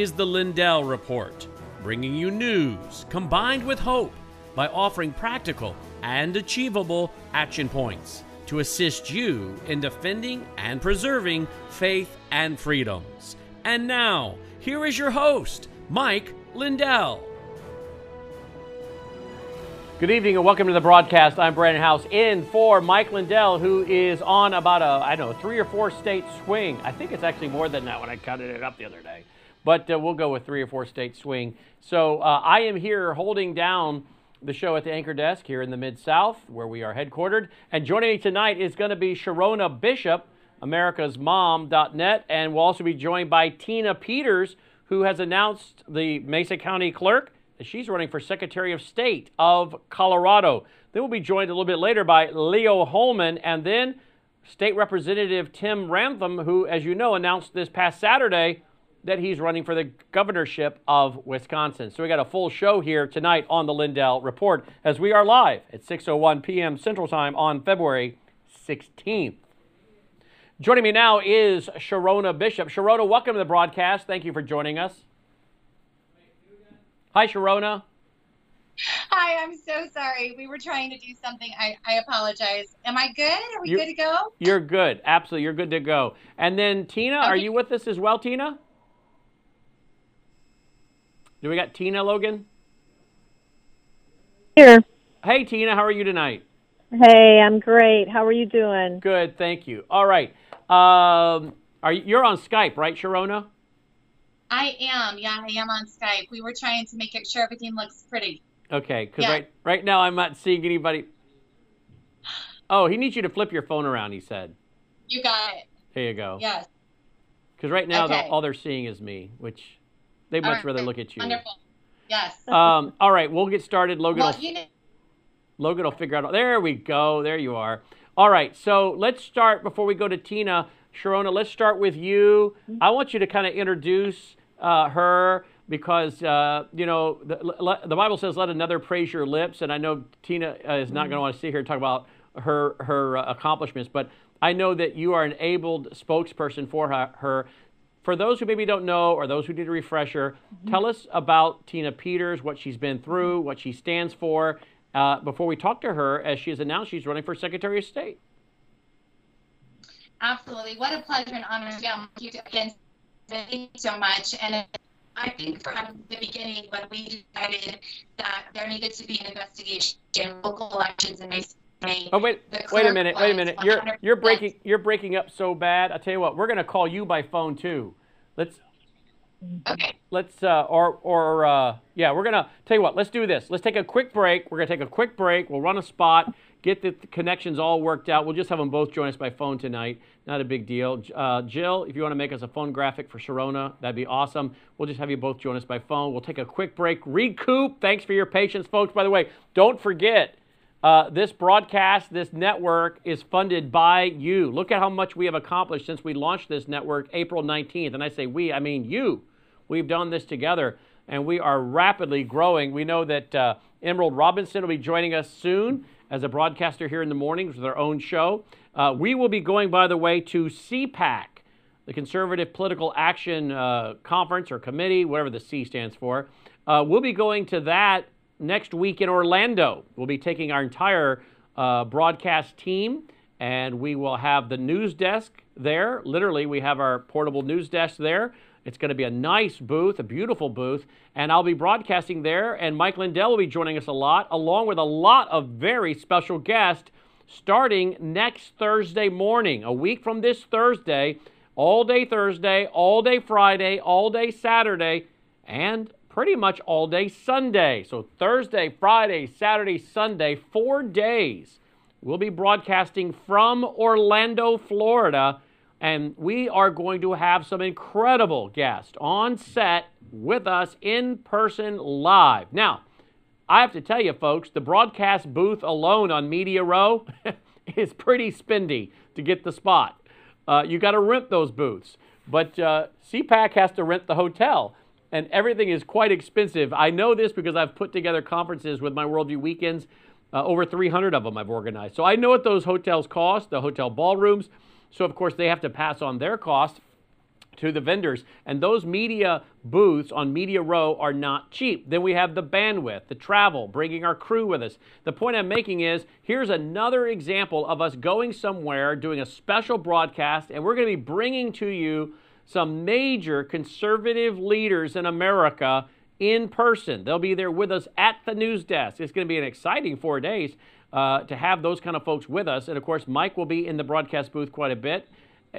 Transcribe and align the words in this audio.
is 0.00 0.12
the 0.12 0.24
Lindell 0.24 0.82
Report, 0.82 1.46
bringing 1.82 2.14
you 2.14 2.30
news 2.30 3.04
combined 3.10 3.62
with 3.66 3.78
hope 3.78 4.14
by 4.54 4.66
offering 4.68 5.12
practical 5.12 5.76
and 6.02 6.34
achievable 6.36 7.12
action 7.34 7.68
points 7.68 8.24
to 8.46 8.60
assist 8.60 9.10
you 9.10 9.54
in 9.66 9.78
defending 9.78 10.46
and 10.56 10.80
preserving 10.80 11.46
faith 11.68 12.16
and 12.30 12.58
freedoms. 12.58 13.36
And 13.66 13.86
now, 13.86 14.36
here 14.60 14.86
is 14.86 14.96
your 14.96 15.10
host, 15.10 15.68
Mike 15.90 16.32
Lindell. 16.54 17.22
Good 19.98 20.10
evening 20.10 20.36
and 20.36 20.46
welcome 20.46 20.66
to 20.68 20.72
the 20.72 20.80
broadcast. 20.80 21.38
I'm 21.38 21.54
Brannon 21.54 21.82
Howse 21.82 22.06
in 22.10 22.46
for 22.46 22.80
Mike 22.80 23.12
Lindell, 23.12 23.58
who 23.58 23.84
is 23.84 24.22
on 24.22 24.54
about 24.54 24.80
a, 24.80 25.04
I 25.04 25.14
don't 25.14 25.32
know, 25.32 25.38
three 25.40 25.58
or 25.58 25.66
four 25.66 25.90
state 25.90 26.24
swing. 26.42 26.80
I 26.84 26.90
think 26.90 27.12
it's 27.12 27.22
actually 27.22 27.48
more 27.48 27.68
than 27.68 27.84
that 27.84 28.00
when 28.00 28.08
I 28.08 28.16
counted 28.16 28.48
it 28.56 28.62
up 28.62 28.78
the 28.78 28.86
other 28.86 29.02
day. 29.02 29.24
But 29.64 29.90
uh, 29.90 29.98
we'll 29.98 30.14
go 30.14 30.32
with 30.32 30.46
three 30.46 30.62
or 30.62 30.66
four 30.66 30.86
state 30.86 31.16
swing. 31.16 31.54
So 31.80 32.20
uh, 32.20 32.40
I 32.44 32.60
am 32.60 32.76
here 32.76 33.14
holding 33.14 33.54
down 33.54 34.04
the 34.42 34.52
show 34.52 34.76
at 34.76 34.84
the 34.84 34.92
anchor 34.92 35.14
desk 35.14 35.46
here 35.46 35.60
in 35.62 35.70
the 35.70 35.76
Mid 35.76 35.98
South, 35.98 36.38
where 36.48 36.66
we 36.66 36.82
are 36.82 36.94
headquartered. 36.94 37.48
And 37.70 37.84
joining 37.84 38.10
me 38.10 38.18
tonight 38.18 38.60
is 38.60 38.74
going 38.74 38.90
to 38.90 38.96
be 38.96 39.14
Sherronna 39.14 39.80
Bishop, 39.80 40.26
America's 40.62 41.18
Mom.net, 41.18 42.24
and 42.28 42.54
we'll 42.54 42.64
also 42.64 42.84
be 42.84 42.94
joined 42.94 43.28
by 43.28 43.50
Tina 43.50 43.94
Peters, 43.94 44.56
who 44.86 45.02
has 45.02 45.20
announced 45.20 45.84
the 45.88 46.20
Mesa 46.20 46.56
County 46.56 46.90
clerk 46.90 47.32
that 47.58 47.66
she's 47.66 47.88
running 47.88 48.08
for 48.08 48.18
Secretary 48.18 48.72
of 48.72 48.80
State 48.80 49.30
of 49.38 49.76
Colorado. 49.90 50.64
Then 50.92 51.02
we'll 51.02 51.10
be 51.10 51.20
joined 51.20 51.50
a 51.50 51.52
little 51.52 51.66
bit 51.66 51.78
later 51.78 52.04
by 52.04 52.30
Leo 52.30 52.86
Hohmann, 52.86 53.38
and 53.38 53.62
then 53.64 54.00
State 54.48 54.74
Representative 54.74 55.52
Tim 55.52 55.88
Ramthun, 55.88 56.44
who, 56.44 56.66
as 56.66 56.84
you 56.84 56.94
know, 56.94 57.14
announced 57.14 57.52
this 57.52 57.68
past 57.68 58.00
Saturday 58.00 58.62
that 59.04 59.18
he's 59.18 59.40
running 59.40 59.64
for 59.64 59.74
the 59.74 59.90
governorship 60.12 60.78
of 60.86 61.24
Wisconsin. 61.26 61.90
So 61.90 62.02
we 62.02 62.08
got 62.08 62.18
a 62.18 62.24
full 62.24 62.50
show 62.50 62.80
here 62.80 63.06
tonight 63.06 63.46
on 63.48 63.66
the 63.66 63.74
Lindell 63.74 64.20
Report 64.20 64.64
as 64.84 65.00
we 65.00 65.12
are 65.12 65.24
live 65.24 65.62
at 65.72 65.84
6:01 65.84 66.42
p.m. 66.42 66.76
Central 66.76 67.08
Time 67.08 67.34
on 67.36 67.62
February 67.62 68.18
16th. 68.68 69.36
Joining 70.60 70.84
me 70.84 70.92
now 70.92 71.20
is 71.20 71.70
Sherronna 71.78 72.36
Bishop. 72.36 72.68
Sherronna, 72.68 73.08
welcome 73.08 73.32
to 73.32 73.38
the 73.38 73.44
broadcast. 73.46 74.06
Thank 74.06 74.24
you 74.26 74.32
for 74.32 74.42
joining 74.42 74.78
us. 74.78 74.92
Hi, 77.14 77.26
Sherronna. 77.26 77.82
Hi, 79.10 79.42
I'm 79.42 79.56
so 79.56 79.86
sorry. 79.92 80.34
We 80.36 80.46
were 80.46 80.58
trying 80.58 80.90
to 80.90 80.98
do 80.98 81.14
something. 81.22 81.50
I, 81.58 81.76
I 81.86 81.94
apologize. 81.94 82.76
Am 82.84 82.96
I 82.96 83.08
good? 83.14 83.24
Are 83.26 83.62
we 83.62 83.70
You're- 83.70 83.84
good 83.84 83.90
to 83.90 83.94
go? 83.94 84.16
You're 84.38 84.60
good. 84.60 85.00
Absolutely. 85.04 85.42
You're 85.44 85.52
good 85.54 85.70
to 85.70 85.80
go. 85.80 86.14
And 86.38 86.58
then 86.58 86.86
Tina, 86.86 87.16
are 87.16 87.36
you 87.36 87.52
with 87.52 87.72
us 87.72 87.86
as 87.86 87.98
well, 87.98 88.18
Tina? 88.18 88.58
Do 91.42 91.48
we 91.48 91.56
got 91.56 91.74
Tina 91.74 92.02
Logan? 92.02 92.44
Here. 94.56 94.80
Hey, 95.24 95.44
Tina, 95.44 95.74
how 95.74 95.84
are 95.84 95.90
you 95.90 96.04
tonight? 96.04 96.44
Hey, 96.92 97.40
I'm 97.40 97.60
great. 97.60 98.08
How 98.08 98.26
are 98.26 98.32
you 98.32 98.46
doing? 98.46 99.00
Good, 99.00 99.38
thank 99.38 99.66
you. 99.66 99.84
All 99.88 100.04
right. 100.04 100.34
Um, 100.68 101.54
are 101.82 101.92
you, 101.92 102.02
you're 102.04 102.24
on 102.24 102.36
Skype, 102.36 102.76
right, 102.76 102.94
Sherronna? 102.94 103.46
I 104.50 104.76
am. 104.80 105.18
Yeah, 105.18 105.38
I 105.40 105.52
am 105.58 105.70
on 105.70 105.86
Skype. 105.86 106.30
We 106.30 106.40
were 106.40 106.52
trying 106.58 106.84
to 106.86 106.96
make 106.96 107.14
it 107.14 107.26
sure 107.26 107.42
everything 107.42 107.74
looks 107.74 108.04
pretty. 108.10 108.42
Okay, 108.72 109.06
because 109.06 109.24
Yeah. 109.24 109.30
right 109.30 109.50
right 109.64 109.84
now 109.84 110.00
I'm 110.00 110.14
not 110.14 110.36
seeing 110.36 110.64
anybody. 110.64 111.06
Oh, 112.68 112.86
he 112.86 112.96
needs 112.96 113.16
you 113.16 113.22
to 113.22 113.28
flip 113.28 113.52
your 113.52 113.62
phone 113.62 113.84
around. 113.84 114.12
He 114.12 114.20
said. 114.20 114.54
You 115.08 115.22
got 115.22 115.54
it. 115.54 115.64
There 115.94 116.04
you 116.04 116.14
go. 116.14 116.38
Yes. 116.40 116.66
Because 117.56 117.70
right 117.70 117.86
now 117.88 118.04
Okay. 118.04 118.22
the, 118.26 118.28
all 118.28 118.40
they're 118.40 118.54
seeing 118.54 118.84
is 118.84 119.00
me, 119.00 119.30
which 119.38 119.78
they'd 120.30 120.42
much 120.42 120.64
rather 120.64 120.82
look 120.82 120.98
at 120.98 121.16
you. 121.16 121.20
Wonderful. 121.20 121.58
Yes. 122.08 122.36
Um, 122.48 122.94
all 122.98 123.12
right, 123.12 123.30
we'll 123.30 123.46
get 123.46 123.62
started. 123.62 124.00
Logan 124.00 124.24
well, 124.24 124.32
will 124.32 124.40
you 124.40 124.54
know, 124.54 124.64
Logan 125.58 125.84
will 125.84 125.92
figure 125.92 126.16
out. 126.16 126.32
There 126.32 126.60
we 126.60 126.74
go. 126.74 127.22
There 127.22 127.38
you 127.38 127.54
are. 127.54 127.82
All 128.16 128.28
right. 128.28 128.56
So 128.56 128.92
let's 128.96 129.22
start 129.22 129.62
before 129.62 129.86
we 129.86 129.94
go 129.94 130.08
to 130.08 130.16
Tina. 130.16 130.68
Sherronna, 131.00 131.32
let's 131.32 131.50
start 131.50 131.78
with 131.78 131.94
you. 131.94 132.56
I 132.80 132.90
want 132.90 133.12
you 133.12 133.20
to 133.20 133.26
kind 133.26 133.46
of 133.46 133.54
introduce 133.54 134.34
uh, 134.58 134.88
her 134.88 135.44
because 135.68 136.22
uh, 136.22 136.64
you 136.74 136.84
know 136.84 137.20
the, 137.24 137.38
le- 137.42 137.80
the 137.86 137.96
Bible 137.96 138.16
says, 138.16 138.36
"Let 138.36 138.48
another 138.48 138.78
praise 138.78 139.12
your 139.12 139.24
lips." 139.26 139.62
And 139.62 139.72
I 139.72 139.78
know 139.78 140.04
Tina 140.22 140.56
uh, 140.68 140.74
is 140.74 140.90
not 140.90 141.02
going 141.02 141.16
to 141.16 141.20
want 141.20 141.34
to 141.34 141.40
sit 141.40 141.50
here 141.50 141.60
and 141.60 141.66
talk 141.66 141.76
about 141.76 142.08
her 142.36 142.74
her 142.80 143.16
uh, 143.16 143.30
accomplishments, 143.30 143.88
but 143.92 144.10
I 144.42 144.52
know 144.52 144.74
that 144.74 144.96
you 144.96 145.14
are 145.14 145.24
an 145.24 145.34
abled 145.38 145.92
spokesperson 145.92 146.68
for 146.68 146.88
her. 146.88 147.10
her. 147.18 147.46
For 148.02 148.16
those 148.16 148.40
who 148.40 148.46
maybe 148.46 148.64
don't 148.64 148.84
know, 148.84 149.12
or 149.12 149.26
those 149.26 149.46
who 149.46 149.52
need 149.52 149.68
a 149.68 149.70
refresher, 149.70 150.36
tell 150.68 150.86
us 150.86 151.06
about 151.12 151.66
Tina 151.66 151.92
Peters, 151.92 152.42
what 152.42 152.58
she's 152.58 152.76
been 152.76 152.98
through, 152.98 153.40
what 153.42 153.58
she 153.58 153.72
stands 153.72 154.14
for, 154.14 154.58
uh, 154.94 155.20
before 155.20 155.46
we 155.46 155.56
talk 155.56 155.80
to 155.82 155.92
her, 155.94 156.22
as 156.22 156.38
she 156.40 156.50
has 156.50 156.60
announced 156.60 156.90
she's 156.90 157.06
running 157.06 157.22
for 157.22 157.34
Secretary 157.34 157.78
of 157.78 157.84
State. 157.84 158.18
absolutely. 160.20 160.76
What 160.76 160.92
a 160.92 161.02
pleasure 161.02 161.34
and 161.34 161.44
honor. 161.48 161.76
Yeah, 161.80 162.06
thank 162.16 162.34
you 162.34 162.40
again. 162.46 162.74
Thank 163.28 163.50
you 163.52 163.68
so 163.76 163.96
much. 163.98 164.34
And 164.42 164.66
I 165.16 165.30
think 165.30 165.62
from 165.62 166.02
the 166.08 166.16
beginning, 166.16 166.66
when 166.70 166.82
we 166.90 167.24
decided 167.34 167.80
that 168.16 168.44
there 168.54 168.68
needed 168.68 168.92
to 168.94 169.06
be 169.06 169.20
an 169.20 169.26
investigation 169.26 169.98
in 170.18 170.40
local 170.42 170.72
elections 170.72 171.20
in 171.20 171.28
Mesa 171.28 171.54
County, 171.54 171.59
Oh 171.82 172.18
wait, 172.18 172.42
wait 172.72 172.86
a 172.86 172.92
minute, 172.92 173.16
wait 173.16 173.30
a 173.30 173.34
minute. 173.34 173.56
You're 173.62 173.82
you're 174.02 174.16
breaking 174.16 174.54
you're 174.64 174.78
breaking 174.78 175.16
up 175.16 175.30
so 175.30 175.54
bad. 175.54 175.92
I 175.92 175.98
tell 175.98 176.12
you 176.12 176.20
what, 176.20 176.36
we're 176.36 176.46
gonna 176.46 176.64
call 176.64 176.86
you 176.86 177.06
by 177.06 177.22
phone 177.22 177.56
too. 177.56 177.94
Let's 178.36 178.60
okay. 179.66 179.96
let's 180.10 180.42
uh, 180.42 180.64
or 180.68 180.98
or 181.02 181.46
uh, 181.46 181.76
yeah, 181.94 182.12
we're 182.12 182.24
gonna 182.24 182.50
tell 182.66 182.76
you 182.76 182.82
what. 182.82 182.96
Let's 182.96 183.08
do 183.08 183.26
this. 183.26 183.46
Let's 183.48 183.64
take 183.64 183.76
a 183.76 183.84
quick 183.84 184.12
break. 184.12 184.50
We're 184.50 184.58
gonna 184.58 184.68
take 184.68 184.82
a 184.82 184.90
quick 184.90 185.16
break. 185.16 185.48
We'll 185.48 185.62
run 185.62 185.78
a 185.78 185.82
spot, 185.82 186.34
get 186.60 186.82
the 186.82 186.92
connections 187.10 187.58
all 187.58 187.80
worked 187.80 188.10
out. 188.10 188.26
We'll 188.26 188.36
just 188.36 188.50
have 188.50 188.58
them 188.58 188.68
both 188.68 188.92
join 188.92 189.08
us 189.08 189.16
by 189.16 189.30
phone 189.30 189.56
tonight. 189.56 190.02
Not 190.26 190.42
a 190.42 190.44
big 190.44 190.66
deal. 190.66 191.02
Uh, 191.14 191.40
Jill, 191.42 191.84
if 191.84 191.96
you 191.96 192.02
want 192.02 192.12
to 192.12 192.16
make 192.16 192.32
us 192.32 192.42
a 192.42 192.48
phone 192.48 192.72
graphic 192.72 193.10
for 193.10 193.18
Sherronna, 193.18 193.72
that'd 193.80 193.96
be 193.96 194.04
awesome. 194.04 194.54
We'll 194.76 194.86
just 194.86 195.00
have 195.00 195.08
you 195.08 195.16
both 195.16 195.38
join 195.38 195.56
us 195.56 195.64
by 195.64 195.78
phone. 195.78 196.12
We'll 196.12 196.20
take 196.20 196.38
a 196.38 196.44
quick 196.44 196.76
break. 196.76 197.00
Recoup. 197.06 197.80
Thanks 197.80 198.04
for 198.04 198.12
your 198.12 198.26
patience, 198.26 198.66
folks. 198.66 198.92
By 198.92 199.02
the 199.02 199.10
way, 199.10 199.30
don't 199.54 199.80
forget. 199.80 200.36
Uh, 200.82 201.10
this 201.10 201.30
broadcast, 201.30 202.10
this 202.10 202.32
network 202.32 203.00
is 203.04 203.22
funded 203.22 203.70
by 203.70 204.04
you. 204.04 204.50
Look 204.50 204.72
at 204.72 204.78
how 204.78 204.88
much 204.88 205.14
we 205.14 205.26
have 205.26 205.34
accomplished 205.34 205.84
since 205.84 206.02
we 206.02 206.14
launched 206.14 206.48
this 206.48 206.68
network 206.68 207.08
April 207.12 207.42
19th. 207.42 207.92
And 207.92 208.02
I 208.02 208.08
say 208.08 208.26
we, 208.26 208.50
I 208.50 208.60
mean 208.60 208.84
you. 208.84 209.22
We've 209.68 209.86
done 209.86 210.08
this 210.08 210.24
together 210.24 210.78
and 211.06 211.26
we 211.26 211.38
are 211.38 211.60
rapidly 211.60 212.24
growing. 212.24 212.72
We 212.72 212.84
know 212.84 213.04
that 213.04 213.34
uh, 213.34 213.54
Emerald 213.82 214.16
Robinson 214.16 214.62
will 214.62 214.68
be 214.68 214.78
joining 214.78 215.12
us 215.12 215.28
soon 215.28 215.84
as 216.10 216.22
a 216.22 216.28
broadcaster 216.28 216.88
here 216.88 217.02
in 217.02 217.10
the 217.10 217.14
mornings 217.14 217.56
with 217.56 217.64
our 217.64 217.76
own 217.76 217.98
show. 217.98 218.44
Uh, 218.74 218.94
we 218.96 219.14
will 219.14 219.28
be 219.28 219.40
going, 219.40 219.70
by 219.70 219.86
the 219.86 219.96
way, 219.96 220.20
to 220.20 220.46
CPAC, 220.46 221.26
the 221.84 221.92
Conservative 221.92 222.54
Political 222.54 222.94
Action 222.96 223.52
uh, 223.52 223.94
Conference 224.02 224.50
or 224.50 224.58
Committee, 224.58 225.04
whatever 225.04 225.30
the 225.30 225.40
C 225.40 225.64
stands 225.64 225.94
for. 225.94 226.28
Uh, 226.66 226.84
we'll 226.86 227.00
be 227.00 227.12
going 227.12 227.44
to 227.46 227.60
that 227.60 228.06
next 228.40 228.74
week 228.74 229.00
in 229.00 229.08
Orlando. 229.08 229.84
We'll 229.96 230.06
be 230.06 230.18
taking 230.18 230.50
our 230.50 230.62
entire 230.62 231.22
uh, 231.56 231.84
broadcast 231.84 232.56
team 232.56 233.04
and 233.40 233.80
we 233.80 233.94
will 233.94 234.18
have 234.18 234.48
the 234.48 234.56
news 234.58 234.94
desk 234.94 235.42
there. 235.56 236.02
Literally, 236.04 236.44
we 236.44 236.60
have 236.60 236.78
our 236.78 237.00
portable 237.00 237.42
news 237.42 237.68
desk 237.70 237.96
there. 237.96 238.34
It's 238.66 238.76
going 238.76 238.90
to 238.90 238.94
be 238.94 239.04
a 239.04 239.10
nice 239.10 239.56
booth, 239.56 239.98
a 239.98 240.02
beautiful 240.02 240.50
booth, 240.50 240.84
and 241.14 241.32
I'll 241.32 241.42
be 241.42 241.54
broadcasting 241.54 242.22
there. 242.22 242.54
And 242.54 242.76
Mike 242.76 242.98
Lindell 242.98 243.30
will 243.30 243.38
be 243.38 243.46
joining 243.46 243.78
us 243.78 243.86
a 243.86 243.92
lot, 243.92 244.28
along 244.30 244.66
with 244.66 244.76
a 244.76 244.84
lot 244.84 245.28
of 245.30 245.48
very 245.48 245.94
special 245.94 246.38
guests, 246.38 246.90
starting 247.26 247.96
next 247.98 248.52
Thursday 248.58 249.08
morning, 249.08 249.64
a 249.64 249.72
week 249.72 250.04
from 250.04 250.20
this 250.20 250.42
Thursday, 250.42 251.18
all 251.56 251.84
day 251.84 252.04
Thursday, 252.04 252.66
all 252.66 253.00
day 253.00 253.20
Friday, 253.20 253.78
all 253.80 254.10
day 254.10 254.30
Saturday, 254.30 255.06
and 255.44 255.90
pretty 256.10 256.36
much 256.36 256.60
all 256.66 256.86
day 256.86 257.08
Sunday. 257.08 257.82
So 257.88 258.06
Thursday, 258.18 258.74
Friday, 258.78 259.26
Saturday, 259.26 259.78
Sunday, 259.78 260.38
four 260.52 260.82
days. 260.82 261.60
We'll 262.02 262.18
be 262.18 262.28
broadcasting 262.28 263.14
from 263.26 263.64
Orlando, 263.64 264.58
Florida, 264.58 265.40
and 265.80 266.14
we 266.18 266.48
are 266.48 266.70
going 266.70 267.00
to 267.02 267.14
have 267.14 267.46
some 267.46 267.62
incredible 267.62 268.48
guests 268.48 268.92
on 269.00 269.38
set 269.38 269.86
with 270.10 270.46
us 270.46 270.76
in 270.82 271.18
person 271.18 271.78
live. 271.78 272.52
Now, 272.52 272.82
I 273.48 273.60
have 273.60 273.72
to 273.72 273.80
tell 273.80 274.00
you, 274.00 274.12
folks, 274.12 274.50
the 274.50 274.60
broadcast 274.60 275.32
booth 275.32 275.62
alone 275.62 276.10
on 276.10 276.28
Media 276.28 276.62
Row 276.62 277.06
is 277.76 277.92
pretty 277.92 278.32
spendy 278.32 278.90
to 279.14 279.22
get 279.22 279.44
the 279.44 279.52
spot. 279.52 280.00
Uh, 280.46 280.64
you 280.66 280.78
got 280.78 280.92
to 280.92 281.00
rent 281.00 281.30
those 281.30 281.50
booths, 281.50 281.96
but 282.26 282.58
uh, 282.58 282.86
CPAC 283.12 283.52
has 283.52 283.72
to 283.72 283.84
rent 283.84 284.06
the 284.06 284.14
hotel, 284.14 284.74
and 285.12 285.28
everything 285.30 285.68
is 285.68 285.84
quite 285.84 286.12
expensive. 286.12 286.72
I 286.72 286.90
know 286.90 287.14
this 287.14 287.32
because 287.32 287.56
I've 287.56 287.74
put 287.74 287.92
together 287.92 288.22
conferences 288.22 288.80
with 288.80 288.92
my 288.92 289.04
Worldview 289.04 289.40
Weekends. 289.40 289.86
Uh, 290.32 290.44
over 290.44 290.64
300 290.64 291.12
of 291.12 291.24
them 291.24 291.36
I've 291.36 291.50
organized. 291.50 291.96
So 291.96 292.04
I 292.04 292.14
know 292.14 292.28
what 292.28 292.44
those 292.44 292.62
hotels 292.62 293.08
cost, 293.08 293.50
the 293.50 293.60
hotel 293.62 293.90
ballrooms. 293.90 294.48
So, 294.92 295.04
of 295.04 295.16
course, 295.16 295.34
they 295.34 295.46
have 295.46 295.60
to 295.62 295.70
pass 295.70 296.02
on 296.02 296.18
their 296.18 296.38
cost 296.38 296.80
to 297.56 297.72
the 297.72 297.80
vendors. 297.80 298.24
And 298.46 298.60
those 298.60 298.84
media 298.84 299.42
booths 299.64 300.10
on 300.12 300.32
Media 300.32 300.62
Row 300.62 300.96
are 300.98 301.12
not 301.12 301.50
cheap. 301.50 301.88
Then 301.90 302.02
we 302.02 302.12
have 302.14 302.34
the 302.34 302.42
bandwidth, 302.42 303.08
the 303.08 303.14
travel, 303.14 303.68
bringing 303.68 304.04
our 304.04 304.14
crew 304.14 304.46
with 304.46 304.62
us. 304.62 304.78
The 305.04 305.12
point 305.12 305.36
I'm 305.36 305.48
making 305.48 305.80
is 305.80 306.06
here's 306.22 306.50
another 306.50 307.06
example 307.06 307.66
of 307.66 307.80
us 307.80 307.96
going 307.96 308.32
somewhere, 308.32 308.96
doing 308.96 309.20
a 309.20 309.26
special 309.26 309.78
broadcast, 309.78 310.50
and 310.50 310.64
we're 310.64 310.74
going 310.74 310.88
to 310.88 310.96
be 310.96 311.02
bringing 311.02 311.52
to 311.54 311.66
you 311.66 312.14
some 312.50 312.84
major 312.84 313.44
conservative 313.44 314.36
leaders 314.38 314.96
in 314.96 315.06
America 315.06 315.86
in 316.18 316.48
person. 316.48 317.04
They'll 317.04 317.20
be 317.20 317.34
there 317.34 317.50
with 317.50 317.70
us 317.70 317.86
at 317.96 318.16
the 318.26 318.34
news 318.34 318.64
desk. 318.64 319.00
It's 319.00 319.12
going 319.12 319.26
to 319.26 319.28
be 319.28 319.38
an 319.38 319.44
exciting 319.44 319.96
four 319.96 320.18
days 320.18 320.56
uh, 320.92 321.20
to 321.20 321.36
have 321.36 321.62
those 321.62 321.78
kind 321.78 321.94
of 321.94 322.04
folks 322.04 322.28
with 322.28 322.48
us. 322.48 322.66
And 322.66 322.76
of 322.76 322.84
course, 322.84 323.06
Mike 323.06 323.36
will 323.36 323.46
be 323.46 323.68
in 323.68 323.76
the 323.76 323.84
broadcast 323.84 324.32
booth 324.32 324.50
quite 324.50 324.72
a 324.72 324.76
bit. 324.76 325.08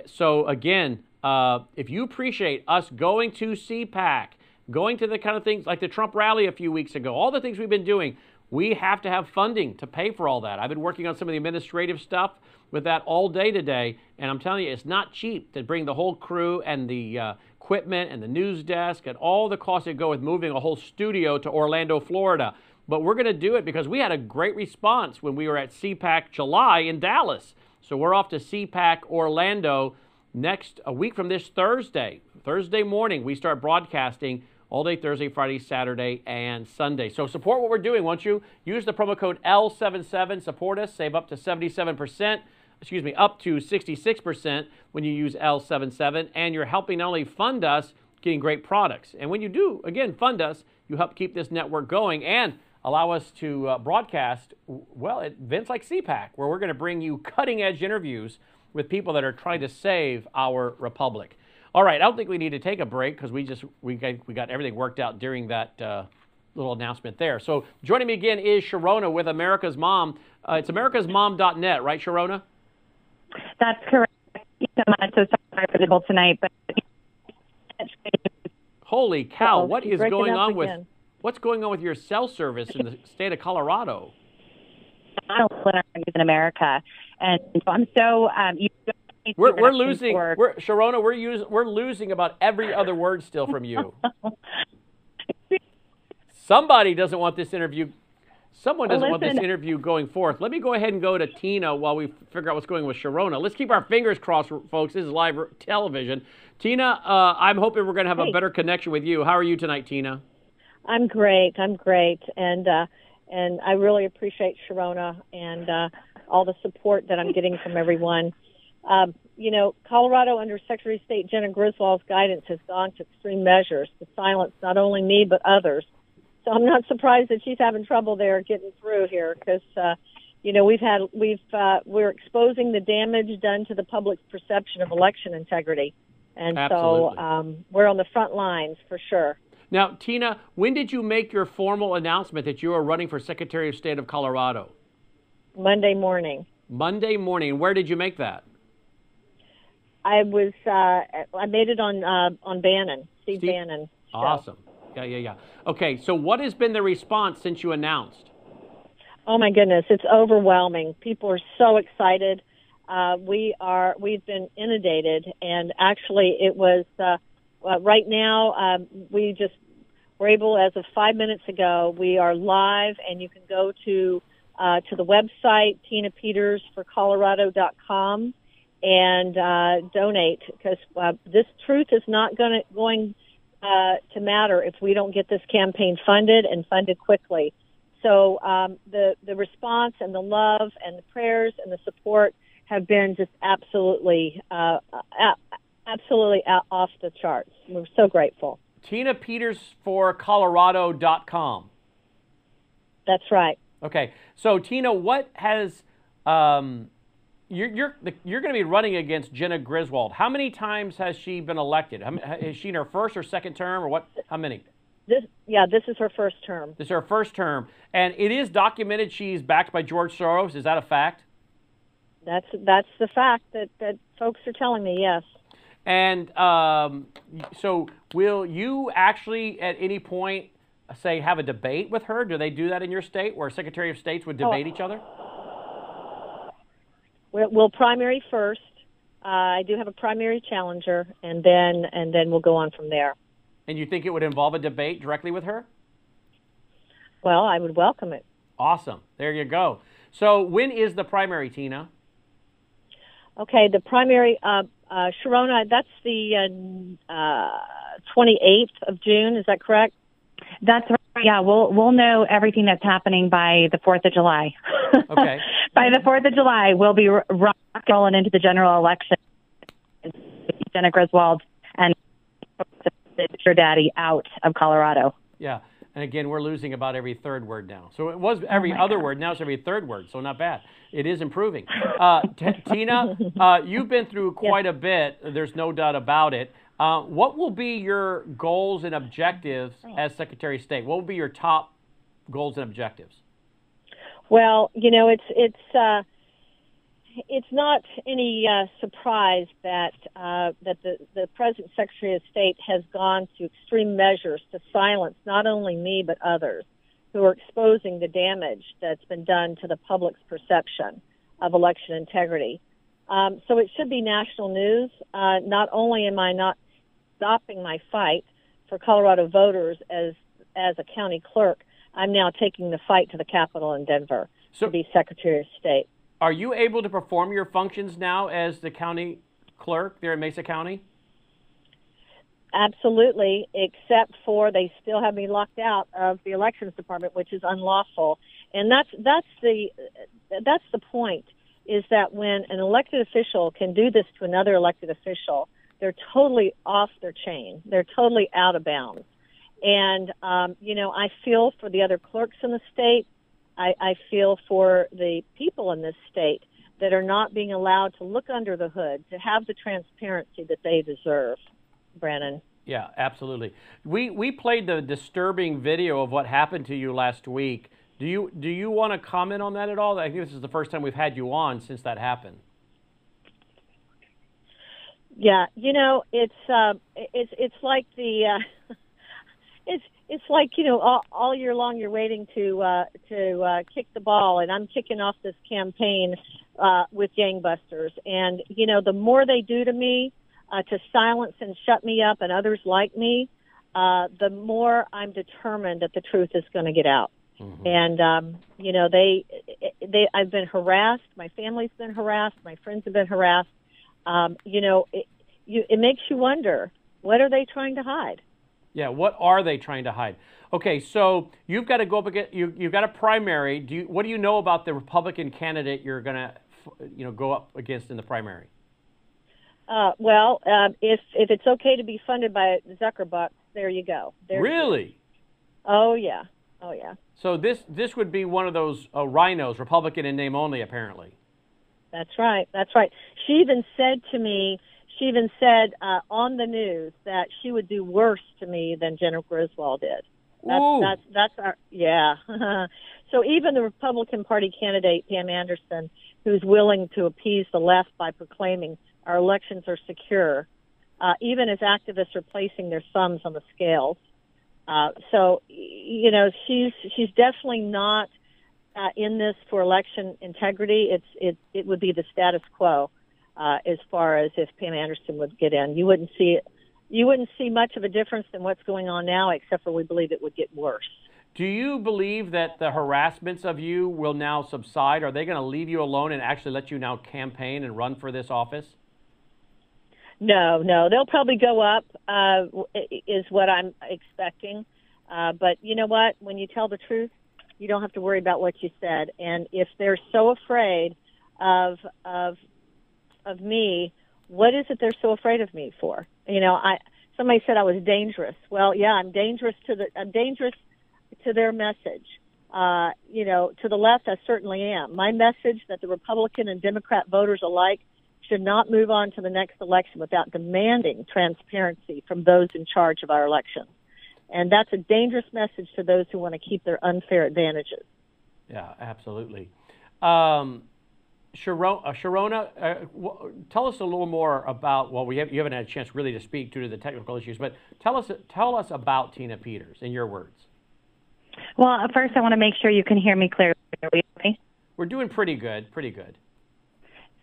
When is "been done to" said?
309.06-309.68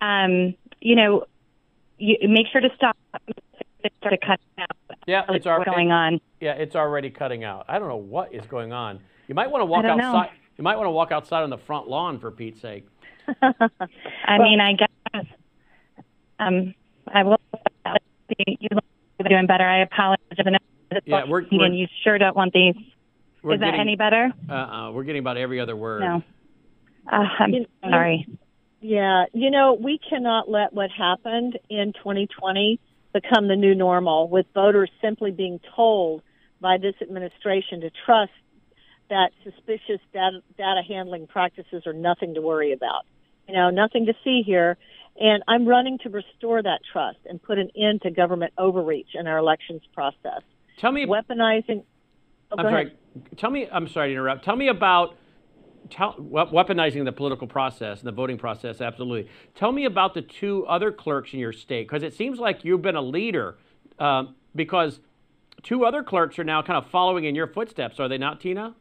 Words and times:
Um, 0.01 0.55
you 0.81 0.97
know, 0.97 1.25
you 1.99 2.17
make 2.29 2.47
sure 2.51 2.61
to 2.61 2.71
stop. 2.77 2.97
Start 3.99 4.21
to 4.21 4.27
cut 4.27 4.41
out. 4.59 4.99
Yeah, 5.07 5.25
it's 5.29 5.47
already 5.47 5.71
going 5.71 5.93
on. 5.93 6.21
Yeah, 6.41 6.53
it's 6.53 6.77
already 6.77 7.11
cutting 7.11 7.45
out. 7.45 7.67
I 7.69 7.79
don't 7.79 7.89
know 7.89 7.97
what 7.97 8.35
is 8.35 8.47
going 8.47 8.73
on. 8.73 9.01
You 9.29 9.35
might 9.35 9.51
want 9.51 9.63
to 9.63 9.67
walk 9.67 9.83
don't 9.83 9.99
know. 9.99 10.17
outside. 10.17 10.31
You 10.57 10.65
might 10.65 10.77
want 10.77 10.87
to 10.87 10.91
walk 10.91 11.13
outside 11.13 11.43
on 11.43 11.51
the 11.51 11.59
front 11.59 11.89
lawn 11.89 12.19
for 12.19 12.31
Pete's 12.31 12.61
sake. 12.61 12.87
I 13.43 14.39
mean, 14.39 14.61
I 14.61 14.73
guess 14.75 15.25
um, 16.39 16.75
I 17.07 17.23
will. 17.25 17.41
You 18.47 18.69
look 18.71 18.85
doing 19.29 19.47
better. 19.47 19.65
I 19.65 19.83
apologize. 19.83 20.23
Yeah, 21.05 21.25
we're- 21.25 21.47
we're- 21.51 21.67
and 21.67 21.79
you 21.79 21.87
sure 22.05 22.19
don't 22.19 22.37
want 22.37 22.53
these. 22.53 22.75
We're 23.43 23.55
Is 23.55 23.61
that 23.61 23.67
getting, 23.67 23.81
any 23.81 23.97
better? 23.97 24.33
Uh-uh, 24.49 24.93
we're 24.93 25.05
getting 25.05 25.21
about 25.21 25.37
every 25.37 25.61
other 25.61 25.77
word. 25.77 26.01
No. 26.01 26.23
Uh, 27.11 27.25
I'm 27.39 27.53
You- 27.55 27.67
sorry. 27.83 28.27
Yeah, 28.81 29.25
you 29.33 29.51
know, 29.51 29.75
we 29.75 29.99
cannot 29.99 30.49
let 30.49 30.73
what 30.73 30.91
happened 30.91 31.59
in 31.69 31.93
2020, 31.95 32.79
become 33.13 33.49
the 33.49 33.57
new 33.57 33.75
normal, 33.75 34.29
with 34.29 34.47
voters 34.55 34.91
simply 35.01 35.31
being 35.33 35.59
told 35.75 36.23
by 36.61 36.79
this 36.79 36.95
administration 37.01 37.81
to 37.81 37.91
trust 38.05 38.33
that 39.09 39.33
suspicious 39.43 40.01
data, 40.13 40.43
data 40.57 40.83
handling 40.87 41.27
practices 41.27 41.87
are 41.87 41.93
nothing 41.93 42.35
to 42.35 42.41
worry 42.43 42.73
about. 42.73 43.05
You 43.49 43.55
know, 43.55 43.71
nothing 43.71 44.07
to 44.07 44.15
see 44.23 44.43
here. 44.45 44.77
And 45.21 45.43
I'm 45.49 45.67
running 45.67 45.99
to 46.05 46.11
restore 46.11 46.63
that 46.63 46.81
trust 46.93 47.19
and 47.27 47.43
put 47.43 47.59
an 47.59 47.71
end 47.77 48.03
to 48.03 48.11
government 48.11 48.53
overreach 48.57 49.09
in 49.15 49.27
our 49.27 49.39
elections 49.39 49.83
process. 49.93 50.43
Tell 50.79 50.93
me, 50.93 51.07
weaponizing. 51.07 51.83
Oh, 52.53 52.57
I'm 52.59 52.67
sorry. 52.67 52.93
Tell 53.37 53.51
me. 53.51 53.69
I'm 53.71 53.89
sorry 53.89 54.09
to 54.09 54.13
interrupt. 54.13 54.45
Tell 54.45 54.55
me 54.55 54.69
about 54.69 55.17
tell, 55.91 56.15
weaponizing 56.15 57.05
the 57.05 57.13
political 57.13 57.47
process 57.47 57.99
and 57.99 58.07
the 58.07 58.13
voting 58.13 58.39
process. 58.39 58.81
Absolutely. 58.81 59.29
Tell 59.55 59.73
me 59.73 59.87
about 59.87 60.15
the 60.15 60.23
two 60.23 60.65
other 60.67 60.93
clerks 60.93 61.33
in 61.33 61.41
your 61.41 61.53
state 61.53 61.89
because 61.89 62.03
it 62.03 62.15
seems 62.15 62.39
like 62.39 62.65
you've 62.65 62.83
been 62.83 62.97
a 62.97 63.03
leader. 63.03 63.59
Um, 63.99 64.37
because 64.55 65.01
two 65.63 65.85
other 65.85 66.03
clerks 66.03 66.39
are 66.39 66.45
now 66.45 66.63
kind 66.63 66.77
of 66.77 66.91
following 66.91 67.25
in 67.25 67.35
your 67.35 67.49
footsteps. 67.49 67.99
Are 67.99 68.09
they 68.09 68.19
not, 68.19 68.41
Tina? 68.41 68.75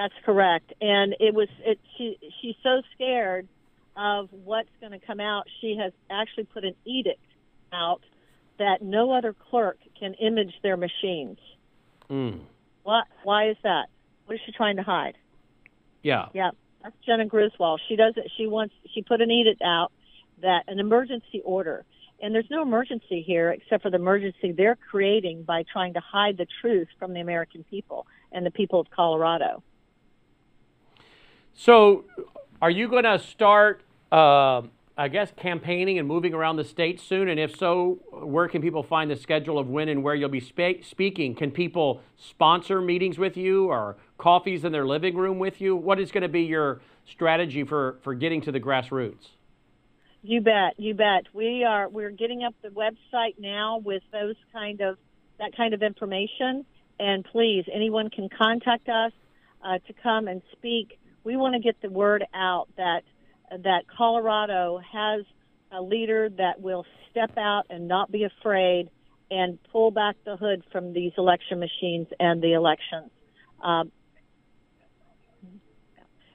That's 0.00 0.14
correct. 0.24 0.72
And 0.80 1.14
it 1.20 1.34
was 1.34 1.48
it. 1.62 1.78
She 1.98 2.16
she's 2.40 2.54
so 2.62 2.80
scared 2.94 3.46
of 3.98 4.30
what's 4.32 4.70
going 4.80 4.98
to 4.98 5.06
come 5.06 5.20
out. 5.20 5.44
She 5.60 5.76
has 5.78 5.92
actually 6.10 6.44
put 6.44 6.64
an 6.64 6.74
edict 6.86 7.20
out 7.70 8.00
that 8.58 8.80
no 8.80 9.12
other 9.12 9.34
clerk 9.50 9.76
can 9.98 10.14
image 10.14 10.54
their 10.62 10.78
machines. 10.78 11.36
Mm. 12.08 12.40
What? 12.82 13.04
Why 13.24 13.50
is 13.50 13.58
that? 13.62 13.88
What 14.24 14.36
is 14.36 14.40
she 14.46 14.52
trying 14.52 14.76
to 14.76 14.82
hide? 14.82 15.18
Yeah. 16.02 16.28
Yeah. 16.32 16.52
That's 16.82 16.96
Jena 17.04 17.26
Griswold. 17.26 17.82
She 17.86 17.96
does 17.96 18.14
it. 18.16 18.32
She 18.38 18.46
wants. 18.46 18.72
She 18.94 19.02
put 19.02 19.20
an 19.20 19.30
edict 19.30 19.60
out 19.60 19.92
that 20.40 20.64
an 20.66 20.78
emergency 20.78 21.42
order, 21.44 21.84
and 22.22 22.34
there's 22.34 22.50
no 22.50 22.62
emergency 22.62 23.20
here 23.20 23.50
except 23.50 23.82
for 23.82 23.90
the 23.90 23.96
emergency 23.96 24.52
they're 24.52 24.78
creating 24.90 25.42
by 25.42 25.64
trying 25.70 25.92
to 25.92 26.00
hide 26.00 26.38
the 26.38 26.46
truth 26.62 26.88
from 26.98 27.12
the 27.12 27.20
American 27.20 27.64
people 27.64 28.06
and 28.32 28.46
the 28.46 28.50
people 28.50 28.80
of 28.80 28.90
Colorado. 28.90 29.62
So, 31.54 32.04
are 32.62 32.70
you 32.70 32.88
going 32.88 33.04
to 33.04 33.18
start? 33.18 33.82
Uh, 34.10 34.62
I 35.00 35.08
guess, 35.08 35.32
campaigning 35.34 35.98
and 35.98 36.06
moving 36.06 36.34
around 36.34 36.56
the 36.56 36.64
state 36.64 37.00
soon? 37.00 37.30
And 37.30 37.40
if 37.40 37.56
so, 37.56 38.00
where 38.12 38.48
can 38.48 38.60
people 38.60 38.82
find 38.82 39.10
the 39.10 39.16
schedule 39.16 39.58
of 39.58 39.66
when 39.66 39.88
and 39.88 40.02
where 40.02 40.14
you'll 40.14 40.28
be 40.28 40.40
spe- 40.40 40.84
speaking? 40.84 41.34
Can 41.34 41.50
people 41.50 42.02
sponsor 42.18 42.82
meetings 42.82 43.16
with 43.16 43.34
you 43.34 43.68
or 43.68 43.96
coffees 44.18 44.62
in 44.62 44.72
their 44.72 44.86
living 44.86 45.16
room 45.16 45.38
with 45.38 45.58
you? 45.58 45.74
What 45.74 45.98
is 45.98 46.12
going 46.12 46.20
to 46.20 46.28
be 46.28 46.42
your 46.42 46.82
strategy 47.06 47.64
for, 47.64 47.98
for 48.02 48.12
getting 48.12 48.42
to 48.42 48.52
the 48.52 48.60
grassroots? 48.60 49.28
You 50.22 50.42
bet, 50.42 50.74
you 50.76 50.92
bet. 50.92 51.24
We 51.32 51.64
are 51.64 51.88
we're 51.88 52.10
getting 52.10 52.44
up 52.44 52.54
the 52.60 52.68
website 52.68 53.38
now 53.38 53.78
with 53.78 54.02
those 54.12 54.36
kind 54.52 54.82
of 54.82 54.98
that 55.38 55.56
kind 55.56 55.72
of 55.72 55.82
information. 55.82 56.66
And 56.98 57.24
please, 57.24 57.64
anyone 57.72 58.10
can 58.10 58.28
contact 58.28 58.90
us 58.90 59.12
uh, 59.64 59.78
to 59.86 59.94
come 60.02 60.28
and 60.28 60.42
speak. 60.52 60.98
We 61.24 61.36
want 61.36 61.54
to 61.54 61.60
get 61.60 61.80
the 61.82 61.90
word 61.90 62.24
out 62.34 62.68
that 62.76 63.02
that 63.50 63.82
Colorado 63.96 64.80
has 64.92 65.24
a 65.72 65.82
leader 65.82 66.28
that 66.38 66.60
will 66.60 66.84
step 67.10 67.36
out 67.36 67.64
and 67.70 67.88
not 67.88 68.10
be 68.10 68.24
afraid 68.24 68.90
and 69.30 69.58
pull 69.70 69.90
back 69.90 70.16
the 70.24 70.36
hood 70.36 70.62
from 70.72 70.92
these 70.92 71.12
election 71.16 71.60
machines 71.60 72.08
and 72.18 72.42
the 72.42 72.52
elections. 72.52 73.10
Um, 73.62 73.92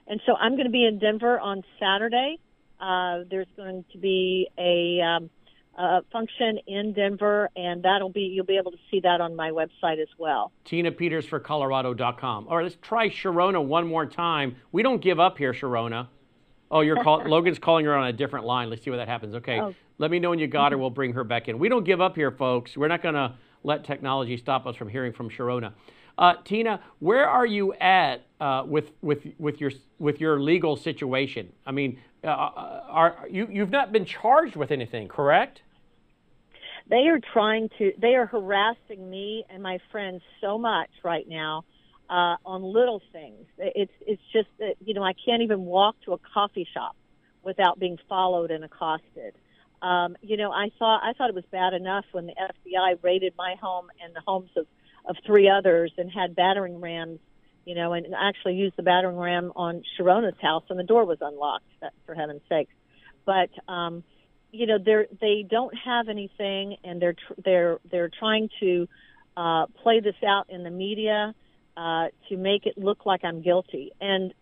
and 0.06 0.20
so 0.24 0.34
I'm 0.34 0.52
going 0.52 0.66
to 0.66 0.70
be 0.70 0.86
in 0.86 0.98
Denver 0.98 1.38
on 1.38 1.62
Saturday. 1.80 2.38
Uh, 2.80 3.24
there's 3.28 3.48
going 3.56 3.84
to 3.92 3.98
be 3.98 4.48
a, 4.58 5.00
um, 5.02 5.30
a 5.76 6.02
function 6.12 6.58
in 6.66 6.92
Denver, 6.92 7.50
and 7.56 7.82
that'll 7.82 8.08
be 8.08 8.22
you'll 8.22 8.46
be 8.46 8.56
able 8.56 8.70
to 8.70 8.78
see 8.90 9.00
that 9.00 9.20
on 9.20 9.36
my 9.36 9.50
website 9.50 10.00
as 10.00 10.08
well. 10.18 10.52
Tina 10.64 10.90
Peters 10.90 11.26
for 11.26 11.38
Colorado.com. 11.38 12.48
All 12.48 12.56
right, 12.56 12.62
let's 12.62 12.78
try 12.82 13.08
Sherronna 13.08 13.64
one 13.64 13.86
more 13.86 14.06
time. 14.06 14.56
We 14.72 14.82
don't 14.82 15.00
give 15.00 15.20
up 15.20 15.38
here, 15.38 15.52
Sherronna. 15.52 16.08
Oh, 16.70 16.80
you're 16.80 17.02
call- 17.02 17.24
Logan's 17.26 17.58
calling 17.58 17.84
her 17.84 17.94
on 17.94 18.08
a 18.08 18.12
different 18.12 18.46
line. 18.46 18.70
Let's 18.70 18.84
see 18.84 18.90
what 18.90 18.96
that 18.96 19.08
happens. 19.08 19.34
Okay. 19.36 19.60
Oh. 19.60 19.74
Let 19.98 20.10
me 20.10 20.18
know 20.18 20.30
when 20.30 20.38
you 20.38 20.46
got 20.46 20.72
her. 20.72 20.78
We'll 20.78 20.90
bring 20.90 21.14
her 21.14 21.24
back 21.24 21.48
in. 21.48 21.58
We 21.58 21.68
don't 21.68 21.84
give 21.84 22.00
up 22.00 22.16
here, 22.16 22.30
folks. 22.30 22.76
We're 22.76 22.88
not 22.88 23.02
going 23.02 23.14
to 23.14 23.34
let 23.62 23.84
technology 23.84 24.36
stop 24.36 24.66
us 24.66 24.76
from 24.76 24.88
hearing 24.88 25.12
from 25.12 25.30
Sherronna. 25.30 25.72
Uh, 26.18 26.34
Tina, 26.44 26.80
where 26.98 27.28
are 27.28 27.46
you 27.46 27.74
at 27.74 28.26
uh, 28.40 28.64
with 28.66 28.92
with 29.02 29.26
with 29.38 29.60
your 29.60 29.70
with 29.98 30.20
your 30.20 30.40
legal 30.40 30.76
situation? 30.76 31.52
I 31.66 31.72
mean, 31.72 31.98
uh, 32.24 32.28
uh 32.28 32.84
are 32.88 33.26
you 33.30 33.46
you've 33.50 33.70
not 33.70 33.92
been 33.92 34.06
charged 34.06 34.56
with 34.56 34.70
anything, 34.70 35.08
correct? 35.08 35.60
They 36.88 37.08
are 37.08 37.18
trying 37.32 37.68
to. 37.78 37.92
They 37.98 38.14
are 38.14 38.26
harassing 38.26 39.10
me 39.10 39.44
and 39.50 39.62
my 39.62 39.78
friends 39.90 40.22
so 40.40 40.56
much 40.58 40.90
right 41.02 41.26
now 41.28 41.64
uh, 42.08 42.36
on 42.44 42.62
little 42.62 43.02
things. 43.12 43.46
It's 43.58 43.92
it's 44.06 44.22
just 44.32 44.48
that 44.58 44.74
you 44.84 44.94
know 44.94 45.02
I 45.02 45.12
can't 45.12 45.42
even 45.42 45.64
walk 45.64 45.96
to 46.04 46.12
a 46.12 46.18
coffee 46.18 46.66
shop 46.72 46.96
without 47.42 47.78
being 47.78 47.98
followed 48.08 48.50
and 48.50 48.64
accosted. 48.64 49.34
Um, 49.82 50.16
you 50.22 50.36
know, 50.36 50.52
I 50.52 50.70
thought 50.78 51.00
I 51.02 51.12
thought 51.12 51.28
it 51.28 51.34
was 51.34 51.44
bad 51.50 51.74
enough 51.74 52.04
when 52.12 52.26
the 52.26 52.34
FBI 52.34 53.02
raided 53.02 53.34
my 53.36 53.56
home 53.60 53.88
and 54.02 54.14
the 54.14 54.22
homes 54.26 54.50
of 54.56 54.66
of 55.04 55.16
three 55.24 55.48
others 55.48 55.92
and 55.98 56.10
had 56.10 56.36
battering 56.36 56.80
rams. 56.80 57.18
You 57.64 57.74
know, 57.74 57.94
and 57.94 58.06
actually 58.16 58.54
used 58.54 58.76
the 58.76 58.84
battering 58.84 59.16
ram 59.16 59.52
on 59.56 59.82
Sherronna's 59.98 60.38
house, 60.40 60.62
and 60.70 60.78
the 60.78 60.84
door 60.84 61.04
was 61.04 61.18
unlocked. 61.20 61.64
For 62.06 62.14
heaven's 62.14 62.42
sakes, 62.48 62.72
but 63.24 63.50
um, 63.66 64.04
you 64.56 64.66
know, 64.66 64.78
they're 64.82 65.06
they 65.20 65.44
don't 65.48 65.74
have 65.84 66.08
anything, 66.08 66.76
and 66.82 67.00
they're 67.00 67.14
tr- 67.14 67.40
they're 67.44 67.78
they're 67.90 68.10
trying 68.18 68.48
to 68.60 68.88
uh, 69.36 69.66
play 69.82 70.00
this 70.00 70.14
out 70.26 70.46
in 70.48 70.62
the 70.62 70.70
media 70.70 71.34
uh, 71.76 72.06
to 72.28 72.36
make 72.36 72.66
it 72.66 72.78
look 72.78 73.04
like 73.04 73.24
I'm 73.24 73.42
guilty. 73.42 73.92
And 74.00 74.32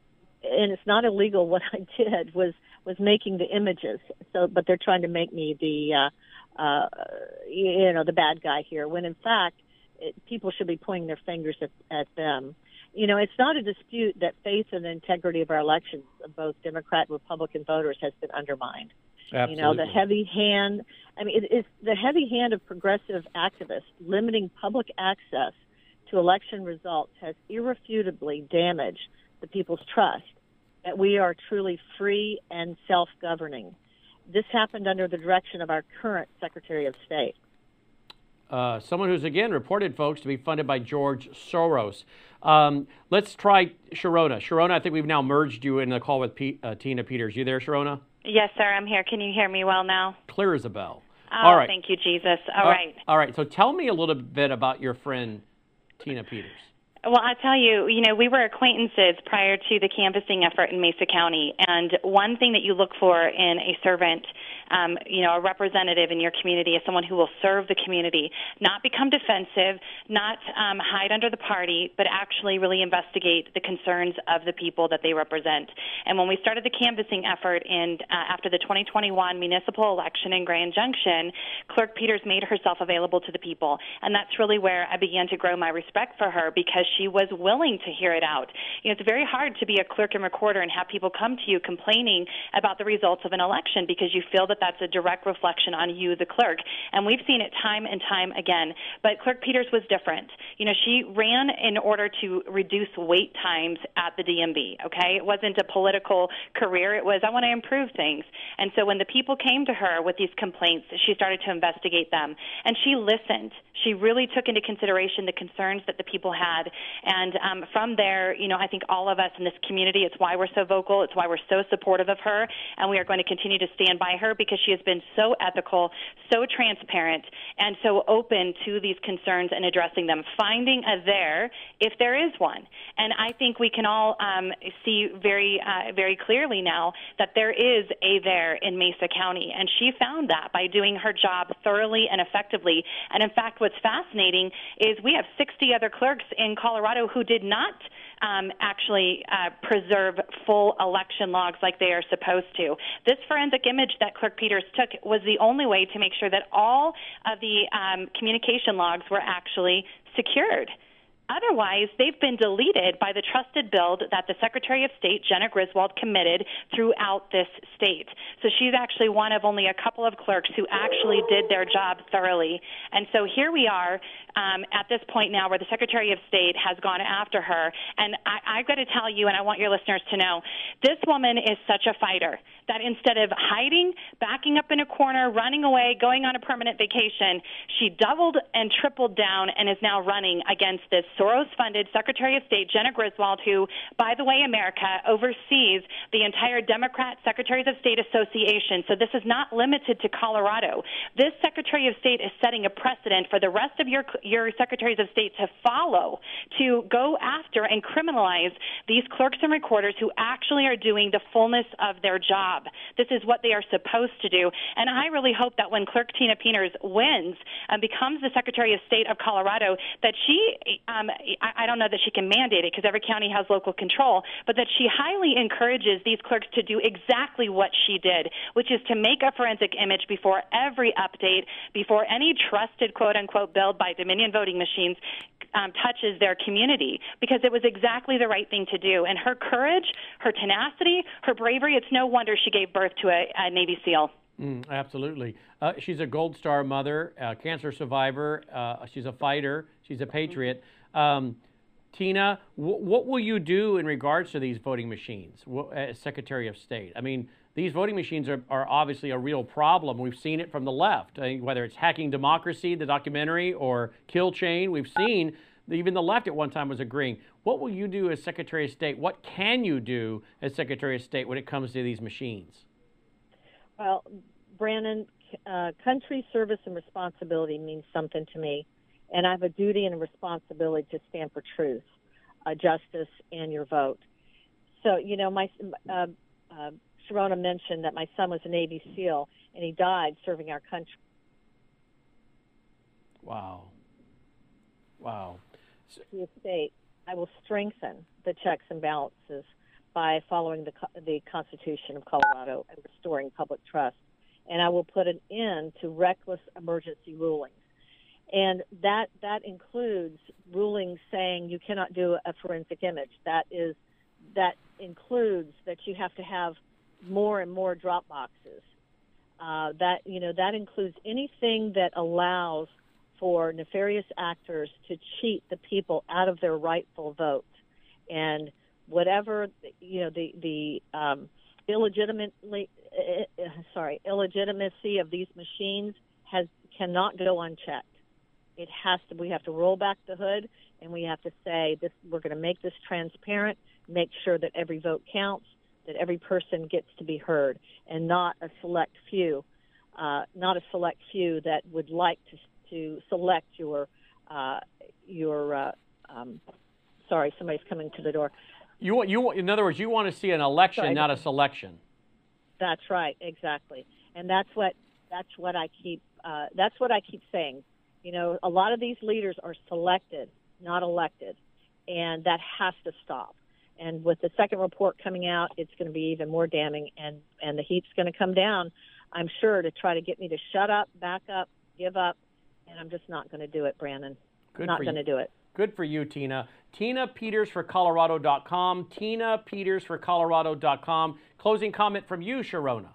and 0.45 0.73
it's 0.73 0.87
not 0.87 1.05
illegal. 1.05 1.49
What 1.55 1.63
I 1.73 1.87
did 1.97 2.35
was 2.35 2.55
was 2.85 2.97
making 2.99 3.39
the 3.39 3.45
images. 3.45 3.99
So, 4.33 4.47
but 4.47 4.67
they're 4.67 4.79
trying 4.83 5.03
to 5.03 5.09
make 5.09 5.33
me 5.33 5.57
the 5.61 6.11
uh, 6.59 6.63
uh, 6.63 6.89
you 7.49 7.93
know 7.93 8.05
the 8.05 8.13
bad 8.13 8.43
guy 8.43 8.63
here. 8.69 8.87
When 8.87 9.05
in 9.05 9.15
fact, 9.15 9.57
it, 9.99 10.15
people 10.27 10.53
should 10.57 10.67
be 10.67 10.77
pointing 10.77 11.07
their 11.07 11.19
fingers 11.27 11.57
at, 11.61 11.71
at 11.91 12.07
them. 12.17 12.55
You 12.95 13.09
know, 13.09 13.17
it's 13.17 13.33
not 13.39 13.57
a 13.57 13.63
dispute 13.63 14.17
that 14.21 14.35
faith 14.45 14.67
and 14.71 14.87
integrity 14.87 15.41
of 15.41 15.51
our 15.51 15.59
elections 15.59 16.05
of 16.25 16.37
both 16.37 16.55
Democrat 16.63 17.09
and 17.09 17.15
Republican 17.15 17.65
voters 17.65 17.99
has 18.01 18.13
been 18.21 18.31
undermined. 18.31 18.93
Absolutely. 19.33 19.57
You 19.57 19.63
know, 19.63 19.75
the 19.75 19.87
heavy 19.87 20.29
hand. 20.33 20.83
I 21.19 21.25
mean, 21.25 21.43
it 21.43 21.55
is 21.55 21.65
the 21.83 21.95
heavy 21.95 22.29
hand 22.29 22.53
of 22.53 22.65
progressive 22.67 23.25
activists 23.35 23.83
limiting 24.01 24.51
public 24.61 24.89
access 24.99 25.53
to 26.11 26.19
election 26.19 26.65
results 26.65 27.13
has 27.21 27.35
irrefutably 27.49 28.47
damaged 28.51 29.09
the 29.41 29.47
people's 29.47 29.81
trust 29.93 30.25
that 30.85 30.99
we 30.99 31.19
are 31.19 31.35
truly 31.49 31.79
free 31.99 32.41
and 32.51 32.77
self 32.87 33.09
governing. 33.21 33.75
This 34.33 34.45
happened 34.53 34.87
under 34.87 35.09
the 35.09 35.19
direction 35.19 35.61
of 35.61 35.71
our 35.71 35.85
current 36.01 36.29
Secretary 36.41 36.87
of 36.87 36.95
State. 37.07 37.35
Uh, 38.51 38.79
someone 38.81 39.09
who's 39.09 39.25
again 39.25 39.51
reported, 39.51 39.97
folks, 39.97 40.21
to 40.21 40.29
be 40.29 40.37
funded 40.37 40.67
by 40.67 40.79
George 40.79 41.29
Soros. 41.31 42.05
Um, 42.43 42.87
let's 43.11 43.35
try 43.35 43.73
Sherronna. 43.93 44.39
Sherronna, 44.39 44.73
I 44.73 44.81
think 44.81 44.93
we've 44.93 45.07
now 45.07 45.23
merged 45.23 45.65
you 45.65 45.79
in 45.79 45.89
the 45.89 45.99
call 45.99 46.21
with 46.21 46.35
P- 46.35 46.59
uh, 46.63 46.75
Tina 46.75 47.03
Peters. 47.05 47.35
You 47.37 47.45
there, 47.45 47.59
Sherronna? 47.59 48.01
Yes, 48.25 48.51
sir. 48.57 48.65
I'm 48.65 48.87
here. 48.87 49.05
Can 49.05 49.21
you 49.21 49.33
hear 49.33 49.49
me 49.49 49.65
well 49.65 49.85
now? 49.85 50.17
Clear 50.29 50.55
as 50.55 50.65
a 50.65 50.71
bell. 50.71 51.03
Oh, 51.31 51.49
all 51.49 51.57
right. 51.57 51.67
Thank 51.67 51.87
you, 51.89 51.97
Jesus. 51.97 52.39
All 52.57 52.67
uh, 52.67 52.71
right. 52.71 52.95
All 53.09 53.19
right. 53.19 53.35
So 53.35 53.45
tell 53.45 53.73
me 53.73 53.89
a 53.89 53.95
little 53.95 54.15
bit 54.15 54.51
about 54.51 54.81
your 54.81 54.95
friend 54.95 55.43
Tina 56.05 56.25
Peters? 56.25 56.51
Well, 57.05 57.21
I 57.21 57.35
tell 57.43 57.57
you, 57.57 57.87
you 57.87 58.01
know, 58.01 58.15
we 58.15 58.29
were 58.29 58.43
acquaintances 58.45 59.21
prior 59.27 59.59
to 59.59 59.79
the 59.79 59.91
canvassing 59.95 60.43
effort 60.45 60.71
in 60.71 60.81
Mesa 60.81 61.05
County, 61.05 61.53
and 61.59 61.99
one 62.03 62.39
thing 62.39 62.53
that 62.53 62.63
you 62.63 62.73
look 62.73 62.93
for 62.99 63.29
in 63.29 63.59
a 63.59 63.77
servant 63.83 64.27
um, 64.71 64.97
you 65.07 65.23
know, 65.23 65.37
a 65.37 65.41
representative 65.41 66.11
in 66.11 66.21
your 66.21 66.33
community 66.41 66.73
is 66.73 66.83
someone 66.85 67.05
who 67.05 67.17
will 67.17 67.29
serve 67.43 67.69
the 67.69 67.77
community, 67.85 68.31
not 68.61 68.83
become 68.83 69.11
defensive, 69.11 69.81
not 70.09 70.39
um, 70.57 70.79
hide 70.79 71.13
under 71.13 71.31
the 71.31 71.37
party, 71.37 71.93
but 71.97 72.07
actually 72.11 72.59
really 72.59 72.83
investigate 72.83 73.53
the 73.55 73.61
concerns 73.61 74.15
of 74.29 74.45
the 74.45 74.53
people 74.53 74.89
that 74.89 75.01
they 75.03 75.13
represent. 75.13 75.71
And 76.07 76.19
when 76.19 76.29
we 76.29 76.39
started 76.41 76.65
the 76.65 76.71
canvassing 76.71 77.25
effort 77.25 77.63
in 77.67 77.99
uh, 78.11 78.33
after 78.33 78.49
the 78.51 78.59
2021 78.59 79.39
municipal 79.39 79.93
election 79.93 80.33
in 80.33 80.45
Grand 80.45 80.75
Junction, 80.75 81.33
Clerk 81.69 81.97
Peters 81.97 82.21
made 82.25 82.45
herself 82.45 82.79
available 82.81 83.21
to 83.21 83.33
the 83.33 83.39
people, 83.39 83.79
and 84.03 84.15
that's 84.15 84.39
really 84.39 84.59
where 84.59 84.87
I 84.91 84.97
began 84.97 85.29
to 85.29 85.37
grow 85.37 85.57
my 85.57 85.69
respect 85.69 86.19
for 86.19 86.31
her 86.31 86.51
because 86.55 86.87
she 86.99 87.09
was 87.09 87.29
willing 87.31 87.79
to 87.85 87.91
hear 87.91 88.15
it 88.15 88.23
out. 88.23 88.51
You 88.83 88.91
know, 88.91 88.97
it's 88.99 89.09
very 89.09 89.25
hard 89.25 89.57
to 89.61 89.67
be 89.67 89.79
a 89.79 89.85
clerk 89.85 90.15
and 90.15 90.23
recorder 90.23 90.61
and 90.61 90.71
have 90.71 90.89
people 90.89 91.11
come 91.11 91.37
to 91.37 91.51
you 91.51 91.61
complaining 91.61 92.27
about 92.57 92.79
the 92.79 92.85
results 92.85 93.23
of 93.25 93.33
an 93.33 93.41
election 93.41 93.85
because 93.87 94.15
you 94.15 94.23
feel 94.33 94.47
that 94.47 94.54
that 94.55 94.73
that's 94.79 94.83
a 94.83 94.89
direct 94.89 95.27
reflection 95.27 95.75
on 95.75 95.95
you, 95.95 96.17
the 96.17 96.27
clerk. 96.27 96.59
And 96.93 97.07
we've 97.07 97.23
seen 97.27 97.41
it 97.41 97.53
time 97.63 97.87
and 97.87 98.01
time 98.09 98.33
again. 98.33 98.75
But 99.03 99.21
Clerk 99.23 99.43
Peters 99.43 99.67
was 99.73 99.83
different. 99.89 100.31
You 100.59 100.67
know, 100.67 100.73
she 100.85 101.03
ran 101.05 101.51
in 101.51 101.79
order 101.79 102.09
to 102.21 102.43
reduce 102.51 102.89
wait 102.97 103.35
times 103.43 103.79
at 103.97 104.15
the 104.17 104.23
DMV, 104.23 104.87
okay? 104.87 105.17
It 105.17 105.25
wasn't 105.25 105.59
a 105.59 105.65
political 105.65 106.29
career. 106.55 106.95
It 106.95 107.05
was, 107.05 107.21
I 107.27 107.31
want 107.31 107.45
to 107.45 107.53
improve 107.53 107.91
things. 107.97 108.25
And 108.59 108.71
so 108.77 108.85
when 108.85 108.99
the 108.99 109.05
people 109.05 109.37
came 109.37 109.67
to 109.67 109.75
her 109.75 110.03
with 110.03 110.17
these 110.17 110.33
complaints, 110.39 110.87
she 111.07 111.15
started 111.15 111.41
to 111.47 111.51
investigate 111.51 112.11
them. 112.11 112.37
And 112.65 112.77
she 112.85 112.95
listened. 112.97 113.53
She 113.83 113.95
really 113.95 114.29
took 114.35 114.47
into 114.47 114.61
consideration 114.61 115.27
the 115.27 115.33
concerns 115.33 115.83
that 115.87 115.99
the 115.99 116.05
people 116.05 116.33
had. 116.33 116.71
And 117.05 117.35
um, 117.43 117.69
from 117.73 117.97
there, 117.97 118.35
you 118.35 118.49
know, 118.49 118.57
I 118.57 118.69
think 118.69 118.83
all 118.89 119.09
of 119.09 119.19
us 119.19 119.31
in 119.39 119.45
this 119.45 119.55
community, 119.67 120.05
it's 120.07 120.15
why 120.19 120.37
we're 120.37 120.53
so 120.55 120.65
vocal. 120.65 121.03
It's 121.03 121.15
why 121.15 121.27
we're 121.27 121.43
so 121.49 121.63
supportive 121.71 122.09
of 122.09 122.19
her. 122.23 122.47
And 122.77 122.89
we 122.91 122.99
are 122.99 123.05
going 123.05 123.19
to 123.19 123.25
continue 123.25 123.59
to 123.59 123.67
stand 123.75 123.99
by 123.99 124.17
her 124.21 124.35
because 124.45 124.61
she 124.65 124.71
has 124.73 124.81
been 124.85 125.01
so 125.17 125.35
ethical, 125.41 125.91
so 126.33 126.45
transparent, 126.45 127.25
and 127.59 127.77
so 127.83 128.05
open 128.09 128.55
to 128.65 128.81
these 128.81 128.97
concerns 129.03 129.51
and 129.55 129.65
addressing 129.65 130.07
them, 130.07 130.23
finding 130.37 130.83
a 130.85 131.05
there 131.05 131.51
if 131.81 131.93
there 131.99 132.15
is 132.27 132.33
one. 132.39 132.67
And 132.99 133.13
I 133.19 133.33
think 133.33 133.59
we 133.59 133.71
can 133.71 133.87
all 133.87 134.17
um, 134.21 134.53
see 134.85 135.09
very, 135.23 135.61
uh, 135.61 135.93
very 135.95 136.17
clearly 136.17 136.63
now 136.63 136.93
that 137.19 137.31
there 137.35 137.53
is 137.53 137.87
a 138.03 138.21
there 138.23 138.55
in 138.55 138.79
Mesa 138.79 139.09
County. 139.09 139.53
And 139.57 139.71
she 139.79 139.91
found 139.99 140.31
that 140.31 140.49
by 140.53 140.67
doing 140.67 140.97
her 140.97 141.13
job 141.13 141.49
thoroughly 141.63 142.07
and 142.11 142.21
effectively. 142.21 142.85
And 143.13 143.23
in 143.23 143.31
fact, 143.31 143.61
what's 143.61 143.75
fascinating 143.83 144.51
is 144.79 144.99
we 145.03 145.15
have 145.15 145.25
60 145.39 145.75
other 145.75 145.91
clerks 145.91 146.25
in 146.37 146.55
Colorado 146.61 147.09
who 147.09 147.25
did 147.25 147.43
not 147.43 147.75
um, 148.25 148.51
actually 148.61 149.23
uh, 149.31 149.51
preserve 149.63 150.15
full 150.47 150.75
election 150.81 151.31
logs 151.31 151.59
like 151.63 151.79
they 151.79 151.93
are 151.93 152.03
supposed 152.09 152.47
to. 152.57 152.75
This 153.07 153.19
forensic 153.29 153.67
image 153.69 153.93
that 154.01 154.15
Clerk 154.15 154.39
Peters 154.39 154.65
took 154.75 154.91
was 155.05 155.21
the 155.25 155.39
only 155.39 155.67
way 155.67 155.87
to 155.93 155.99
make 155.99 156.13
sure 156.19 156.31
that 156.31 156.45
all 156.51 156.95
of 157.31 157.41
the 157.41 157.69
um, 157.77 158.09
communication 158.19 158.77
logs 158.77 159.05
were 159.11 159.21
actually 159.21 159.85
secured. 160.17 160.71
Otherwise, 161.29 161.89
they've 161.99 162.21
been 162.21 162.37
deleted 162.37 162.99
by 163.01 163.13
the 163.13 163.23
trusted 163.33 163.71
build 163.71 164.03
that 164.11 164.25
the 164.29 164.35
Secretary 164.41 164.85
of 164.85 164.91
State, 164.99 165.23
Jena 165.25 165.49
Griswold, 165.49 165.97
committed 165.97 166.45
throughout 166.75 167.33
this 167.33 167.49
state. 167.77 168.09
So 168.43 168.49
she's 168.59 168.75
actually 168.77 169.09
one 169.09 169.33
of 169.33 169.45
only 169.45 169.67
a 169.67 169.75
couple 169.75 170.05
of 170.05 170.17
clerks 170.17 170.51
who 170.57 170.67
actually 170.71 171.23
did 171.31 171.49
their 171.49 171.65
job 171.65 171.99
thoroughly. 172.13 172.61
And 172.93 173.07
so 173.13 173.25
here 173.25 173.53
we 173.53 173.67
are 173.67 174.01
um, 174.37 174.65
at 174.73 174.85
this 174.91 175.01
point 175.09 175.33
now 175.33 175.49
where 175.49 175.59
the 175.59 175.69
Secretary 175.71 176.13
of 176.13 176.19
State 176.29 176.57
has 176.61 176.77
gone 176.81 177.01
after 177.01 177.41
her. 177.41 177.73
And 177.97 178.17
I, 178.27 178.61
I've 178.61 178.67
got 178.67 178.77
to 178.77 178.87
tell 178.87 179.09
you, 179.09 179.29
and 179.29 179.37
I 179.37 179.41
want 179.41 179.61
your 179.61 179.71
listeners 179.71 180.03
to 180.11 180.17
know, 180.17 180.43
this 180.83 180.99
woman 181.07 181.39
is 181.39 181.57
such 181.67 181.87
a 181.87 181.95
fighter 181.99 182.39
that 182.69 182.81
instead 182.81 183.17
of 183.17 183.31
hiding, 183.33 183.93
backing 184.21 184.59
up 184.59 184.67
in 184.71 184.81
a 184.81 184.87
corner, 184.87 185.31
running 185.31 185.65
away, 185.65 185.97
going 186.01 186.25
on 186.25 186.37
a 186.37 186.41
permanent 186.41 186.77
vacation, 186.77 187.41
she 187.79 187.89
doubled 187.91 188.37
and 188.53 188.73
tripled 188.81 189.17
down 189.17 189.49
and 189.57 189.69
is 189.69 189.77
now 189.83 190.01
running 190.01 190.43
against 190.51 190.85
this 190.91 191.05
Soros 191.19 191.47
funded 191.57 191.89
Secretary 191.93 192.37
of 192.37 192.43
State, 192.47 192.71
Jena 192.71 192.93
Griswold, 192.93 193.41
who, 193.45 193.67
by 193.99 194.15
the 194.17 194.25
way, 194.25 194.43
America, 194.45 195.01
oversees 195.09 195.83
the 196.13 196.25
entire 196.25 196.61
Democrat 196.61 197.19
Secretaries 197.25 197.67
of 197.67 197.75
State 197.81 197.99
Association. 197.99 198.85
So 198.89 198.95
this 198.95 199.11
is 199.15 199.23
not 199.25 199.53
limited 199.53 200.01
to 200.01 200.09
Colorado. 200.09 200.83
This 201.17 201.33
Secretary 201.43 201.89
of 201.89 201.95
State 202.01 202.21
is 202.21 202.31
setting 202.43 202.67
a 202.67 202.71
precedent 202.71 203.29
for 203.31 203.41
the 203.41 203.51
rest 203.51 203.81
of 203.81 203.89
your, 203.89 204.05
your 204.23 204.51
Secretaries 204.59 204.99
of 204.99 205.07
State 205.13 205.33
to 205.39 205.47
follow, 205.63 206.21
to 206.59 206.85
go 206.91 207.17
after 207.21 207.65
and 207.65 207.83
criminalize 207.83 208.53
these 208.89 209.05
clerks 209.13 209.39
and 209.43 209.53
recorders 209.53 209.95
who 210.01 210.11
actually 210.17 210.67
are 210.67 210.77
doing 210.77 211.11
the 211.13 211.21
fullness 211.33 211.67
of 211.81 211.97
their 212.03 212.19
job. 212.19 212.65
This 212.97 213.09
is 213.11 213.25
what 213.25 213.41
they 213.43 213.53
are 213.53 213.65
supposed 213.71 214.21
to 214.23 214.29
do. 214.29 214.51
And 214.77 214.91
I 214.91 215.07
really 215.07 215.33
hope 215.33 215.57
that 215.57 215.71
when 215.71 215.87
Clerk 215.87 216.09
Tina 216.19 216.37
Peters 216.37 216.73
wins 216.83 217.37
and 217.69 217.81
becomes 217.81 218.21
the 218.21 218.31
Secretary 218.35 218.75
of 218.75 218.81
State 218.87 219.07
of 219.11 219.19
Colorado, 219.19 219.77
that 220.03 220.15
she 220.27 220.57
um, 220.89 221.04
um, 221.05 221.17
I, 221.41 221.65
I 221.65 221.67
don't 221.67 221.79
know 221.79 221.89
that 221.91 222.01
she 222.05 222.11
can 222.11 222.29
mandate 222.29 222.65
it 222.65 222.73
because 222.73 222.87
every 222.87 223.01
county 223.01 223.31
has 223.35 223.47
local 223.49 223.73
control, 223.73 224.23
but 224.47 224.57
that 224.57 224.67
she 224.79 224.87
highly 224.91 225.35
encourages 225.37 226.01
these 226.05 226.19
clerks 226.25 226.47
to 226.55 226.63
do 226.63 226.81
exactly 226.83 227.49
what 227.49 227.71
she 227.87 227.99
did, 227.99 228.31
which 228.55 228.71
is 228.71 228.81
to 228.89 228.95
make 228.95 229.23
a 229.23 229.33
forensic 229.37 229.73
image 229.81 230.07
before 230.09 230.43
every 230.53 230.93
update, 230.99 231.45
before 231.73 232.05
any 232.11 232.35
trusted 232.51 232.95
quote 232.95 233.17
unquote 233.17 233.55
build 233.55 233.79
by 233.79 233.93
Dominion 233.93 234.33
voting 234.33 234.59
machines 234.59 234.97
um, 235.55 235.73
touches 235.83 236.19
their 236.19 236.37
community 236.45 237.01
because 237.21 237.41
it 237.45 237.53
was 237.53 237.63
exactly 237.65 238.19
the 238.19 238.27
right 238.27 238.49
thing 238.51 238.67
to 238.71 238.79
do. 238.79 239.05
And 239.05 239.19
her 239.19 239.35
courage, 239.35 239.87
her 240.19 240.33
tenacity, 240.33 241.05
her 241.23 241.35
bravery, 241.35 241.75
it's 241.75 241.87
no 241.93 242.07
wonder 242.07 242.35
she 242.43 242.51
gave 242.51 242.73
birth 242.73 242.93
to 243.03 243.09
a, 243.09 243.33
a 243.37 243.51
Navy 243.51 243.79
SEAL. 243.85 244.11
Mm, 244.41 244.69
absolutely. 244.69 245.37
Uh, 245.63 245.73
she's 245.79 246.01
a 246.01 246.07
Gold 246.07 246.37
Star 246.37 246.65
mother, 246.65 247.13
a 247.19 247.37
cancer 247.37 247.71
survivor. 247.71 248.43
Uh, 248.53 248.85
she's 248.93 249.07
a 249.07 249.13
fighter. 249.13 249.67
She's 249.83 250.01
a 250.01 250.07
patriot. 250.07 250.65
Um, 250.95 251.37
Tina, 251.93 252.41
what 252.57 253.07
will 253.07 253.21
you 253.21 253.39
do 253.39 253.77
in 253.77 253.87
regards 253.87 254.33
to 254.33 254.41
these 254.41 254.59
voting 254.59 254.89
machines 254.89 255.45
as 255.73 255.99
Secretary 255.99 256.49
of 256.49 256.57
State? 256.57 256.93
I 256.97 257.01
mean, 257.01 257.29
these 257.55 257.73
voting 257.73 257.95
machines 257.95 258.29
are, 258.29 258.43
are 258.51 258.69
obviously 258.69 259.11
a 259.11 259.19
real 259.19 259.45
problem. 259.45 259.99
We've 259.99 260.19
seen 260.19 260.41
it 260.41 260.51
from 260.51 260.65
the 260.65 260.73
left, 260.73 261.21
I 261.21 261.35
mean, 261.35 261.45
whether 261.45 261.65
it's 261.65 261.77
Hacking 261.77 262.11
Democracy, 262.11 262.75
the 262.75 262.87
documentary, 262.87 263.53
or 263.53 263.93
Kill 264.09 264.33
Chain. 264.33 264.73
We've 264.73 264.91
seen 264.99 265.37
even 265.71 265.95
the 265.95 266.03
left 266.03 266.27
at 266.27 266.35
one 266.35 266.51
time 266.51 266.69
was 266.69 266.81
agreeing. 266.81 267.19
What 267.45 267.61
will 267.61 267.71
you 267.71 267.87
do 267.87 268.11
as 268.11 268.21
Secretary 268.23 268.65
of 268.65 268.73
State? 268.73 268.99
What 268.99 269.23
can 269.23 269.65
you 269.65 269.79
do 269.79 270.25
as 270.43 270.55
Secretary 270.55 270.97
of 270.97 271.03
State 271.03 271.29
when 271.29 271.39
it 271.39 271.47
comes 271.47 271.73
to 271.75 271.83
these 271.83 272.01
machines? 272.01 272.65
Well, 273.79 274.05
Brannon, 274.59 275.07
uh, 275.47 275.73
country 275.83 276.27
service 276.33 276.59
and 276.65 276.75
responsibility 276.75 277.59
means 277.59 277.85
something 277.93 278.27
to 278.33 278.39
me 278.39 278.67
and 279.13 279.27
I 279.27 279.33
have 279.33 279.43
a 279.43 279.49
duty 279.49 279.87
and 279.87 279.95
a 279.95 279.99
responsibility 279.99 280.87
to 280.91 281.01
stand 281.09 281.33
for 281.33 281.43
truth, 281.57 281.83
uh, 282.47 282.55
justice, 282.55 283.09
and 283.33 283.53
your 283.53 283.65
vote. 283.65 284.01
So, 284.83 284.97
you 284.97 285.17
know, 285.17 285.31
my 285.31 285.49
uh, 285.89 286.07
uh, 286.51 286.71
Sherronna 287.09 287.41
mentioned 287.41 287.85
that 287.85 287.95
my 287.95 288.07
son 288.17 288.31
was 288.31 288.41
a 288.45 288.49
Navy 288.49 288.83
SEAL 288.95 289.29
and 289.55 289.65
he 289.65 289.73
died 289.73 290.17
serving 290.25 290.51
our 290.51 290.61
country. 290.61 290.99
Wow. 293.23 293.65
Wow. 294.99 295.37
The 296.13 296.29
state, 296.41 296.73
I 297.07 297.15
will 297.15 297.29
strengthen 297.45 298.05
the 298.25 298.35
checks 298.43 298.65
and 298.71 298.81
balances 298.81 299.45
by 299.93 300.21
following 300.29 300.65
the 300.65 300.73
the 301.07 301.23
Constitution 301.31 301.97
of 301.97 302.05
Colorado 302.05 302.67
and 302.69 302.79
restoring 302.85 303.31
public 303.31 303.61
trust, 303.65 303.97
and 304.51 304.61
I 304.61 304.69
will 304.71 304.83
put 304.83 305.07
an 305.07 305.21
end 305.31 305.73
to 305.81 305.89
reckless 305.89 306.41
emergency 306.57 307.15
rulings 307.15 307.55
and 308.35 308.65
that 308.83 309.07
that 309.23 309.45
includes 309.45 310.19
rulings 310.53 310.99
saying 311.13 311.49
you 311.49 311.61
cannot 311.65 311.95
do 311.95 312.19
a 312.27 312.35
forensic 312.43 312.83
image. 312.83 313.11
That 313.25 313.45
is 313.51 313.77
that 314.35 314.55
includes 314.81 315.53
that 315.67 315.79
you 315.85 315.95
have 315.95 316.13
to 316.17 316.23
have 316.23 316.55
more 317.09 317.41
and 317.41 317.51
more 317.51 317.77
drop 317.77 318.09
boxes. 318.09 318.63
Uh, 319.41 319.73
that 319.79 319.99
you 320.05 320.19
know 320.19 320.33
that 320.37 320.55
includes 320.55 320.97
anything 321.07 321.73
that 321.77 321.91
allows 321.95 322.67
for 323.21 323.53
nefarious 323.53 324.05
actors 324.19 324.69
to 324.89 324.97
cheat 325.21 325.45
the 325.49 325.57
people 325.57 326.03
out 326.11 326.29
of 326.29 326.41
their 326.41 326.57
rightful 326.57 327.13
vote, 327.13 327.45
and 328.11 328.51
whatever 328.89 329.47
you 329.81 330.01
know 330.01 330.11
the 330.11 330.35
the 330.43 330.99
um, 330.99 331.29
illegitimately 331.69 332.69
uh, 332.99 333.45
sorry 333.73 334.01
illegitimacy 334.05 334.99
of 334.99 335.09
these 335.11 335.29
machines 335.37 335.95
has 336.25 336.47
cannot 336.77 337.17
go 337.17 337.41
unchecked 337.41 337.87
it 338.57 338.69
has 338.85 339.01
to 339.09 339.17
we 339.17 339.31
have 339.31 339.43
to 339.43 339.51
roll 339.51 339.77
back 339.77 339.99
the 340.07 340.17
hood 340.17 340.49
and 340.81 340.93
we 340.93 341.03
have 341.03 341.21
to 341.23 341.31
say 341.45 341.77
this 341.81 341.93
we're 342.11 342.21
going 342.21 342.35
to 342.35 342.41
make 342.41 342.61
this 342.63 342.73
transparent 342.87 343.59
make 343.89 344.11
sure 344.25 344.39
that 344.39 344.51
every 344.55 344.79
vote 344.79 345.03
counts 345.13 345.47
that 345.87 345.97
every 345.97 346.19
person 346.19 346.67
gets 346.71 346.87
to 346.99 347.05
be 347.05 347.19
heard 347.19 347.59
and 347.87 348.07
not 348.09 348.37
a 348.41 348.49
select 348.61 348.93
few 349.11 349.45
uh, 349.99 350.23
not 350.35 350.57
a 350.57 350.61
select 350.71 350.99
few 351.13 351.41
that 351.43 351.63
would 351.71 351.91
like 351.91 352.19
to 352.31 352.37
to 352.71 353.01
select 353.09 353.47
your 353.57 353.89
uh, 354.31 354.59
your 355.07 355.55
uh, 355.55 355.73
um, 356.09 356.41
sorry 357.09 357.33
somebody's 357.39 357.61
coming 357.69 357.91
to 357.97 358.03
the 358.03 358.13
door. 358.13 358.33
You 358.81 358.95
want 358.95 359.09
you 359.09 359.21
want, 359.21 359.39
in 359.39 359.49
other 359.49 359.65
words 359.65 359.79
you 359.79 359.89
want 359.89 360.13
to 360.13 360.19
see 360.19 360.31
an 360.31 360.41
election 360.41 360.85
sorry. 360.85 360.95
not 360.95 361.11
a 361.11 361.17
selection. 361.17 361.79
That's 362.59 362.83
right 362.91 363.17
exactly. 363.21 363.87
And 364.15 364.29
that's 364.29 364.49
what 364.55 364.75
that's 365.11 365.29
what 365.37 365.55
I 365.57 365.69
keep 365.83 366.03
uh, 366.25 366.47
that's 366.55 366.79
what 366.79 366.91
I 366.91 367.01
keep 367.01 367.23
saying 367.31 367.63
you 368.05 368.13
know, 368.13 368.39
a 368.43 368.49
lot 368.49 368.73
of 368.73 368.79
these 368.79 368.97
leaders 369.03 369.37
are 369.43 369.55
selected, 369.67 370.29
not 370.61 370.83
elected, 370.83 371.37
and 371.89 372.23
that 372.25 372.39
has 372.59 372.75
to 372.85 372.93
stop. 373.03 373.35
And 373.81 374.05
with 374.05 374.21
the 374.21 374.31
second 374.37 374.61
report 374.61 375.03
coming 375.03 375.27
out, 375.27 375.49
it's 375.57 375.73
going 375.79 375.89
to 375.89 375.93
be 375.93 376.13
even 376.13 376.29
more 376.29 376.47
damning, 376.47 376.91
and 376.97 377.17
and 377.43 377.59
the 377.59 377.63
heat's 377.63 377.89
going 377.97 378.07
to 378.07 378.17
come 378.17 378.35
down. 378.35 378.71
I'm 379.13 379.29
sure 379.41 379.63
to 379.63 379.71
try 379.73 379.95
to 379.95 380.01
get 380.01 380.21
me 380.21 380.29
to 380.29 380.37
shut 380.53 380.71
up, 380.71 380.89
back 381.01 381.23
up, 381.33 381.49
give 381.79 381.97
up, 381.97 382.17
and 382.69 382.79
I'm 382.79 382.91
just 382.91 383.09
not 383.09 383.31
going 383.31 383.41
to 383.41 383.47
do 383.47 383.65
it, 383.65 383.77
Brannon. 383.79 384.17
Good 384.55 384.67
not 384.67 384.83
going 384.83 384.95
to 384.95 385.03
do 385.03 385.17
it. 385.17 385.31
Good 385.57 385.75
for 385.75 385.85
you, 385.85 386.05
Tina. 386.05 386.49
Tina 386.73 387.07
Peters 387.07 387.49
for 387.49 387.63
Colorado.com. 387.63 388.89
Tina 388.91 389.43
Peters 389.45 389.85
for 389.85 389.99
Colorado.com. 389.99 391.19
Closing 391.39 391.73
comment 391.73 392.07
from 392.07 392.23
you, 392.23 392.39
Sherronna. 392.39 392.89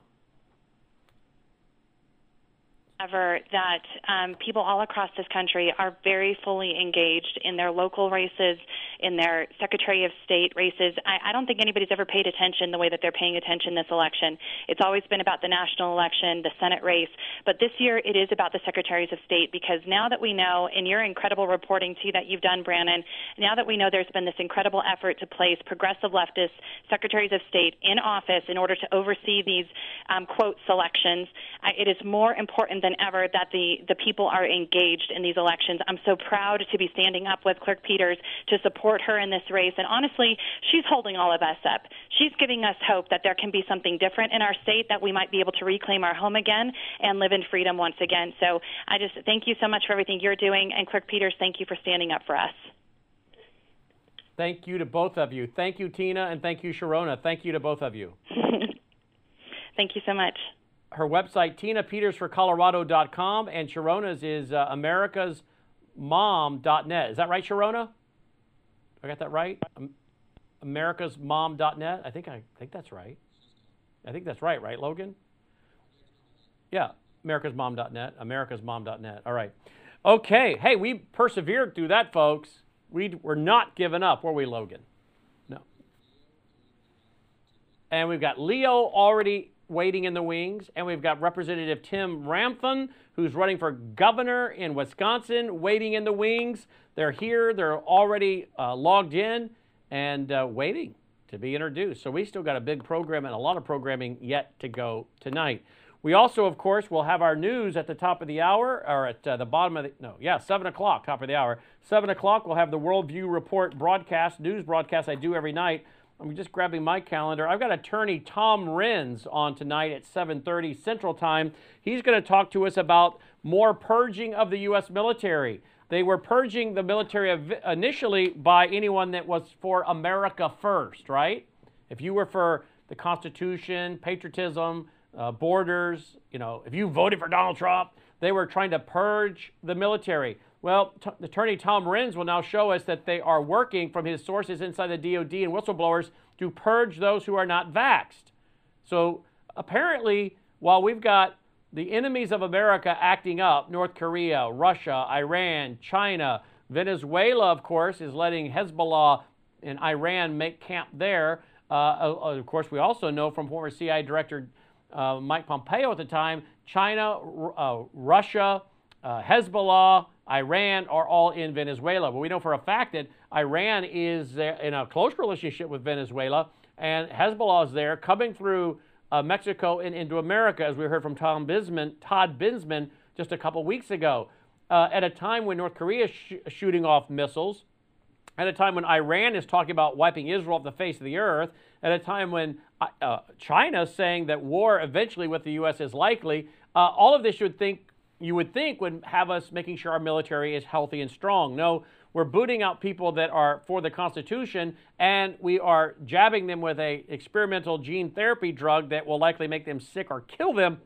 Ever 2.99 3.39
that 3.51 3.83
um, 4.07 4.35
people 4.43 4.61
all 4.61 4.81
across 4.81 5.09
this 5.15 5.25
country 5.31 5.73
are 5.77 5.95
very 6.03 6.37
fully 6.43 6.73
engaged 6.79 7.39
in 7.43 7.55
their 7.55 7.71
local 7.71 8.09
races, 8.09 8.57
in 8.99 9.15
their 9.15 9.47
Secretary 9.59 10.03
of 10.03 10.11
State 10.25 10.51
races. 10.55 10.93
I, 11.05 11.29
I 11.29 11.31
don't 11.31 11.45
think 11.45 11.61
anybody's 11.61 11.87
ever 11.91 12.05
paid 12.05 12.27
attention 12.27 12.71
the 12.71 12.77
way 12.77 12.89
that 12.89 12.99
they're 13.01 13.13
paying 13.13 13.37
attention 13.37 13.73
this 13.75 13.85
election. 13.89 14.37
It's 14.67 14.81
always 14.83 15.03
been 15.09 15.21
about 15.21 15.41
the 15.41 15.47
national 15.47 15.93
election, 15.93 16.41
the 16.43 16.51
Senate 16.59 16.83
race, 16.83 17.09
but 17.45 17.55
this 17.59 17.71
year 17.79 17.99
it 18.03 18.17
is 18.17 18.27
about 18.31 18.51
the 18.51 18.59
Secretaries 18.65 19.09
of 19.11 19.19
State 19.25 19.51
because 19.51 19.79
now 19.87 20.09
that 20.09 20.19
we 20.19 20.33
know, 20.33 20.67
in 20.75 20.85
your 20.85 21.03
incredible 21.03 21.47
reporting 21.47 21.95
too 22.03 22.11
that 22.11 22.27
you've 22.27 22.41
done, 22.41 22.63
Brannon, 22.63 23.03
now 23.37 23.55
that 23.55 23.65
we 23.65 23.77
know 23.77 23.87
there's 23.91 24.11
been 24.13 24.25
this 24.25 24.39
incredible 24.39 24.83
effort 24.83 25.19
to 25.19 25.27
place 25.27 25.57
progressive 25.65 26.11
leftist 26.11 26.51
Secretaries 26.89 27.31
of 27.31 27.39
State 27.47 27.75
in 27.81 27.97
office 27.99 28.43
in 28.49 28.57
order 28.57 28.75
to 28.75 28.93
oversee 28.93 29.41
these 29.45 29.65
um, 30.09 30.25
quote 30.25 30.57
selections, 30.67 31.27
it 31.77 31.87
is 31.87 31.97
more 32.03 32.33
important 32.33 32.81
than 32.81 32.88
ever 32.99 33.27
that 33.31 33.47
the, 33.51 33.85
the 33.87 33.95
people 33.95 34.27
are 34.27 34.45
engaged 34.45 35.11
in 35.15 35.21
these 35.21 35.37
elections. 35.37 35.79
I'm 35.87 35.99
so 36.05 36.15
proud 36.15 36.63
to 36.71 36.77
be 36.77 36.89
standing 36.93 37.27
up 37.27 37.39
with 37.45 37.59
Clerk 37.59 37.83
Peters 37.83 38.17
to 38.49 38.57
support 38.63 39.01
her 39.01 39.19
in 39.19 39.29
this 39.29 39.43
race. 39.51 39.73
And 39.77 39.85
honestly, 39.87 40.37
she's 40.71 40.83
holding 40.87 41.15
all 41.15 41.33
of 41.33 41.41
us 41.41 41.57
up. 41.65 41.83
She's 42.17 42.31
giving 42.39 42.63
us 42.63 42.75
hope 42.87 43.09
that 43.09 43.21
there 43.23 43.35
can 43.35 43.51
be 43.51 43.63
something 43.67 43.97
different 43.97 44.33
in 44.33 44.41
our 44.41 44.55
state, 44.63 44.87
that 44.89 45.01
we 45.01 45.11
might 45.11 45.31
be 45.31 45.39
able 45.39 45.51
to 45.53 45.65
reclaim 45.65 46.03
our 46.03 46.13
home 46.13 46.35
again 46.35 46.71
and 46.99 47.19
live 47.19 47.31
in 47.31 47.43
freedom 47.49 47.77
once 47.77 47.95
again. 48.01 48.33
So 48.39 48.59
I 48.87 48.97
just 48.97 49.13
thank 49.25 49.43
you 49.45 49.55
so 49.61 49.67
much 49.67 49.83
for 49.87 49.93
everything 49.93 50.19
you're 50.21 50.35
doing. 50.35 50.71
And 50.75 50.87
Clerk 50.87 51.07
Peters, 51.07 51.35
thank 51.39 51.59
you 51.59 51.65
for 51.67 51.77
standing 51.81 52.11
up 52.11 52.21
for 52.25 52.35
us. 52.35 52.53
Thank 54.37 54.67
you 54.67 54.77
to 54.77 54.85
both 54.85 55.17
of 55.17 55.33
you. 55.33 55.49
Thank 55.53 55.79
you, 55.79 55.89
Tina, 55.89 56.27
and 56.27 56.41
thank 56.41 56.63
you, 56.63 56.73
Sherronna. 56.73 57.21
Thank 57.21 57.43
you 57.43 57.51
to 57.51 57.59
both 57.59 57.81
of 57.81 57.93
you. 57.93 58.13
thank 59.75 59.95
you 59.95 60.01
so 60.05 60.13
much 60.13 60.37
her 60.93 61.07
website, 61.07 61.57
tinapetersforcolorado.com, 61.57 63.47
and 63.47 63.69
Sherronna's 63.69 64.23
is 64.23 64.51
uh, 64.51 64.67
americasmom.net. 64.71 67.11
Is 67.11 67.17
that 67.17 67.29
right, 67.29 67.45
Sherronna? 67.45 67.89
I 69.03 69.07
got 69.07 69.19
that 69.19 69.31
right? 69.31 69.61
Um, 69.77 69.91
americasmom.net? 70.65 72.01
I 72.03 72.11
think 72.11 72.27
I 72.27 72.41
think 72.57 72.71
that's 72.71 72.91
right. 72.91 73.17
I 74.05 74.11
think 74.11 74.25
that's 74.25 74.41
right, 74.41 74.61
right, 74.61 74.79
Logan? 74.79 75.15
Yeah, 76.71 76.89
americasmom.net, 77.25 78.19
americasmom.net. 78.19 79.21
All 79.25 79.33
right. 79.33 79.51
Okay. 80.05 80.57
Hey, 80.59 80.75
we 80.75 80.95
persevered 80.95 81.75
through 81.75 81.89
that, 81.89 82.13
folks. 82.13 82.49
We 82.89 83.15
were 83.21 83.35
not 83.35 83.75
giving 83.75 84.01
up, 84.01 84.23
were 84.23 84.33
we, 84.33 84.45
Logan? 84.45 84.81
No. 85.47 85.59
And 87.91 88.09
we've 88.09 88.21
got 88.21 88.39
Leo 88.39 88.71
already 88.71 89.51
waiting 89.69 90.05
in 90.05 90.13
the 90.13 90.21
wings. 90.21 90.69
And 90.75 90.85
we've 90.85 91.01
got 91.01 91.21
Representative 91.21 91.81
Tim 91.81 92.23
Ramthun, 92.23 92.89
who's 93.15 93.33
running 93.33 93.57
for 93.57 93.71
governor 93.71 94.49
in 94.49 94.73
Wisconsin, 94.73 95.61
waiting 95.61 95.93
in 95.93 96.03
the 96.03 96.13
wings. 96.13 96.67
They're 96.95 97.11
here, 97.11 97.53
they're 97.53 97.77
already 97.77 98.47
uh, 98.57 98.75
logged 98.75 99.13
in 99.13 99.51
and 99.91 100.31
uh, 100.31 100.47
waiting 100.49 100.95
to 101.29 101.37
be 101.37 101.55
introduced. 101.55 102.01
So 102.01 102.11
we 102.11 102.25
still 102.25 102.43
got 102.43 102.55
a 102.55 102.61
big 102.61 102.83
program 102.83 103.25
and 103.25 103.33
a 103.33 103.37
lot 103.37 103.57
of 103.57 103.63
programming 103.63 104.17
yet 104.21 104.57
to 104.59 104.67
go 104.67 105.07
tonight. 105.19 105.63
We 106.01 106.13
also, 106.13 106.45
of 106.45 106.57
course, 106.57 106.89
will 106.89 107.03
have 107.03 107.21
our 107.21 107.35
news 107.35 107.75
at 107.75 107.85
the 107.85 107.93
top 107.93 108.21
of 108.21 108.29
the 108.29 108.39
hour, 108.39 108.85
or 108.87 109.07
at 109.07 109.27
uh, 109.27 109.35
the 109.35 109.45
bottom 109.45 109.75
of 109.75 109.83
the, 109.83 109.91
no, 109.99 110.15
yeah, 110.19 110.37
7 110.37 110.65
o'clock, 110.65 111.05
top 111.05 111.21
of 111.21 111.27
the 111.27 111.35
hour. 111.35 111.59
7 111.83 112.09
o'clock, 112.09 112.47
we'll 112.47 112.55
have 112.55 112.71
the 112.71 112.79
Worldview 112.79 113.31
Report 113.31 113.77
broadcast, 113.77 114.39
news 114.39 114.63
broadcast 114.63 115.09
I 115.09 115.15
do 115.15 115.35
every 115.35 115.51
night 115.51 115.85
I'm 116.21 116.35
just 116.35 116.51
grabbing 116.51 116.83
my 116.83 116.99
calendar. 116.99 117.47
I've 117.47 117.61
got 117.61 117.71
attorney 117.71 118.19
Tom 118.19 118.65
Renz 118.65 119.25
on 119.31 119.55
tonight 119.55 119.93
at 119.93 120.03
7:30 120.03 120.73
Central 120.73 121.13
Time. 121.13 121.53
He's 121.81 122.01
going 122.01 122.21
to 122.21 122.27
talk 122.27 122.51
to 122.51 122.67
us 122.67 122.75
about 122.75 123.19
more 123.41 123.73
purging 123.73 124.33
of 124.33 124.49
the 124.49 124.57
U.S. 124.59 124.89
military. 124.89 125.61
They 125.87 126.03
were 126.03 126.17
purging 126.17 126.73
the 126.73 126.83
military 126.83 127.31
initially 127.65 128.29
by 128.29 128.67
anyone 128.67 129.11
that 129.11 129.25
was 129.25 129.43
for 129.61 129.83
America 129.87 130.51
first, 130.61 131.07
right? 131.07 131.45
If 131.89 132.01
you 132.01 132.13
were 132.13 132.25
for 132.25 132.65
the 132.89 132.95
Constitution, 132.95 133.97
patriotism, 133.97 134.89
uh, 135.17 135.31
borders, 135.31 136.17
you 136.31 136.39
know, 136.39 136.63
if 136.65 136.73
you 136.73 136.89
voted 136.89 137.19
for 137.19 137.29
Donald 137.29 137.55
Trump, 137.55 137.91
they 138.19 138.33
were 138.33 138.45
trying 138.45 138.71
to 138.71 138.79
purge 138.79 139.53
the 139.63 139.73
military. 139.73 140.37
Well, 140.61 140.93
t- 140.99 141.09
Attorney 141.21 141.55
Tom 141.55 141.85
Renz 141.85 142.15
will 142.15 142.25
now 142.25 142.41
show 142.41 142.71
us 142.71 142.83
that 142.83 143.05
they 143.05 143.21
are 143.21 143.41
working 143.41 143.89
from 143.89 144.05
his 144.05 144.23
sources 144.23 144.61
inside 144.61 144.87
the 144.87 144.97
DOD 144.97 145.33
and 145.33 145.53
whistleblowers 145.53 146.09
to 146.37 146.49
purge 146.49 146.99
those 146.99 147.25
who 147.25 147.35
are 147.35 147.45
not 147.45 147.73
vaxxed. 147.73 148.31
So 148.83 149.23
apparently, 149.55 150.35
while 150.59 150.81
we've 150.81 151.01
got 151.01 151.35
the 151.71 151.91
enemies 151.91 152.31
of 152.31 152.41
America 152.41 152.97
acting 152.99 153.39
up 153.39 153.69
North 153.69 153.95
Korea, 153.95 154.49
Russia, 154.49 155.05
Iran, 155.09 155.77
China, 155.81 156.41
Venezuela, 156.69 157.51
of 157.51 157.63
course, 157.63 158.01
is 158.01 158.13
letting 158.13 158.51
Hezbollah 158.51 159.23
and 159.63 159.79
Iran 159.79 160.37
make 160.37 160.59
camp 160.59 160.89
there. 160.93 161.41
Uh, 161.69 161.73
uh 161.73 162.37
of 162.37 162.45
course, 162.45 162.71
we 162.71 162.79
also 162.79 163.09
know 163.09 163.29
from 163.31 163.47
former 163.47 163.69
CIA 163.69 164.01
Director 164.03 164.47
uh, 164.91 165.19
Mike 165.21 165.45
Pompeo 165.45 165.91
at 165.91 165.97
the 165.97 166.05
time 166.05 166.41
China, 166.65 167.19
uh, 167.57 167.83
Russia, 167.93 168.61
uh, 169.03 169.21
Hezbollah, 169.21 170.07
Iran 170.29 170.87
are 170.87 171.07
all 171.07 171.31
in 171.31 171.53
Venezuela. 171.53 172.11
But 172.11 172.19
we 172.19 172.29
know 172.29 172.39
for 172.39 172.53
a 172.53 172.59
fact 172.59 172.93
that 172.93 173.07
Iran 173.35 173.83
is 173.83 174.37
in 174.37 174.73
a 174.73 174.85
close 174.85 175.13
relationship 175.17 175.69
with 175.69 175.83
Venezuela, 175.83 176.49
and 176.77 177.09
Hezbollah 177.09 177.65
is 177.65 177.73
there 177.73 177.97
coming 177.97 178.33
through 178.33 178.79
uh, 179.11 179.23
Mexico 179.23 179.79
and 179.79 179.95
into 179.95 180.19
America, 180.19 180.65
as 180.65 180.75
we 180.77 180.85
heard 180.85 181.01
from 181.01 181.15
Tom 181.15 181.47
Bisman, 181.47 181.93
Todd 181.99 182.39
Bensman 182.39 182.89
just 183.17 183.31
a 183.31 183.37
couple 183.37 183.63
weeks 183.63 183.91
ago. 183.91 184.29
Uh, 184.69 184.87
at 184.93 185.03
a 185.03 185.09
time 185.09 185.45
when 185.45 185.57
North 185.57 185.73
Korea 185.73 186.05
is 186.05 186.11
sh- 186.11 186.33
shooting 186.47 186.85
off 186.85 187.09
missiles, 187.09 187.63
at 188.37 188.47
a 188.47 188.53
time 188.53 188.75
when 188.75 188.85
Iran 188.85 189.35
is 189.35 189.45
talking 189.45 189.71
about 189.71 189.97
wiping 189.97 190.27
Israel 190.27 190.57
off 190.57 190.63
the 190.63 190.71
face 190.71 190.97
of 190.97 191.03
the 191.03 191.17
earth, 191.17 191.49
at 191.81 191.91
a 191.91 191.99
time 191.99 192.29
when 192.29 192.59
uh, 192.79 192.87
uh 193.01 193.19
China 193.39 193.83
is 193.83 193.93
saying 193.93 194.27
that 194.27 194.41
war 194.41 194.79
eventually 194.79 195.27
with 195.27 195.43
the 195.43 195.53
U.S. 195.53 195.81
is 195.81 195.93
likely, 195.93 196.47
uh, 196.75 196.79
all 196.79 197.15
of 197.15 197.23
this 197.23 197.35
should 197.35 197.57
think 197.57 197.87
you 198.19 198.35
would 198.35 198.53
think 198.53 198.81
would 198.81 199.01
have 199.05 199.29
us 199.29 199.51
making 199.51 199.77
sure 199.77 199.91
our 199.91 199.99
military 199.99 200.55
is 200.55 200.63
healthy 200.65 201.01
and 201.01 201.09
strong. 201.09 201.55
No, 201.55 201.85
we're 202.13 202.25
booting 202.25 202.61
out 202.61 202.81
people 202.81 203.11
that 203.13 203.29
are 203.29 203.61
for 203.65 203.81
the 203.81 203.89
Constitution, 203.89 204.75
and 204.99 205.35
we 205.39 205.59
are 205.59 205.95
jabbing 206.05 206.47
them 206.47 206.59
with 206.59 206.79
a 206.79 207.05
experimental 207.07 207.77
gene 207.77 208.09
therapy 208.11 208.51
drug 208.51 208.89
that 208.89 209.05
will 209.05 209.19
likely 209.19 209.47
make 209.47 209.65
them 209.65 209.79
sick 209.79 210.07
or 210.09 210.21
kill 210.21 210.53
them. 210.53 210.79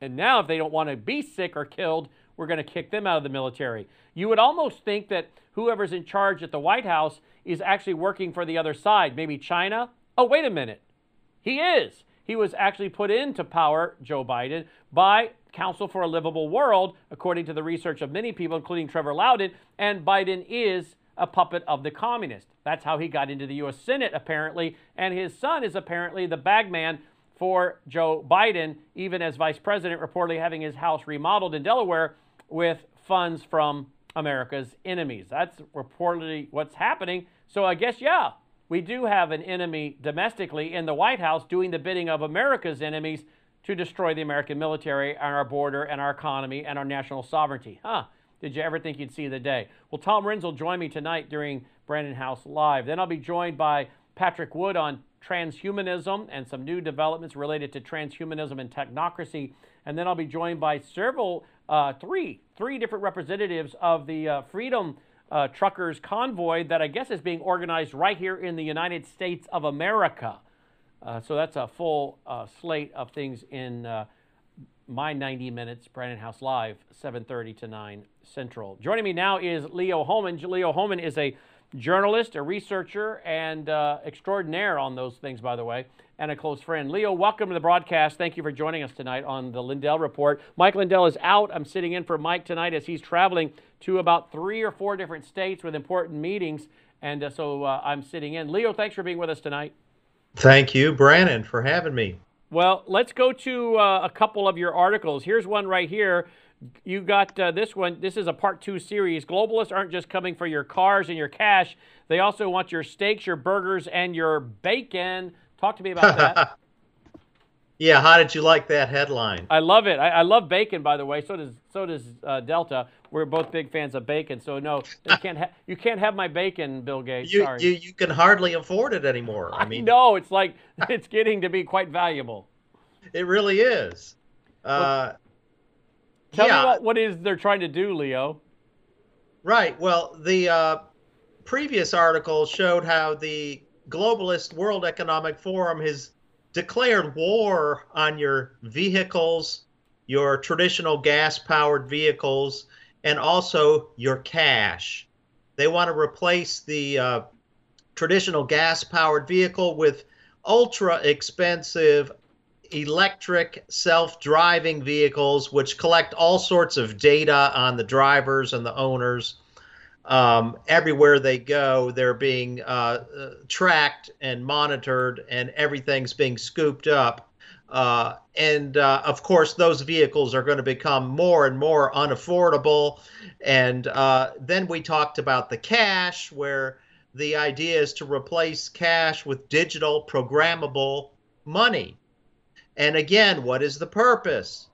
And 0.00 0.16
now, 0.16 0.40
if 0.40 0.48
they 0.48 0.58
don't 0.58 0.72
want 0.72 0.90
to 0.90 0.96
be 0.96 1.22
sick 1.22 1.56
or 1.56 1.64
killed, 1.64 2.08
we're 2.36 2.48
going 2.48 2.58
to 2.58 2.64
kick 2.64 2.90
them 2.90 3.06
out 3.06 3.18
of 3.18 3.22
the 3.22 3.28
military. 3.28 3.88
You 4.14 4.28
would 4.28 4.38
almost 4.40 4.84
think 4.84 5.08
that 5.08 5.28
whoever's 5.52 5.92
in 5.92 6.04
charge 6.04 6.42
at 6.42 6.50
the 6.50 6.58
White 6.58 6.84
House 6.84 7.20
is 7.44 7.60
actually 7.60 7.94
working 7.94 8.32
for 8.32 8.44
the 8.44 8.58
other 8.58 8.74
side, 8.74 9.16
maybe 9.16 9.38
China. 9.38 9.90
Oh, 10.18 10.24
wait 10.24 10.44
a 10.44 10.50
minute. 10.50 10.82
He 11.40 11.58
is. 11.58 12.04
He 12.24 12.36
was 12.36 12.54
actually 12.58 12.88
put 12.88 13.10
into 13.10 13.44
power, 13.44 13.96
Joe 14.02 14.24
Biden, 14.24 14.66
by 14.92 15.30
Council 15.52 15.86
for 15.86 16.02
a 16.02 16.08
Livable 16.08 16.48
World, 16.48 16.96
according 17.10 17.46
to 17.46 17.52
the 17.52 17.62
research 17.62 18.02
of 18.02 18.10
many 18.10 18.32
people, 18.32 18.56
including 18.56 18.88
Trevor 18.88 19.14
Loudon, 19.14 19.52
and 19.78 20.04
Biden 20.04 20.44
is 20.48 20.96
a 21.16 21.26
puppet 21.26 21.62
of 21.68 21.82
the 21.82 21.90
communist. 21.90 22.48
That's 22.64 22.84
how 22.84 22.98
he 22.98 23.08
got 23.08 23.30
into 23.30 23.46
the 23.46 23.54
U.S. 23.56 23.76
Senate, 23.76 24.12
apparently, 24.14 24.76
and 24.96 25.12
his 25.14 25.36
son 25.38 25.62
is 25.62 25.74
apparently 25.74 26.26
the 26.26 26.36
bagman 26.36 26.98
for 27.36 27.80
Joe 27.88 28.24
Biden, 28.28 28.76
even 28.94 29.20
as 29.20 29.36
vice 29.36 29.58
president, 29.58 30.00
reportedly 30.00 30.38
having 30.38 30.62
his 30.62 30.76
house 30.76 31.02
remodeled 31.06 31.54
in 31.54 31.62
Delaware 31.62 32.14
with 32.48 32.78
funds 33.06 33.42
from 33.42 33.88
America's 34.14 34.76
enemies. 34.84 35.26
That's 35.28 35.60
reportedly 35.74 36.48
what's 36.50 36.74
happening. 36.74 37.26
So 37.48 37.64
I 37.64 37.74
guess, 37.74 38.00
yeah, 38.00 38.32
we 38.68 38.80
do 38.80 39.04
have 39.04 39.32
an 39.32 39.42
enemy 39.42 39.98
domestically 40.00 40.72
in 40.72 40.86
the 40.86 40.94
White 40.94 41.20
House 41.20 41.44
doing 41.44 41.70
the 41.70 41.78
bidding 41.78 42.08
of 42.08 42.22
America's 42.22 42.80
enemies 42.80 43.24
to 43.64 43.74
destroy 43.74 44.14
the 44.14 44.22
American 44.22 44.58
military 44.58 45.12
and 45.12 45.34
our 45.34 45.44
border 45.44 45.84
and 45.84 46.00
our 46.00 46.10
economy 46.10 46.64
and 46.64 46.78
our 46.78 46.84
national 46.84 47.22
sovereignty. 47.22 47.80
Huh. 47.82 48.04
Did 48.40 48.56
you 48.56 48.62
ever 48.62 48.80
think 48.80 48.98
you'd 48.98 49.14
see 49.14 49.28
the 49.28 49.38
day? 49.38 49.68
Well, 49.90 50.00
Tom 50.00 50.24
Renz 50.24 50.42
will 50.42 50.52
join 50.52 50.80
me 50.80 50.88
tonight 50.88 51.30
during 51.30 51.64
Brannon 51.86 52.14
Howse 52.14 52.44
Live. 52.44 52.86
Then 52.86 52.98
I'll 52.98 53.06
be 53.06 53.18
joined 53.18 53.56
by 53.56 53.86
Patrick 54.16 54.54
Wood 54.54 54.76
on 54.76 55.04
transhumanism 55.24 56.26
and 56.30 56.48
some 56.48 56.64
new 56.64 56.80
developments 56.80 57.36
related 57.36 57.72
to 57.74 57.80
transhumanism 57.80 58.60
and 58.60 58.68
technocracy. 58.68 59.52
And 59.86 59.96
then 59.96 60.08
I'll 60.08 60.16
be 60.16 60.26
joined 60.26 60.58
by 60.58 60.80
several, 60.80 61.44
uh, 61.68 61.92
three, 61.94 62.40
three 62.56 62.78
different 62.78 63.04
representatives 63.04 63.76
of 63.80 64.06
the 64.08 64.28
uh, 64.28 64.42
Freedom 64.42 64.96
uh, 65.30 65.48
Truckers 65.48 66.00
Convoy 66.00 66.66
that 66.66 66.82
I 66.82 66.88
guess 66.88 67.10
is 67.10 67.20
being 67.20 67.40
organized 67.40 67.94
right 67.94 68.18
here 68.18 68.36
in 68.36 68.56
the 68.56 68.64
United 68.64 69.06
States 69.06 69.46
of 69.52 69.64
America. 69.64 70.38
Uh, 71.04 71.20
so 71.20 71.34
that's 71.34 71.56
a 71.56 71.66
full 71.66 72.18
uh, 72.26 72.46
slate 72.60 72.92
of 72.94 73.10
things 73.10 73.44
in 73.50 73.84
uh, 73.84 74.04
my 74.86 75.12
90 75.12 75.50
minutes, 75.50 75.88
Brannon 75.88 76.18
Howse 76.18 76.42
Live, 76.42 76.76
7:30 77.02 77.56
to 77.58 77.68
9 77.68 78.04
Central. 78.22 78.78
Joining 78.80 79.02
me 79.02 79.12
now 79.12 79.38
is 79.38 79.64
Leo 79.70 80.04
Hohmann. 80.04 80.38
Leo 80.38 80.72
Hohmann 80.72 81.00
is 81.00 81.18
a 81.18 81.36
journalist, 81.76 82.36
a 82.36 82.42
researcher, 82.42 83.20
and 83.24 83.68
uh, 83.68 83.98
extraordinaire 84.04 84.78
on 84.78 84.94
those 84.94 85.16
things, 85.16 85.40
by 85.40 85.56
the 85.56 85.64
way. 85.64 85.86
and 86.18 86.30
a 86.30 86.36
close 86.36 86.60
friend. 86.60 86.88
Leo, 86.90 87.10
welcome 87.12 87.48
to 87.48 87.54
the 87.54 87.60
broadcast. 87.60 88.16
Thank 88.16 88.36
you 88.36 88.44
for 88.44 88.52
joining 88.52 88.84
us 88.84 88.92
tonight 88.92 89.24
on 89.24 89.50
the 89.50 89.62
Lindell 89.62 89.98
Report. 89.98 90.40
Mike 90.56 90.76
Lindell 90.76 91.06
is 91.06 91.16
out. 91.20 91.50
I'm 91.52 91.64
sitting 91.64 91.94
in 91.94 92.04
for 92.04 92.16
Mike 92.16 92.44
tonight 92.44 92.74
as 92.74 92.86
he's 92.86 93.00
traveling 93.00 93.52
to 93.80 93.98
about 93.98 94.30
three 94.30 94.62
or 94.62 94.70
four 94.70 94.96
different 94.96 95.24
states 95.24 95.64
with 95.64 95.74
important 95.74 96.20
meetings. 96.20 96.68
And 97.00 97.24
uh, 97.24 97.30
so 97.30 97.64
I'm 97.64 98.02
sitting 98.04 98.34
in. 98.34 98.52
Leo, 98.52 98.72
thanks 98.72 98.94
for 98.94 99.02
being 99.02 99.18
with 99.18 99.30
us 99.30 99.40
tonight. 99.40 99.72
Thank 100.36 100.74
you, 100.74 100.92
Brannon, 100.92 101.44
for 101.44 101.62
having 101.62 101.94
me. 101.94 102.18
Well, 102.50 102.84
let's 102.86 103.12
go 103.12 103.32
to 103.32 103.78
uh, 103.78 104.00
a 104.04 104.10
couple 104.10 104.46
of 104.46 104.58
your 104.58 104.74
articles. 104.74 105.24
Here's 105.24 105.46
one 105.46 105.66
right 105.66 105.88
here. 105.88 106.28
You 106.84 107.00
got 107.00 107.38
uh, 107.38 107.50
this 107.50 107.74
one. 107.74 108.00
This 108.00 108.16
is 108.16 108.26
a 108.26 108.32
part 108.32 108.60
two 108.60 108.78
series. 108.78 109.24
Globalists 109.24 109.72
aren't 109.72 109.90
just 109.90 110.08
coming 110.08 110.34
for 110.34 110.46
your 110.46 110.62
cars 110.62 111.08
and 111.08 111.18
your 111.18 111.28
cash, 111.28 111.76
they 112.08 112.18
also 112.20 112.46
want 112.50 112.70
your 112.70 112.82
steaks, 112.82 113.26
your 113.26 113.36
burgers, 113.36 113.86
and 113.86 114.14
your 114.14 114.38
bacon. 114.40 115.32
Talk 115.58 115.78
to 115.78 115.82
me 115.82 115.92
about 115.92 116.18
that. 116.18 116.58
yeah, 117.82 118.00
how 118.00 118.16
did 118.16 118.32
you 118.32 118.42
like 118.42 118.68
that 118.68 118.90
headline? 118.90 119.44
I 119.50 119.58
love 119.58 119.88
it. 119.88 119.98
I, 119.98 120.10
I 120.10 120.22
love 120.22 120.48
bacon, 120.48 120.84
by 120.84 120.96
the 120.96 121.04
way. 121.04 121.20
So 121.20 121.34
does 121.34 121.52
so 121.72 121.84
does 121.84 122.04
uh, 122.22 122.38
Delta. 122.38 122.86
We're 123.10 123.24
both 123.24 123.50
big 123.50 123.72
fans 123.72 123.96
of 123.96 124.06
bacon. 124.06 124.40
So 124.40 124.60
no, 124.60 124.82
you 125.04 125.16
can't 125.16 125.36
ha- 125.36 125.50
you 125.66 125.76
can't 125.76 125.98
have 125.98 126.14
my 126.14 126.28
bacon, 126.28 126.82
Bill 126.82 127.02
Gates. 127.02 127.32
You, 127.32 127.42
Sorry. 127.42 127.60
you 127.60 127.70
you 127.70 127.92
can 127.92 128.08
hardly 128.08 128.52
afford 128.52 128.94
it 128.94 129.04
anymore. 129.04 129.50
I 129.52 129.64
mean, 129.64 129.84
no, 129.84 130.14
it's 130.14 130.30
like 130.30 130.54
it's 130.88 131.08
getting 131.08 131.40
to 131.40 131.48
be 131.48 131.64
quite 131.64 131.88
valuable. 131.88 132.46
It 133.12 133.26
really 133.26 133.58
is. 133.58 134.14
Uh, 134.64 135.14
Tell 136.30 136.46
yeah. 136.46 136.60
me 136.60 136.66
what, 136.66 136.82
what 136.84 136.98
is 136.98 137.18
they're 137.18 137.34
trying 137.34 137.60
to 137.60 137.68
do, 137.68 137.94
Leo. 137.94 138.40
Right. 139.42 139.78
Well, 139.80 140.16
the 140.20 140.48
uh, 140.48 140.78
previous 141.44 141.94
article 141.94 142.46
showed 142.46 142.84
how 142.84 143.16
the 143.16 143.60
globalist 143.88 144.54
World 144.54 144.84
Economic 144.84 145.36
Forum 145.36 145.80
has 145.80 146.12
declared 146.52 147.14
war 147.14 147.86
on 147.94 148.18
your 148.18 148.56
vehicles, 148.62 149.62
your 150.06 150.38
traditional 150.38 150.98
gas 150.98 151.38
powered 151.38 151.88
vehicles, 151.88 152.66
and 153.04 153.18
also 153.18 153.90
your 153.96 154.16
cash. 154.16 155.08
They 155.56 155.68
want 155.68 155.88
to 155.88 155.98
replace 155.98 156.60
the 156.60 156.98
uh, 156.98 157.20
traditional 157.94 158.44
gas 158.44 158.84
powered 158.84 159.26
vehicle 159.26 159.76
with 159.76 160.04
ultra 160.44 160.96
expensive 160.96 162.12
electric 162.70 163.64
self 163.68 164.20
driving 164.20 164.82
vehicles, 164.82 165.52
which 165.52 165.78
collect 165.78 166.14
all 166.14 166.38
sorts 166.38 166.76
of 166.76 166.98
data 166.98 167.52
on 167.54 167.76
the 167.76 167.84
drivers 167.84 168.52
and 168.52 168.64
the 168.64 168.74
owners 168.76 169.36
um, 170.04 170.58
everywhere 170.66 171.18
they 171.18 171.38
go, 171.38 171.90
they're 171.90 172.14
being 172.14 172.60
uh, 172.62 173.04
tracked 173.48 174.10
and 174.20 174.44
monitored, 174.44 175.24
and 175.28 175.50
everything's 175.50 176.12
being 176.12 176.38
scooped 176.38 176.86
up. 176.86 177.28
Uh, 177.68 178.16
and 178.36 178.76
uh, 178.76 179.02
of 179.04 179.22
course, 179.22 179.54
those 179.54 179.80
vehicles 179.80 180.34
are 180.34 180.42
going 180.42 180.58
to 180.58 180.62
become 180.62 181.08
more 181.08 181.46
and 181.46 181.58
more 181.58 181.92
unaffordable. 181.92 183.00
And 183.40 183.86
uh, 183.86 184.32
then 184.40 184.66
we 184.66 184.82
talked 184.82 185.18
about 185.18 185.48
the 185.48 185.56
cash, 185.56 186.30
where 186.30 186.78
the 187.14 187.36
idea 187.36 187.80
is 187.80 187.94
to 187.94 188.04
replace 188.04 188.68
cash 188.68 189.24
with 189.24 189.48
digital 189.48 190.06
programmable 190.06 191.10
money. 191.44 191.96
And 192.76 192.96
again, 192.96 193.42
what 193.42 193.62
is 193.62 193.78
the 193.78 193.86
purpose? 193.86 194.68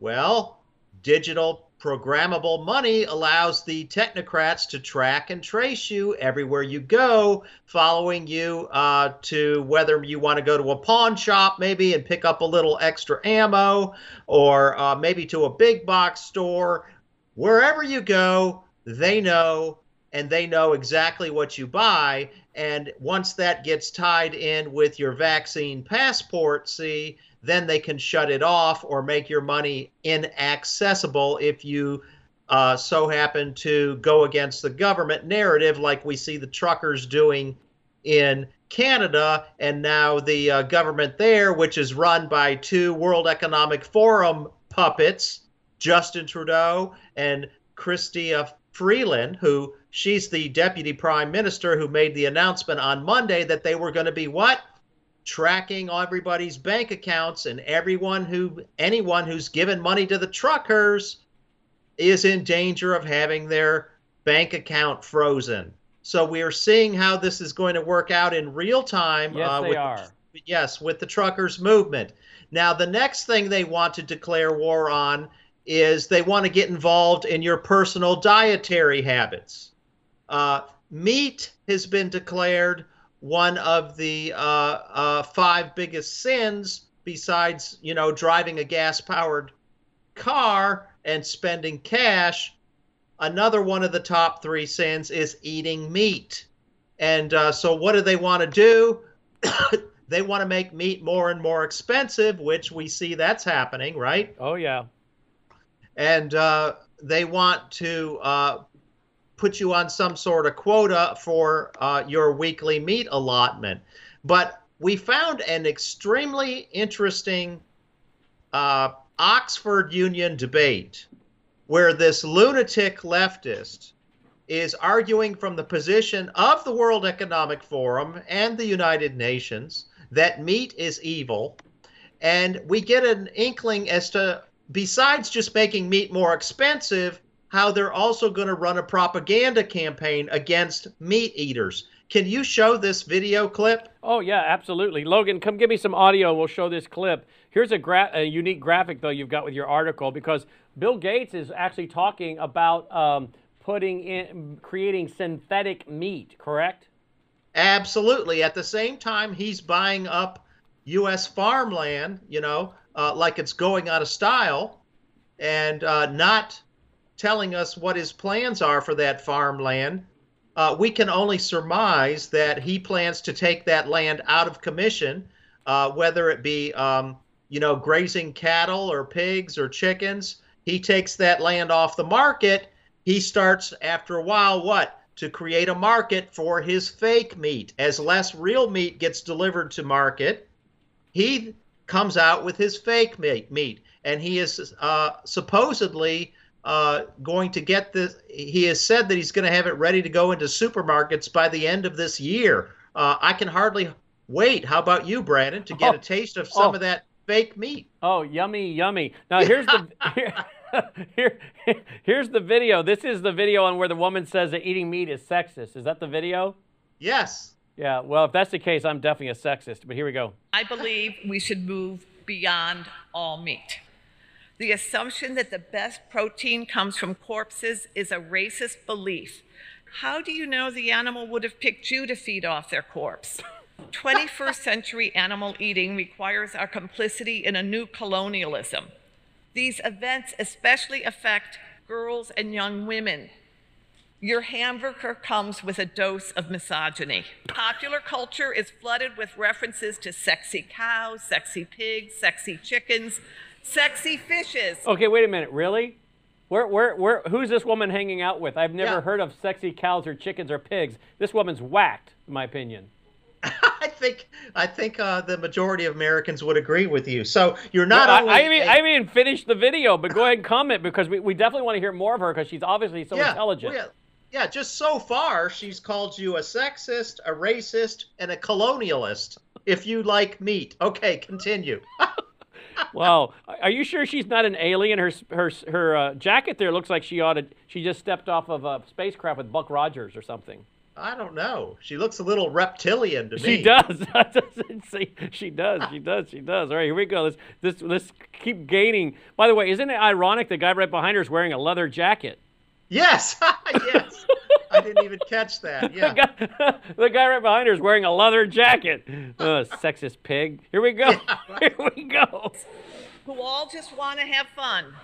Well, 0.00 0.60
digital 1.02 1.67
Programmable 1.80 2.64
money 2.64 3.04
allows 3.04 3.62
the 3.62 3.86
technocrats 3.86 4.68
to 4.70 4.80
track 4.80 5.30
and 5.30 5.40
trace 5.40 5.90
you 5.92 6.16
everywhere 6.16 6.62
you 6.62 6.80
go, 6.80 7.44
following 7.66 8.26
you 8.26 8.66
uh, 8.72 9.12
to 9.22 9.62
whether 9.62 10.02
you 10.02 10.18
want 10.18 10.38
to 10.38 10.44
go 10.44 10.58
to 10.58 10.72
a 10.72 10.76
pawn 10.76 11.14
shop 11.14 11.60
maybe 11.60 11.94
and 11.94 12.04
pick 12.04 12.24
up 12.24 12.40
a 12.40 12.44
little 12.44 12.78
extra 12.80 13.24
ammo, 13.24 13.94
or 14.26 14.76
uh, 14.76 14.96
maybe 14.96 15.24
to 15.26 15.44
a 15.44 15.50
big 15.50 15.86
box 15.86 16.20
store. 16.22 16.90
Wherever 17.36 17.84
you 17.84 18.00
go, 18.00 18.64
they 18.84 19.20
know 19.20 19.78
and 20.12 20.28
they 20.28 20.48
know 20.48 20.72
exactly 20.72 21.30
what 21.30 21.58
you 21.58 21.66
buy. 21.66 22.30
And 22.56 22.92
once 22.98 23.34
that 23.34 23.62
gets 23.62 23.92
tied 23.92 24.34
in 24.34 24.72
with 24.72 24.98
your 24.98 25.12
vaccine 25.12 25.84
passport, 25.84 26.68
see, 26.68 27.18
then 27.42 27.66
they 27.66 27.78
can 27.78 27.98
shut 27.98 28.30
it 28.30 28.42
off 28.42 28.84
or 28.84 29.02
make 29.02 29.28
your 29.28 29.40
money 29.40 29.92
inaccessible 30.04 31.38
if 31.40 31.64
you 31.64 32.02
uh, 32.48 32.76
so 32.76 33.08
happen 33.08 33.52
to 33.54 33.96
go 33.96 34.24
against 34.24 34.62
the 34.62 34.70
government 34.70 35.24
narrative, 35.26 35.78
like 35.78 36.04
we 36.04 36.16
see 36.16 36.36
the 36.36 36.46
truckers 36.46 37.06
doing 37.06 37.56
in 38.04 38.46
Canada, 38.68 39.46
and 39.58 39.82
now 39.82 40.18
the 40.18 40.50
uh, 40.50 40.62
government 40.62 41.18
there, 41.18 41.52
which 41.52 41.78
is 41.78 41.94
run 41.94 42.28
by 42.28 42.54
two 42.54 42.94
World 42.94 43.26
Economic 43.26 43.84
Forum 43.84 44.48
puppets, 44.68 45.40
Justin 45.78 46.26
Trudeau 46.26 46.94
and 47.16 47.48
Chrystia 47.76 48.52
Freeland, 48.72 49.36
who 49.40 49.74
she's 49.90 50.28
the 50.28 50.48
deputy 50.48 50.92
prime 50.92 51.30
minister 51.30 51.78
who 51.78 51.88
made 51.88 52.14
the 52.14 52.26
announcement 52.26 52.80
on 52.80 53.04
Monday 53.04 53.44
that 53.44 53.64
they 53.64 53.74
were 53.74 53.92
going 53.92 54.06
to 54.06 54.12
be 54.12 54.28
what? 54.28 54.60
Tracking 55.28 55.90
everybody's 55.90 56.56
bank 56.56 56.90
accounts 56.90 57.44
and 57.44 57.60
everyone 57.60 58.24
who 58.24 58.62
anyone 58.78 59.26
who's 59.26 59.50
given 59.50 59.78
money 59.78 60.06
to 60.06 60.16
the 60.16 60.26
truckers 60.26 61.18
is 61.98 62.24
in 62.24 62.42
danger 62.42 62.94
of 62.94 63.04
having 63.04 63.46
their 63.46 63.90
bank 64.24 64.54
account 64.54 65.04
frozen. 65.04 65.70
So 66.00 66.24
we 66.24 66.40
are 66.40 66.50
seeing 66.50 66.94
how 66.94 67.18
this 67.18 67.42
is 67.42 67.52
going 67.52 67.74
to 67.74 67.82
work 67.82 68.10
out 68.10 68.32
in 68.32 68.54
real 68.54 68.82
time. 68.82 69.36
Yes, 69.36 69.50
uh, 69.50 69.60
they 69.60 69.68
with 69.68 69.76
are. 69.76 70.08
The, 70.32 70.42
yes, 70.46 70.80
with 70.80 70.98
the 70.98 71.04
truckers 71.04 71.60
movement. 71.60 72.14
Now, 72.50 72.72
the 72.72 72.86
next 72.86 73.26
thing 73.26 73.50
they 73.50 73.64
want 73.64 73.92
to 73.94 74.02
declare 74.02 74.56
war 74.56 74.88
on 74.88 75.28
is 75.66 76.06
they 76.06 76.22
want 76.22 76.46
to 76.46 76.50
get 76.50 76.70
involved 76.70 77.26
in 77.26 77.42
your 77.42 77.58
personal 77.58 78.16
dietary 78.16 79.02
habits. 79.02 79.72
Uh, 80.30 80.62
meat 80.90 81.52
has 81.68 81.86
been 81.86 82.08
declared 82.08 82.86
one 83.20 83.58
of 83.58 83.96
the 83.96 84.32
uh, 84.34 84.38
uh, 84.40 85.22
five 85.22 85.74
biggest 85.74 86.20
sins 86.22 86.86
besides 87.04 87.78
you 87.82 87.94
know 87.94 88.12
driving 88.12 88.58
a 88.58 88.64
gas 88.64 89.00
powered 89.00 89.50
car 90.14 90.88
and 91.04 91.24
spending 91.24 91.78
cash 91.78 92.54
another 93.20 93.62
one 93.62 93.82
of 93.82 93.92
the 93.92 94.00
top 94.00 94.42
three 94.42 94.66
sins 94.66 95.10
is 95.10 95.36
eating 95.42 95.90
meat. 95.92 96.46
And 96.98 97.32
uh, 97.32 97.52
so 97.52 97.74
what 97.74 97.92
do 97.92 98.00
they 98.00 98.16
want 98.16 98.42
to 98.42 98.46
do? 98.46 99.00
They 100.08 100.22
want 100.22 100.40
to 100.40 100.46
make 100.46 100.72
meat 100.72 101.02
more 101.02 101.30
and 101.30 101.38
more 101.38 101.64
expensive 101.64 102.40
which 102.40 102.72
we 102.72 102.88
see 102.88 103.14
that's 103.14 103.44
happening 103.44 103.94
right? 103.94 104.34
Oh 104.40 104.54
yeah. 104.54 104.84
and 105.96 106.32
uh, 106.34 106.76
they 107.02 107.26
want 107.26 107.70
to 107.72 108.18
uh, 108.22 108.62
put 109.38 109.60
you 109.60 109.72
on 109.72 109.88
some 109.88 110.16
sort 110.16 110.46
of 110.46 110.56
quota 110.56 111.16
for 111.22 111.72
uh, 111.80 112.04
your 112.06 112.32
weekly 112.32 112.78
meat 112.78 113.08
allotment. 113.10 113.80
But 114.24 114.60
we 114.80 114.96
found 114.96 115.40
an 115.42 115.64
extremely 115.64 116.68
interesting 116.72 117.60
uh, 118.52 118.90
Oxford 119.18 119.92
Union 119.92 120.36
debate 120.36 121.06
where 121.66 121.92
this 121.92 122.24
lunatic 122.24 123.00
leftist 123.00 123.92
is 124.48 124.74
arguing 124.74 125.34
from 125.34 125.54
the 125.54 125.64
position 125.64 126.30
of 126.34 126.64
the 126.64 126.72
World 126.72 127.04
Economic 127.04 127.62
Forum 127.62 128.20
and 128.28 128.56
the 128.56 128.66
United 128.66 129.16
Nations 129.16 129.86
that 130.10 130.42
meat 130.42 130.74
is 130.78 131.02
evil. 131.02 131.58
And 132.20 132.60
we 132.66 132.80
get 132.80 133.04
an 133.04 133.28
inkling 133.34 133.90
as 133.90 134.10
to, 134.10 134.42
besides 134.72 135.28
just 135.28 135.54
making 135.54 135.88
meat 135.88 136.12
more 136.12 136.32
expensive, 136.32 137.20
how 137.48 137.70
they're 137.72 137.92
also 137.92 138.30
going 138.30 138.48
to 138.48 138.54
run 138.54 138.78
a 138.78 138.82
propaganda 138.82 139.64
campaign 139.64 140.28
against 140.30 140.88
meat 141.00 141.32
eaters. 141.34 141.88
Can 142.08 142.26
you 142.26 142.42
show 142.42 142.76
this 142.76 143.02
video 143.02 143.48
clip? 143.48 143.88
Oh 144.02 144.20
yeah, 144.20 144.42
absolutely. 144.46 145.04
Logan, 145.04 145.40
come 145.40 145.58
give 145.58 145.68
me 145.68 145.76
some 145.76 145.94
audio. 145.94 146.34
We'll 146.34 146.46
show 146.46 146.68
this 146.68 146.86
clip. 146.86 147.26
Here's 147.50 147.72
a, 147.72 147.78
gra- 147.78 148.10
a 148.14 148.24
unique 148.24 148.60
graphic 148.60 149.00
though 149.00 149.10
you've 149.10 149.28
got 149.28 149.44
with 149.44 149.54
your 149.54 149.66
article 149.66 150.10
because 150.10 150.46
Bill 150.78 150.96
Gates 150.96 151.34
is 151.34 151.50
actually 151.54 151.88
talking 151.88 152.38
about 152.38 152.90
um, 152.94 153.28
putting 153.60 154.04
in 154.04 154.58
creating 154.62 155.08
synthetic 155.08 155.88
meat. 155.90 156.36
Correct? 156.38 156.88
Absolutely. 157.54 158.42
At 158.42 158.54
the 158.54 158.64
same 158.64 158.96
time, 158.96 159.34
he's 159.34 159.60
buying 159.60 160.06
up 160.06 160.46
U.S. 160.84 161.26
farmland, 161.26 162.20
you 162.28 162.40
know, 162.40 162.72
uh, 162.94 163.14
like 163.14 163.38
it's 163.38 163.52
going 163.52 163.88
out 163.88 164.00
of 164.00 164.08
style, 164.08 164.80
and 165.38 165.84
uh, 165.84 166.10
not 166.10 166.62
telling 167.18 167.54
us 167.54 167.76
what 167.76 167.96
his 167.96 168.12
plans 168.12 168.62
are 168.62 168.80
for 168.80 168.94
that 168.94 169.20
farmland. 169.20 170.06
Uh, 170.56 170.74
we 170.78 170.90
can 170.90 171.10
only 171.10 171.36
surmise 171.36 172.28
that 172.28 172.62
he 172.62 172.78
plans 172.78 173.20
to 173.20 173.32
take 173.32 173.64
that 173.64 173.88
land 173.88 174.22
out 174.26 174.46
of 174.46 174.60
commission, 174.60 175.28
uh, 175.66 175.90
whether 175.90 176.30
it 176.30 176.42
be, 176.42 176.72
um, 176.74 177.16
you 177.48 177.60
know, 177.60 177.76
grazing 177.76 178.32
cattle 178.32 178.90
or 178.90 179.04
pigs 179.04 179.58
or 179.58 179.68
chickens. 179.68 180.36
He 180.64 180.80
takes 180.80 181.16
that 181.16 181.40
land 181.40 181.70
off 181.70 181.96
the 181.96 182.04
market. 182.04 182.72
He 183.04 183.20
starts, 183.20 183.74
after 183.82 184.16
a 184.16 184.22
while, 184.22 184.62
what? 184.62 185.00
To 185.16 185.28
create 185.28 185.68
a 185.68 185.74
market 185.74 186.32
for 186.32 186.62
his 186.62 186.88
fake 186.88 187.36
meat. 187.36 187.72
As 187.78 187.98
less 187.98 188.34
real 188.34 188.70
meat 188.70 188.98
gets 188.98 189.20
delivered 189.20 189.70
to 189.72 189.82
market, 189.82 190.48
he 191.12 191.54
comes 191.86 192.16
out 192.16 192.44
with 192.44 192.56
his 192.56 192.76
fake 192.76 193.18
meat, 193.18 193.50
meat 193.50 193.80
and 194.04 194.22
he 194.22 194.38
is 194.38 194.74
uh, 194.80 195.10
supposedly 195.24 196.32
uh, 196.68 197.04
going 197.22 197.50
to 197.52 197.60
get 197.62 197.92
this. 197.94 198.16
He 198.28 198.64
has 198.64 198.78
said 198.84 199.08
that 199.08 199.14
he's 199.16 199.32
going 199.32 199.46
to 199.46 199.50
have 199.50 199.66
it 199.66 199.72
ready 199.78 200.02
to 200.02 200.08
go 200.10 200.32
into 200.32 200.44
supermarkets 200.44 201.32
by 201.32 201.48
the 201.48 201.66
end 201.66 201.86
of 201.86 201.96
this 201.96 202.20
year. 202.20 202.70
Uh, 202.94 203.16
I 203.20 203.32
can 203.32 203.48
hardly 203.48 203.90
wait. 204.28 204.64
How 204.66 204.78
about 204.78 205.06
you, 205.06 205.22
Brannon, 205.22 205.64
to 205.64 205.74
get 205.74 205.94
Oh. 205.94 205.96
a 205.96 205.98
taste 205.98 206.36
of 206.36 206.46
some 206.46 206.72
Oh. 206.72 206.74
of 206.74 206.80
that 206.80 207.04
fake 207.26 207.56
meat? 207.56 207.88
Oh, 208.02 208.20
yummy, 208.22 208.70
yummy. 208.72 209.14
Now 209.30 209.42
here's 209.42 209.64
the 209.66 209.88
here, 210.14 210.34
here 211.16 211.40
here's 212.02 212.28
the 212.28 212.40
video. 212.40 212.82
This 212.82 213.02
is 213.02 213.22
the 213.22 213.32
video 213.32 213.64
on 213.64 213.78
where 213.78 213.88
the 213.88 213.96
woman 213.96 214.26
says 214.26 214.50
that 214.50 214.66
eating 214.68 214.90
meat 214.90 215.08
is 215.08 215.22
sexist. 215.22 215.74
Is 215.74 215.84
that 215.84 216.00
the 216.00 216.06
video? 216.06 216.54
Yes. 216.98 217.54
Yeah. 217.78 218.00
Well, 218.00 218.26
if 218.26 218.32
that's 218.32 218.50
the 218.50 218.58
case, 218.58 218.84
I'm 218.84 219.00
definitely 219.00 219.28
a 219.28 219.34
sexist. 219.34 219.86
But 219.86 219.96
here 219.96 220.04
we 220.04 220.12
go. 220.12 220.34
I 220.52 220.64
believe 220.64 221.14
we 221.26 221.38
should 221.38 221.66
move 221.66 222.04
beyond 222.26 222.84
all 223.14 223.38
meat. 223.42 223.78
The 224.58 224.72
assumption 224.72 225.36
that 225.36 225.50
the 225.50 225.58
best 225.60 226.00
protein 226.10 226.66
comes 226.66 226.96
from 226.96 227.14
corpses 227.14 227.86
is 227.94 228.10
a 228.10 228.16
racist 228.16 228.86
belief. 228.86 229.42
How 230.00 230.20
do 230.20 230.32
you 230.32 230.46
know 230.46 230.70
the 230.70 230.90
animal 230.90 231.28
would 231.28 231.44
have 231.44 231.60
picked 231.60 231.90
you 231.92 232.06
to 232.06 232.16
feed 232.16 232.44
off 232.44 232.70
their 232.70 232.82
corpse? 232.82 233.40
21st 233.92 234.56
century 234.56 235.14
animal 235.14 235.54
eating 235.60 235.94
requires 235.94 236.54
our 236.56 236.66
complicity 236.66 237.44
in 237.44 237.54
a 237.54 237.62
new 237.62 237.86
colonialism. 237.86 238.86
These 239.54 239.80
events 239.84 240.34
especially 240.38 241.04
affect 241.04 241.58
girls 241.86 242.30
and 242.36 242.52
young 242.52 242.86
women. 242.86 243.30
Your 244.20 244.40
hamburger 244.40 245.14
comes 245.14 245.62
with 245.62 245.78
a 245.78 245.86
dose 245.86 246.32
of 246.32 246.50
misogyny. 246.50 247.24
Popular 247.46 248.00
culture 248.00 248.52
is 248.52 248.68
flooded 248.68 249.16
with 249.16 249.36
references 249.38 249.96
to 249.98 250.12
sexy 250.12 250.66
cows, 250.68 251.22
sexy 251.22 251.64
pigs, 251.64 252.14
sexy 252.14 252.58
chickens, 252.62 253.20
sexy 253.62 254.16
fishes. 254.16 254.76
Okay, 254.86 255.08
wait 255.08 255.24
a 255.24 255.28
minute. 255.28 255.50
Really? 255.50 255.98
Where, 256.48 256.66
where, 256.66 256.96
where? 256.96 257.22
Who's 257.28 257.50
this 257.50 257.64
woman 257.64 257.90
hanging 257.90 258.22
out 258.22 258.40
with? 258.40 258.56
I've 258.56 258.72
never 258.74 258.92
Yeah. 258.96 259.00
heard 259.02 259.20
of 259.20 259.32
sexy 259.42 259.70
cows 259.72 260.06
or 260.06 260.14
chickens 260.14 260.50
or 260.50 260.58
pigs. 260.58 260.96
This 261.18 261.34
woman's 261.34 261.60
whacked, 261.60 262.14
in 262.26 262.32
my 262.34 262.44
opinion. 262.44 262.88
I 263.42 263.88
think 263.88 264.28
I 264.56 264.66
think 264.66 264.98
uh, 264.98 265.20
the 265.20 265.36
majority 265.38 265.84
of 265.84 265.94
Americans 265.94 266.42
would 266.42 266.56
agree 266.56 266.86
with 266.86 267.06
you. 267.06 267.24
So 267.24 267.56
you're 267.70 267.86
not 267.86 268.08
I, 268.08 268.20
only 268.22 268.32
I, 268.32 268.40
haven't, 268.40 268.86
a- 268.88 269.10
I 269.10 269.12
finished 269.12 269.46
the 269.46 269.54
video, 269.54 269.96
but 269.96 270.12
go 270.14 270.24
ahead 270.24 270.38
and 270.38 270.44
comment 270.44 270.82
because 270.82 271.08
we, 271.08 271.20
we 271.20 271.34
definitely 271.34 271.62
want 271.66 271.76
to 271.76 271.80
hear 271.80 271.92
more 271.92 272.14
of 272.14 272.20
her 272.20 272.32
because 272.32 272.48
she's 272.48 272.62
obviously 272.62 273.04
so 273.04 273.16
yeah, 273.16 273.30
intelligent. 273.30 273.74
well, 273.74 273.88
yeah, 274.32 274.40
yeah. 274.40 274.46
Just 274.48 274.76
so 274.76 274.98
far, 274.98 275.50
she's 275.50 275.78
called 275.78 276.18
you 276.18 276.36
a 276.36 276.40
sexist, 276.40 277.20
a 277.26 277.32
racist, 277.32 278.06
and 278.18 278.30
a 278.32 278.36
colonialist. 278.36 279.38
If 279.66 279.86
you 279.86 280.02
like 280.02 280.40
meat, 280.40 280.74
okay, 280.80 281.18
continue. 281.18 281.80
Wow. 282.94 283.34
Are 283.62 283.70
you 283.70 283.84
sure 283.84 284.06
she's 284.06 284.26
not 284.26 284.44
an 284.44 284.56
alien? 284.56 284.98
Her 284.98 285.12
her 285.30 285.50
her 285.70 285.96
uh, 285.96 286.14
jacket 286.14 286.58
there 286.58 286.72
looks 286.72 286.90
like 286.90 287.02
she 287.02 287.20
ought 287.20 287.34
to. 287.34 287.46
She 287.66 287.82
just 287.82 288.00
stepped 288.00 288.28
off 288.28 288.48
of 288.48 288.64
a 288.64 288.82
spacecraft 288.88 289.38
with 289.38 289.52
Buck 289.52 289.70
Rogers 289.70 290.16
or 290.16 290.22
something. 290.22 290.64
I 291.00 291.14
don't 291.14 291.34
know. 291.34 291.76
She 291.80 291.96
looks 291.96 292.18
a 292.18 292.24
little 292.24 292.50
reptilian 292.50 293.30
to 293.30 293.36
me. 293.36 293.42
She 293.42 293.62
does. 293.62 294.02
See, 294.90 295.14
she 295.30 295.50
does. 295.50 295.82
She 295.90 295.98
does. 296.00 296.28
She 296.28 296.40
does. 296.40 296.70
All 296.70 296.76
right, 296.76 296.84
here 296.84 296.94
we 296.94 297.06
go. 297.06 297.22
Let's 297.22 297.36
let's 297.62 297.82
let's 297.82 298.12
keep 298.32 298.66
gaining. 298.66 299.14
By 299.36 299.46
the 299.46 299.54
way, 299.54 299.70
isn't 299.70 299.88
it 299.88 299.94
ironic 299.94 300.48
the 300.48 300.56
guy 300.56 300.72
right 300.72 300.90
behind 300.90 301.14
her 301.16 301.22
is 301.22 301.30
wearing 301.30 301.52
a 301.52 301.58
leather 301.58 301.88
jacket? 301.88 302.40
Yes, 302.88 303.36
yes. 303.94 304.26
I 304.70 304.80
didn't 304.80 305.04
even 305.04 305.18
catch 305.28 305.60
that. 305.62 305.92
The 305.92 305.98
Yeah. 305.98 306.14
guy, 306.14 306.78
the 306.96 307.10
guy 307.10 307.26
right 307.28 307.42
behind 307.42 307.68
her 307.68 307.74
is 307.74 307.80
wearing 307.80 308.04
a 308.04 308.14
leather 308.14 308.46
jacket. 308.46 309.06
Uh, 309.38 309.62
sexist 309.64 310.16
pig. 310.24 310.60
Here 310.72 310.80
we 310.80 310.92
go. 310.92 311.12
Here 311.60 311.74
we 311.94 312.04
go. 312.04 312.52
who 313.24 313.40
all 313.40 313.68
just 313.68 313.96
want 313.96 314.18
to 314.18 314.26
have 314.26 314.48
fun. 314.56 314.94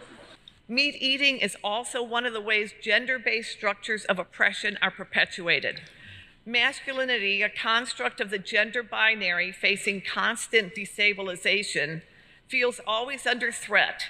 Meat 0.67 0.97
eating 0.99 1.39
is 1.39 1.57
also 1.63 2.03
one 2.03 2.27
of 2.27 2.33
the 2.33 2.41
ways 2.41 2.73
gender 2.83 3.19
based 3.19 3.53
structures 3.53 4.05
of 4.07 4.19
oppression 4.19 4.77
are 4.83 4.91
perpetuated. 4.91 5.83
Masculinity, 6.45 7.43
a 7.43 7.49
construct 7.49 8.21
of 8.21 8.31
the 8.31 8.39
gender 8.39 8.83
binary 8.83 9.53
facing 9.53 10.01
constant 10.03 10.75
destabilization, 10.75 12.03
feels 12.49 12.81
always 12.87 13.27
under 13.27 13.51
threat, 13.53 14.07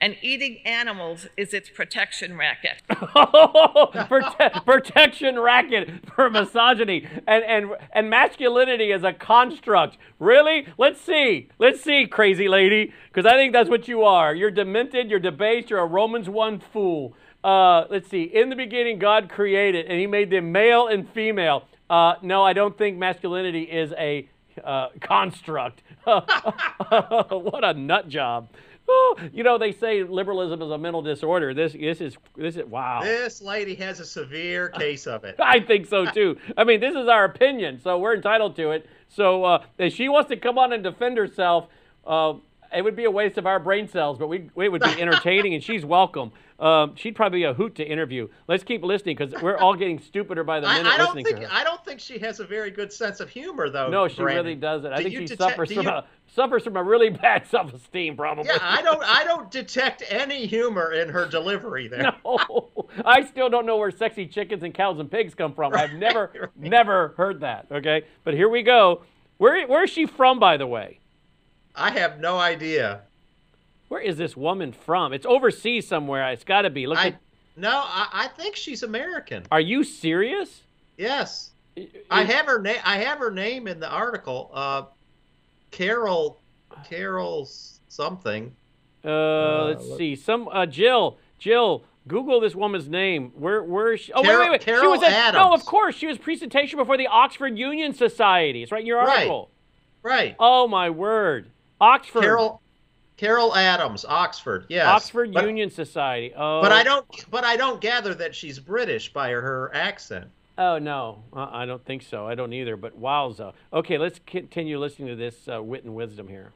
and 0.00 0.16
eating 0.22 0.58
animals 0.64 1.26
is 1.36 1.52
its 1.52 1.68
protection 1.68 2.36
racket. 2.36 2.82
Prote- 2.90 4.64
protection 4.64 5.38
racket 5.38 5.90
for 6.14 6.30
misogyny 6.30 7.06
and, 7.26 7.44
and 7.44 7.70
and 7.92 8.10
masculinity 8.10 8.92
is 8.92 9.04
a 9.04 9.12
construct. 9.12 9.98
Really? 10.18 10.66
Let's 10.78 11.00
see. 11.00 11.48
Let's 11.58 11.82
see, 11.82 12.06
crazy 12.06 12.48
lady, 12.48 12.92
because 13.08 13.26
I 13.26 13.34
think 13.34 13.52
that's 13.52 13.68
what 13.68 13.88
you 13.88 14.02
are. 14.02 14.34
You're 14.34 14.50
demented. 14.50 15.10
You're 15.10 15.20
debased. 15.20 15.70
You're 15.70 15.80
a 15.80 15.86
Romans 15.86 16.28
one 16.28 16.60
fool. 16.60 17.14
Uh, 17.42 17.84
let's 17.88 18.08
see. 18.08 18.24
In 18.24 18.50
the 18.50 18.56
beginning, 18.56 18.98
God 18.98 19.28
created, 19.28 19.86
and 19.86 19.98
He 19.98 20.06
made 20.06 20.30
them 20.30 20.52
male 20.52 20.88
and 20.88 21.08
female. 21.08 21.64
Uh, 21.88 22.14
no, 22.22 22.44
I 22.44 22.52
don't 22.52 22.76
think 22.76 22.98
masculinity 22.98 23.62
is 23.62 23.92
a 23.92 24.28
uh, 24.64 24.88
construct. 25.00 25.82
what 26.04 27.64
a 27.64 27.74
nut 27.74 28.08
job. 28.08 28.48
Oh, 28.90 29.18
you 29.32 29.42
know 29.42 29.58
they 29.58 29.72
say 29.72 30.02
liberalism 30.02 30.62
is 30.62 30.70
a 30.70 30.78
mental 30.78 31.02
disorder. 31.02 31.52
This 31.52 31.74
this 31.74 32.00
is 32.00 32.16
this 32.36 32.56
is 32.56 32.64
wow. 32.64 33.00
This 33.02 33.42
lady 33.42 33.74
has 33.76 34.00
a 34.00 34.04
severe 34.04 34.68
case 34.78 35.06
of 35.06 35.24
it. 35.24 35.36
I 35.38 35.60
think 35.60 35.86
so 35.86 36.06
too. 36.06 36.38
I 36.56 36.64
mean, 36.64 36.80
this 36.80 36.94
is 36.94 37.06
our 37.06 37.24
opinion, 37.24 37.80
so 37.80 37.98
we're 37.98 38.14
entitled 38.14 38.56
to 38.56 38.70
it. 38.70 38.86
So 39.08 39.44
uh, 39.44 39.64
if 39.78 39.94
she 39.94 40.08
wants 40.08 40.30
to 40.30 40.36
come 40.36 40.58
on 40.58 40.72
and 40.72 40.82
defend 40.82 41.18
herself, 41.18 41.68
uh, 42.06 42.34
it 42.74 42.82
would 42.82 42.96
be 42.96 43.04
a 43.04 43.10
waste 43.10 43.38
of 43.38 43.46
our 43.46 43.60
brain 43.60 43.88
cells, 43.88 44.18
but 44.18 44.28
we 44.28 44.50
it 44.56 44.68
would 44.70 44.82
be 44.82 44.88
entertaining, 45.02 45.54
and 45.54 45.62
she's 45.62 45.84
welcome. 45.84 46.32
Um, 46.58 46.96
she'd 46.96 47.14
probably 47.14 47.38
be 47.38 47.44
a 47.44 47.54
hoot 47.54 47.76
to 47.76 47.84
interview. 47.84 48.26
Let's 48.48 48.64
keep 48.64 48.82
listening 48.82 49.16
because 49.16 49.40
we're 49.40 49.56
all 49.58 49.76
getting 49.76 50.00
stupider 50.00 50.42
by 50.42 50.58
the 50.58 50.66
I, 50.66 50.78
minute 50.78 50.92
I 50.92 50.96
don't 50.98 51.14
think. 51.14 51.28
I 51.52 51.62
don't 51.62 51.84
think 51.84 52.00
she 52.00 52.18
has 52.18 52.40
a 52.40 52.44
very 52.44 52.72
good 52.72 52.92
sense 52.92 53.20
of 53.20 53.28
humor, 53.30 53.70
though. 53.70 53.88
no, 53.88 54.08
she 54.08 54.16
Brannon. 54.16 54.44
really 54.44 54.56
doesn't. 54.56 54.92
I 54.92 54.96
Do 54.96 55.02
think 55.04 55.14
she 55.14 55.20
detect- 55.26 55.40
suffers 55.40 55.72
from 55.72 55.84
you- 55.84 55.88
a 55.90 56.04
suffers 56.34 56.64
from 56.64 56.76
a 56.76 56.82
really 56.82 57.10
bad 57.22 57.46
self-esteem, 57.46 58.16
probably. 58.16 58.46
Yeah, 58.46 58.58
I 58.60 58.82
don't. 58.82 59.00
I 59.04 59.22
don't 59.22 59.48
detect 59.52 60.02
any 60.08 60.46
humor 60.46 60.92
in 60.92 61.08
her 61.10 61.26
delivery 61.26 61.86
there. 61.86 62.12
No, 62.24 62.88
I 63.04 63.22
still 63.24 63.48
don't 63.48 63.64
know 63.64 63.76
where 63.76 63.92
sexy 63.92 64.26
chickens 64.26 64.64
and 64.64 64.74
cows 64.74 64.98
and 64.98 65.08
pigs 65.08 65.34
come 65.36 65.54
from. 65.54 65.74
I've 65.74 65.92
never, 65.92 66.30
Right, 66.34 66.40
right. 66.40 66.50
never 66.56 67.14
heard 67.16 67.40
that. 67.40 67.66
Okay, 67.70 68.02
but 68.24 68.34
here 68.34 68.48
we 68.48 68.62
go. 68.64 69.02
Where, 69.36 69.64
where 69.68 69.84
is 69.84 69.90
she 69.90 70.06
from, 70.06 70.40
by 70.40 70.56
the 70.56 70.66
way? 70.66 70.98
I 71.76 71.92
have 71.92 72.18
no 72.18 72.36
idea. 72.38 73.02
Where 73.88 74.00
is 74.00 74.16
this 74.16 74.36
woman 74.36 74.72
from? 74.72 75.12
It's 75.12 75.24
overseas 75.26 75.86
somewhere. 75.88 76.30
It's 76.32 76.44
got 76.44 76.62
to 76.62 76.70
be. 76.70 76.86
Look 76.86 76.98
I 76.98 77.08
at. 77.08 77.20
no. 77.56 77.70
I, 77.70 78.08
I 78.12 78.28
think 78.28 78.54
she's 78.56 78.82
American. 78.82 79.44
Are 79.50 79.60
you 79.60 79.82
serious? 79.84 80.62
Yes, 80.96 81.50
I 82.10 82.24
have 82.24 82.46
her 82.46 82.60
name. 82.60 82.78
I 82.84 82.98
have 82.98 83.18
her 83.18 83.30
name 83.30 83.66
in 83.68 83.80
the 83.80 83.88
article. 83.88 84.50
Uh, 84.52 84.82
Carol, 85.70 86.38
Carol 86.88 87.48
something. 87.88 88.54
Uh, 89.04 89.64
let's 89.66 89.84
look. 89.86 89.98
see. 89.98 90.16
Some 90.16 90.48
uh, 90.48 90.66
Jill. 90.66 91.18
Jill. 91.38 91.84
Google 92.06 92.40
this 92.40 92.54
woman's 92.54 92.88
name. 92.88 93.32
Where 93.36 93.62
where 93.62 93.92
is 93.92 94.00
she? 94.00 94.12
Oh 94.14 94.22
Carol- 94.22 94.38
wait 94.40 94.44
wait 94.46 94.50
wait. 94.52 94.60
she 94.62 94.64
Carol 94.66 94.90
was 94.92 95.02
at, 95.02 95.32
no, 95.32 95.52
of 95.52 95.64
course 95.66 95.94
she 95.94 96.06
was 96.06 96.16
presentation 96.16 96.78
before 96.78 96.96
the 96.96 97.06
Oxford 97.06 97.58
Union 97.58 97.92
Society. 97.92 98.62
It's 98.62 98.72
right 98.72 98.80
in 98.80 98.86
your 98.86 98.96
Right. 98.98 99.10
article. 99.18 99.50
Right. 100.02 100.34
Oh 100.38 100.66
my 100.68 100.88
word. 100.88 101.50
Oxford. 101.80 102.22
Carol, 102.22 102.62
Carol 103.18 103.54
Adams, 103.56 104.04
Oxford. 104.08 104.64
Yes. 104.68 104.86
Oxford 104.86 105.34
but, 105.34 105.44
Union 105.44 105.70
Society. 105.70 106.32
Oh. 106.34 106.62
But 106.62 106.72
I 106.72 106.82
don't. 106.84 107.04
But 107.30 107.44
I 107.44 107.56
don't 107.56 107.80
gather 107.80 108.14
that 108.14 108.34
she's 108.34 108.58
British 108.58 109.12
by 109.12 109.30
her, 109.30 109.42
her 109.42 109.74
accent. 109.74 110.28
Oh 110.56 110.78
no, 110.78 111.22
uh, 111.32 111.48
I 111.50 111.66
don't 111.66 111.84
think 111.84 112.02
so. 112.02 112.26
I 112.26 112.34
don't 112.34 112.52
either. 112.52 112.76
But 112.76 112.98
wowza. 112.98 113.52
Okay, 113.72 113.98
let's 113.98 114.20
continue 114.26 114.78
listening 114.78 115.08
to 115.08 115.16
this 115.16 115.48
uh, 115.52 115.62
wit 115.62 115.84
and 115.84 115.94
wisdom 115.94 116.28
here. 116.28 116.52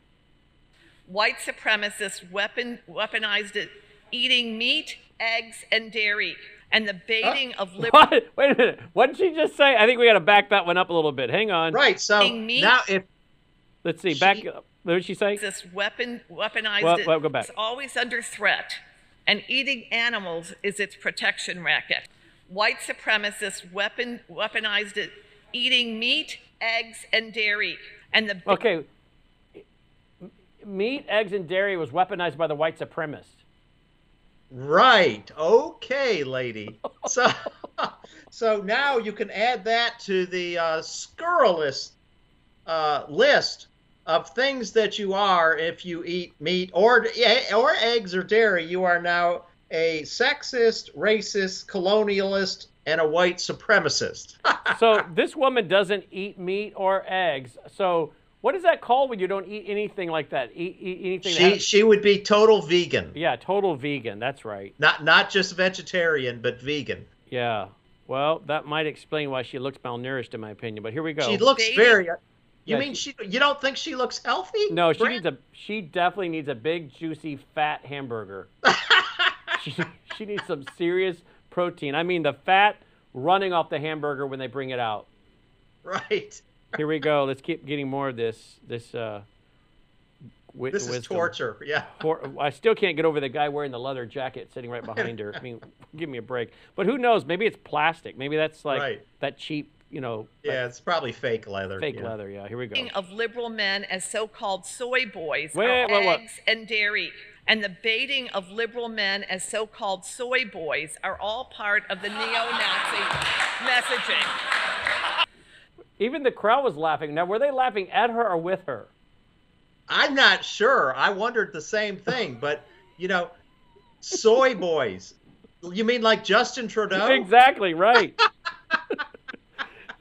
White 1.06 1.38
supremacists 1.38 2.30
weapon, 2.30 2.78
weaponized 2.88 3.56
it, 3.56 3.68
eating 4.12 4.56
meat, 4.56 4.96
eggs, 5.18 5.64
and 5.72 5.90
dairy, 5.90 6.36
and 6.70 6.88
the 6.88 6.94
baiting 6.94 7.54
of 7.54 7.74
liberal. 7.76 8.06
What? 8.06 8.28
Wait 8.36 8.52
a 8.52 8.56
minute. 8.56 8.80
What 8.92 9.08
did 9.08 9.16
she 9.18 9.34
just 9.34 9.56
say? 9.56 9.76
I 9.76 9.86
think 9.86 9.98
we 9.98 10.06
got 10.06 10.14
to 10.14 10.20
back 10.20 10.50
that 10.50 10.64
one 10.64 10.76
up 10.76 10.90
a 10.90 10.92
little 10.92 11.12
bit. 11.12 11.28
Hang 11.28 11.50
on. 11.50 11.72
Right. 11.72 12.00
So 12.00 12.28
meat? 12.28 12.62
now, 12.62 12.80
if 12.88 13.02
Let's 13.84 14.00
see. 14.00 14.14
She- 14.14 14.20
Back 14.20 14.46
up. 14.46 14.64
What 14.84 14.94
did 14.94 15.04
she 15.04 15.14
say? 15.14 15.36
this 15.36 15.64
weapon 15.72 16.20
weaponized 16.30 16.82
Well, 16.82 16.98
it 16.98 17.06
well, 17.06 17.20
go 17.20 17.28
back. 17.28 17.44
is 17.44 17.50
always 17.56 17.96
under 17.96 18.20
threat 18.22 18.74
and 19.26 19.42
eating 19.48 19.84
animals 19.92 20.52
is 20.62 20.80
its 20.80 20.96
protection 20.96 21.62
racket 21.62 22.08
white 22.48 22.78
supremacists 22.80 23.70
weapon 23.72 24.20
weaponized 24.30 24.96
it 24.96 25.10
eating 25.52 25.98
meat 25.98 26.38
eggs 26.60 27.06
and 27.12 27.32
dairy 27.32 27.78
and 28.12 28.28
the 28.28 28.42
Okay. 28.46 28.84
Meat, 30.64 31.04
eggs, 31.08 31.32
and 31.32 31.48
dairy 31.48 31.76
was 31.76 31.90
weaponized 31.90 32.36
by 32.36 32.46
the 32.46 32.54
white 32.54 32.78
supremacists. 32.78 33.42
Right. 34.52 35.28
Okay, 35.36 36.22
lady. 36.24 36.78
So, 37.08 37.26
so 38.30 38.60
now 38.62 38.98
you 38.98 39.10
can 39.12 39.28
add 39.32 39.64
that 39.64 39.98
to 40.00 40.24
the 40.26 40.56
uh, 40.56 40.82
scurrilous 40.82 41.92
uh, 42.64 43.04
list 43.08 43.66
of 44.06 44.28
things 44.30 44.72
that 44.72 44.98
you 44.98 45.14
are 45.14 45.56
if 45.56 45.84
you 45.84 46.04
eat 46.04 46.34
meat 46.40 46.70
or 46.72 47.06
or 47.54 47.74
eggs 47.80 48.14
or 48.14 48.22
dairy. 48.22 48.64
You 48.64 48.84
are 48.84 49.00
now 49.00 49.42
a 49.70 50.02
sexist, 50.02 50.94
racist, 50.96 51.66
colonialist, 51.66 52.66
and 52.86 53.00
a 53.00 53.08
white 53.08 53.38
supremacist. 53.38 54.36
so 54.78 55.04
this 55.14 55.36
woman 55.36 55.68
doesn't 55.68 56.04
eat 56.10 56.38
meat 56.38 56.72
or 56.76 57.04
eggs. 57.06 57.56
So 57.74 58.12
what 58.42 58.56
is 58.56 58.64
that 58.64 58.80
called 58.80 59.08
when 59.08 59.18
you 59.18 59.28
don't 59.28 59.46
eat 59.46 59.64
anything 59.68 60.10
like 60.10 60.30
that? 60.30 60.50
Eat, 60.54 60.76
eat 60.80 61.26
anything? 61.26 61.54
She 61.54 61.58
she 61.58 61.82
would 61.82 62.02
be 62.02 62.20
total 62.20 62.60
vegan. 62.62 63.12
Yeah, 63.14 63.36
total 63.36 63.76
vegan. 63.76 64.18
That's 64.18 64.44
right. 64.44 64.74
Not 64.78 65.04
not 65.04 65.30
just 65.30 65.56
vegetarian, 65.56 66.40
but 66.42 66.60
vegan. 66.60 67.06
Yeah. 67.30 67.68
Well, 68.08 68.42
that 68.46 68.66
might 68.66 68.86
explain 68.86 69.30
why 69.30 69.42
she 69.42 69.58
looks 69.58 69.78
malnourished, 69.78 70.34
in 70.34 70.40
my 70.40 70.50
opinion. 70.50 70.82
But 70.82 70.92
here 70.92 71.04
we 71.04 71.12
go. 71.12 71.22
She 71.22 71.38
looks 71.38 71.66
very. 71.76 72.08
You 72.64 72.78
mean 72.78 72.94
she? 72.94 73.14
You 73.26 73.40
don't 73.40 73.60
think 73.60 73.76
she 73.76 73.96
looks 73.96 74.20
healthy? 74.24 74.70
No, 74.70 74.92
she 74.92 75.00
Brand? 75.00 75.14
needs 75.14 75.26
a. 75.26 75.38
She 75.52 75.80
definitely 75.80 76.28
needs 76.28 76.48
a 76.48 76.54
big, 76.54 76.94
juicy, 76.94 77.38
fat 77.54 77.84
hamburger. 77.84 78.48
she 79.62 79.74
she 80.16 80.24
needs 80.24 80.44
some 80.46 80.64
serious 80.76 81.16
protein. 81.50 81.94
I 81.94 82.02
mean, 82.02 82.22
the 82.22 82.32
fat 82.32 82.76
running 83.14 83.52
off 83.52 83.68
the 83.68 83.80
hamburger 83.80 84.26
when 84.26 84.38
they 84.38 84.46
bring 84.46 84.70
it 84.70 84.78
out. 84.78 85.06
Right. 85.82 86.40
Here 86.76 86.86
we 86.86 87.00
go. 87.00 87.24
Let's 87.28 87.42
keep 87.42 87.66
getting 87.66 87.88
more 87.88 88.08
of 88.08 88.16
this. 88.16 88.60
This. 88.66 88.94
Uh, 88.94 89.22
Wi- 90.54 90.70
this 90.70 90.84
is 90.84 90.90
wisdom. 90.90 91.16
torture. 91.16 91.58
Yeah. 91.64 91.84
I 92.38 92.50
still 92.50 92.74
can't 92.74 92.94
get 92.94 93.06
over 93.06 93.20
the 93.20 93.28
guy 93.28 93.48
wearing 93.48 93.72
the 93.72 93.78
leather 93.78 94.04
jacket 94.04 94.52
sitting 94.52 94.70
right 94.70 94.84
behind 94.84 95.18
her. 95.18 95.34
I 95.34 95.40
mean, 95.40 95.60
give 95.96 96.10
me 96.10 96.18
a 96.18 96.22
break. 96.22 96.52
But 96.76 96.84
who 96.84 96.98
knows? 96.98 97.24
Maybe 97.24 97.46
it's 97.46 97.56
plastic. 97.64 98.18
Maybe 98.18 98.36
that's 98.36 98.64
like 98.64 98.80
right. 98.80 99.06
that 99.20 99.38
cheap, 99.38 99.72
you 99.92 100.00
know. 100.00 100.26
Yeah, 100.42 100.66
it's 100.66 100.80
probably 100.80 101.12
fake 101.12 101.46
leather. 101.46 101.78
Fake 101.78 101.96
yeah. 101.96 102.08
leather. 102.08 102.28
Yeah. 102.28 102.48
Here 102.48 102.58
we 102.58 102.66
go. 102.66 102.88
Of 102.94 103.12
liberal 103.12 103.50
men 103.50 103.84
as 103.84 104.04
so-called 104.04 104.66
soy 104.66 105.06
boys 105.06 105.54
wait, 105.54 105.68
are 105.68 105.88
wait, 105.88 106.06
eggs 106.06 106.40
and 106.46 106.66
dairy. 106.66 107.12
And 107.46 107.62
the 107.62 107.76
baiting 107.82 108.28
of 108.30 108.50
liberal 108.50 108.88
men 108.88 109.24
as 109.24 109.44
so 109.44 109.66
called 109.66 110.04
soy 110.04 110.44
boys 110.44 110.96
are 111.04 111.18
all 111.20 111.44
part 111.44 111.82
of 111.90 112.00
the 112.00 112.08
neo 112.08 112.16
Nazi 112.16 113.02
messaging. 113.64 115.26
Even 115.98 116.22
the 116.22 116.30
crowd 116.30 116.64
was 116.64 116.76
laughing. 116.76 117.14
Now, 117.14 117.26
were 117.26 117.38
they 117.38 117.50
laughing 117.50 117.90
at 117.90 118.10
her 118.10 118.30
or 118.30 118.38
with 118.38 118.60
her? 118.66 118.86
I'm 119.88 120.14
not 120.14 120.44
sure. 120.44 120.94
I 120.96 121.10
wondered 121.10 121.52
the 121.52 121.60
same 121.60 121.96
thing, 121.96 122.38
but 122.40 122.64
you 122.96 123.08
know, 123.08 123.30
soy 124.00 124.54
boys. 124.54 125.14
You 125.62 125.84
mean 125.84 126.02
like 126.02 126.24
Justin 126.24 126.66
Trudeau? 126.66 127.06
Exactly 127.06 127.74
right. 127.74 128.18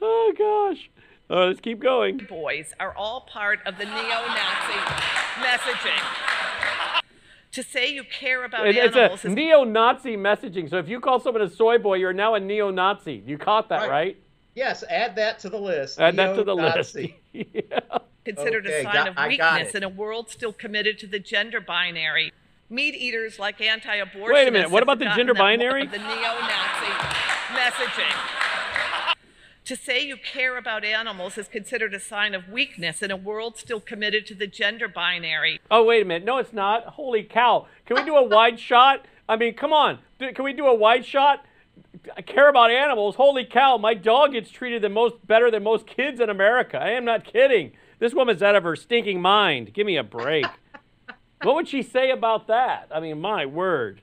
oh 0.02 0.32
gosh. 0.36 0.90
Oh, 1.30 1.46
let's 1.46 1.60
keep 1.60 1.80
going. 1.80 2.18
Boys 2.28 2.74
are 2.78 2.94
all 2.94 3.22
part 3.22 3.60
of 3.64 3.78
the 3.78 3.84
neo-Nazi 3.84 4.78
messaging. 5.36 7.02
To 7.52 7.62
say 7.62 7.92
you 7.92 8.04
care 8.04 8.44
about 8.44 8.66
it's 8.66 8.78
animals 8.78 9.24
a 9.24 9.28
is... 9.28 9.34
neo-Nazi 9.34 10.16
messaging. 10.16 10.68
So 10.68 10.76
if 10.78 10.88
you 10.88 11.00
call 11.00 11.20
someone 11.20 11.42
a 11.42 11.48
soy 11.48 11.78
boy, 11.78 11.94
you're 11.94 12.12
now 12.12 12.34
a 12.34 12.40
neo-Nazi. 12.40 13.22
You 13.26 13.38
caught 13.38 13.70
that, 13.70 13.82
right? 13.82 13.90
right? 13.90 14.16
Yes, 14.54 14.84
add 14.90 15.16
that 15.16 15.38
to 15.40 15.48
the 15.48 15.58
list. 15.58 15.98
Add 15.98 16.16
that 16.16 16.36
to 16.36 16.44
the 16.44 16.54
list. 16.54 16.96
yeah 17.32 17.98
considered 18.24 18.66
okay, 18.66 18.80
a 18.80 18.82
sign 18.84 18.94
got, 18.94 19.08
of 19.08 19.16
weakness 19.28 19.74
in 19.74 19.82
a 19.82 19.88
world 19.88 20.30
still 20.30 20.52
committed 20.52 20.98
to 20.98 21.06
the 21.06 21.18
gender 21.18 21.60
binary. 21.60 22.32
Meat 22.70 22.94
eaters 22.94 23.38
like 23.38 23.60
anti-abortionists. 23.60 24.32
Wait 24.32 24.48
a 24.48 24.50
minute. 24.50 24.70
What 24.70 24.82
about 24.82 24.98
the 24.98 25.12
gender 25.14 25.34
binary? 25.34 25.86
The 25.86 25.98
neo-Nazi 25.98 26.92
messaging. 27.52 28.51
To 29.66 29.76
say 29.76 30.04
you 30.04 30.16
care 30.16 30.56
about 30.56 30.84
animals 30.84 31.38
is 31.38 31.46
considered 31.46 31.94
a 31.94 32.00
sign 32.00 32.34
of 32.34 32.48
weakness 32.48 33.00
in 33.00 33.12
a 33.12 33.16
world 33.16 33.56
still 33.56 33.78
committed 33.78 34.26
to 34.26 34.34
the 34.34 34.48
gender 34.48 34.88
binary. 34.88 35.60
Oh, 35.70 35.84
wait 35.84 36.02
a 36.02 36.04
minute. 36.04 36.24
No, 36.24 36.38
it's 36.38 36.52
not. 36.52 36.84
Holy 36.84 37.22
cow. 37.22 37.66
Can 37.86 37.96
we 37.96 38.04
do 38.04 38.16
a 38.16 38.24
wide 38.24 38.58
shot? 38.70 39.06
I 39.28 39.36
mean, 39.36 39.54
come 39.54 39.72
on. 39.72 40.00
Can 40.18 40.44
we 40.44 40.52
do 40.52 40.66
a 40.66 40.74
wide 40.74 41.06
shot? 41.06 41.44
I 42.16 42.22
care 42.22 42.48
about 42.48 42.72
animals. 42.72 43.14
Holy 43.14 43.44
cow, 43.44 43.76
my 43.76 43.94
dog 43.94 44.32
gets 44.32 44.50
treated 44.50 44.82
the 44.82 44.88
most 44.88 45.24
better 45.26 45.48
than 45.48 45.62
most 45.62 45.86
kids 45.86 46.20
in 46.20 46.28
America. 46.28 46.78
I 46.78 46.90
am 46.90 47.04
not 47.04 47.24
kidding. 47.24 47.72
This 48.00 48.12
woman's 48.12 48.42
out 48.42 48.56
of 48.56 48.64
her 48.64 48.74
stinking 48.74 49.22
mind. 49.22 49.72
Give 49.72 49.86
me 49.86 49.96
a 49.96 50.02
break. 50.02 50.46
what 51.42 51.54
would 51.54 51.68
she 51.68 51.82
say 51.82 52.10
about 52.10 52.48
that? 52.48 52.88
I 52.92 52.98
mean, 52.98 53.20
my 53.20 53.46
word. 53.46 54.02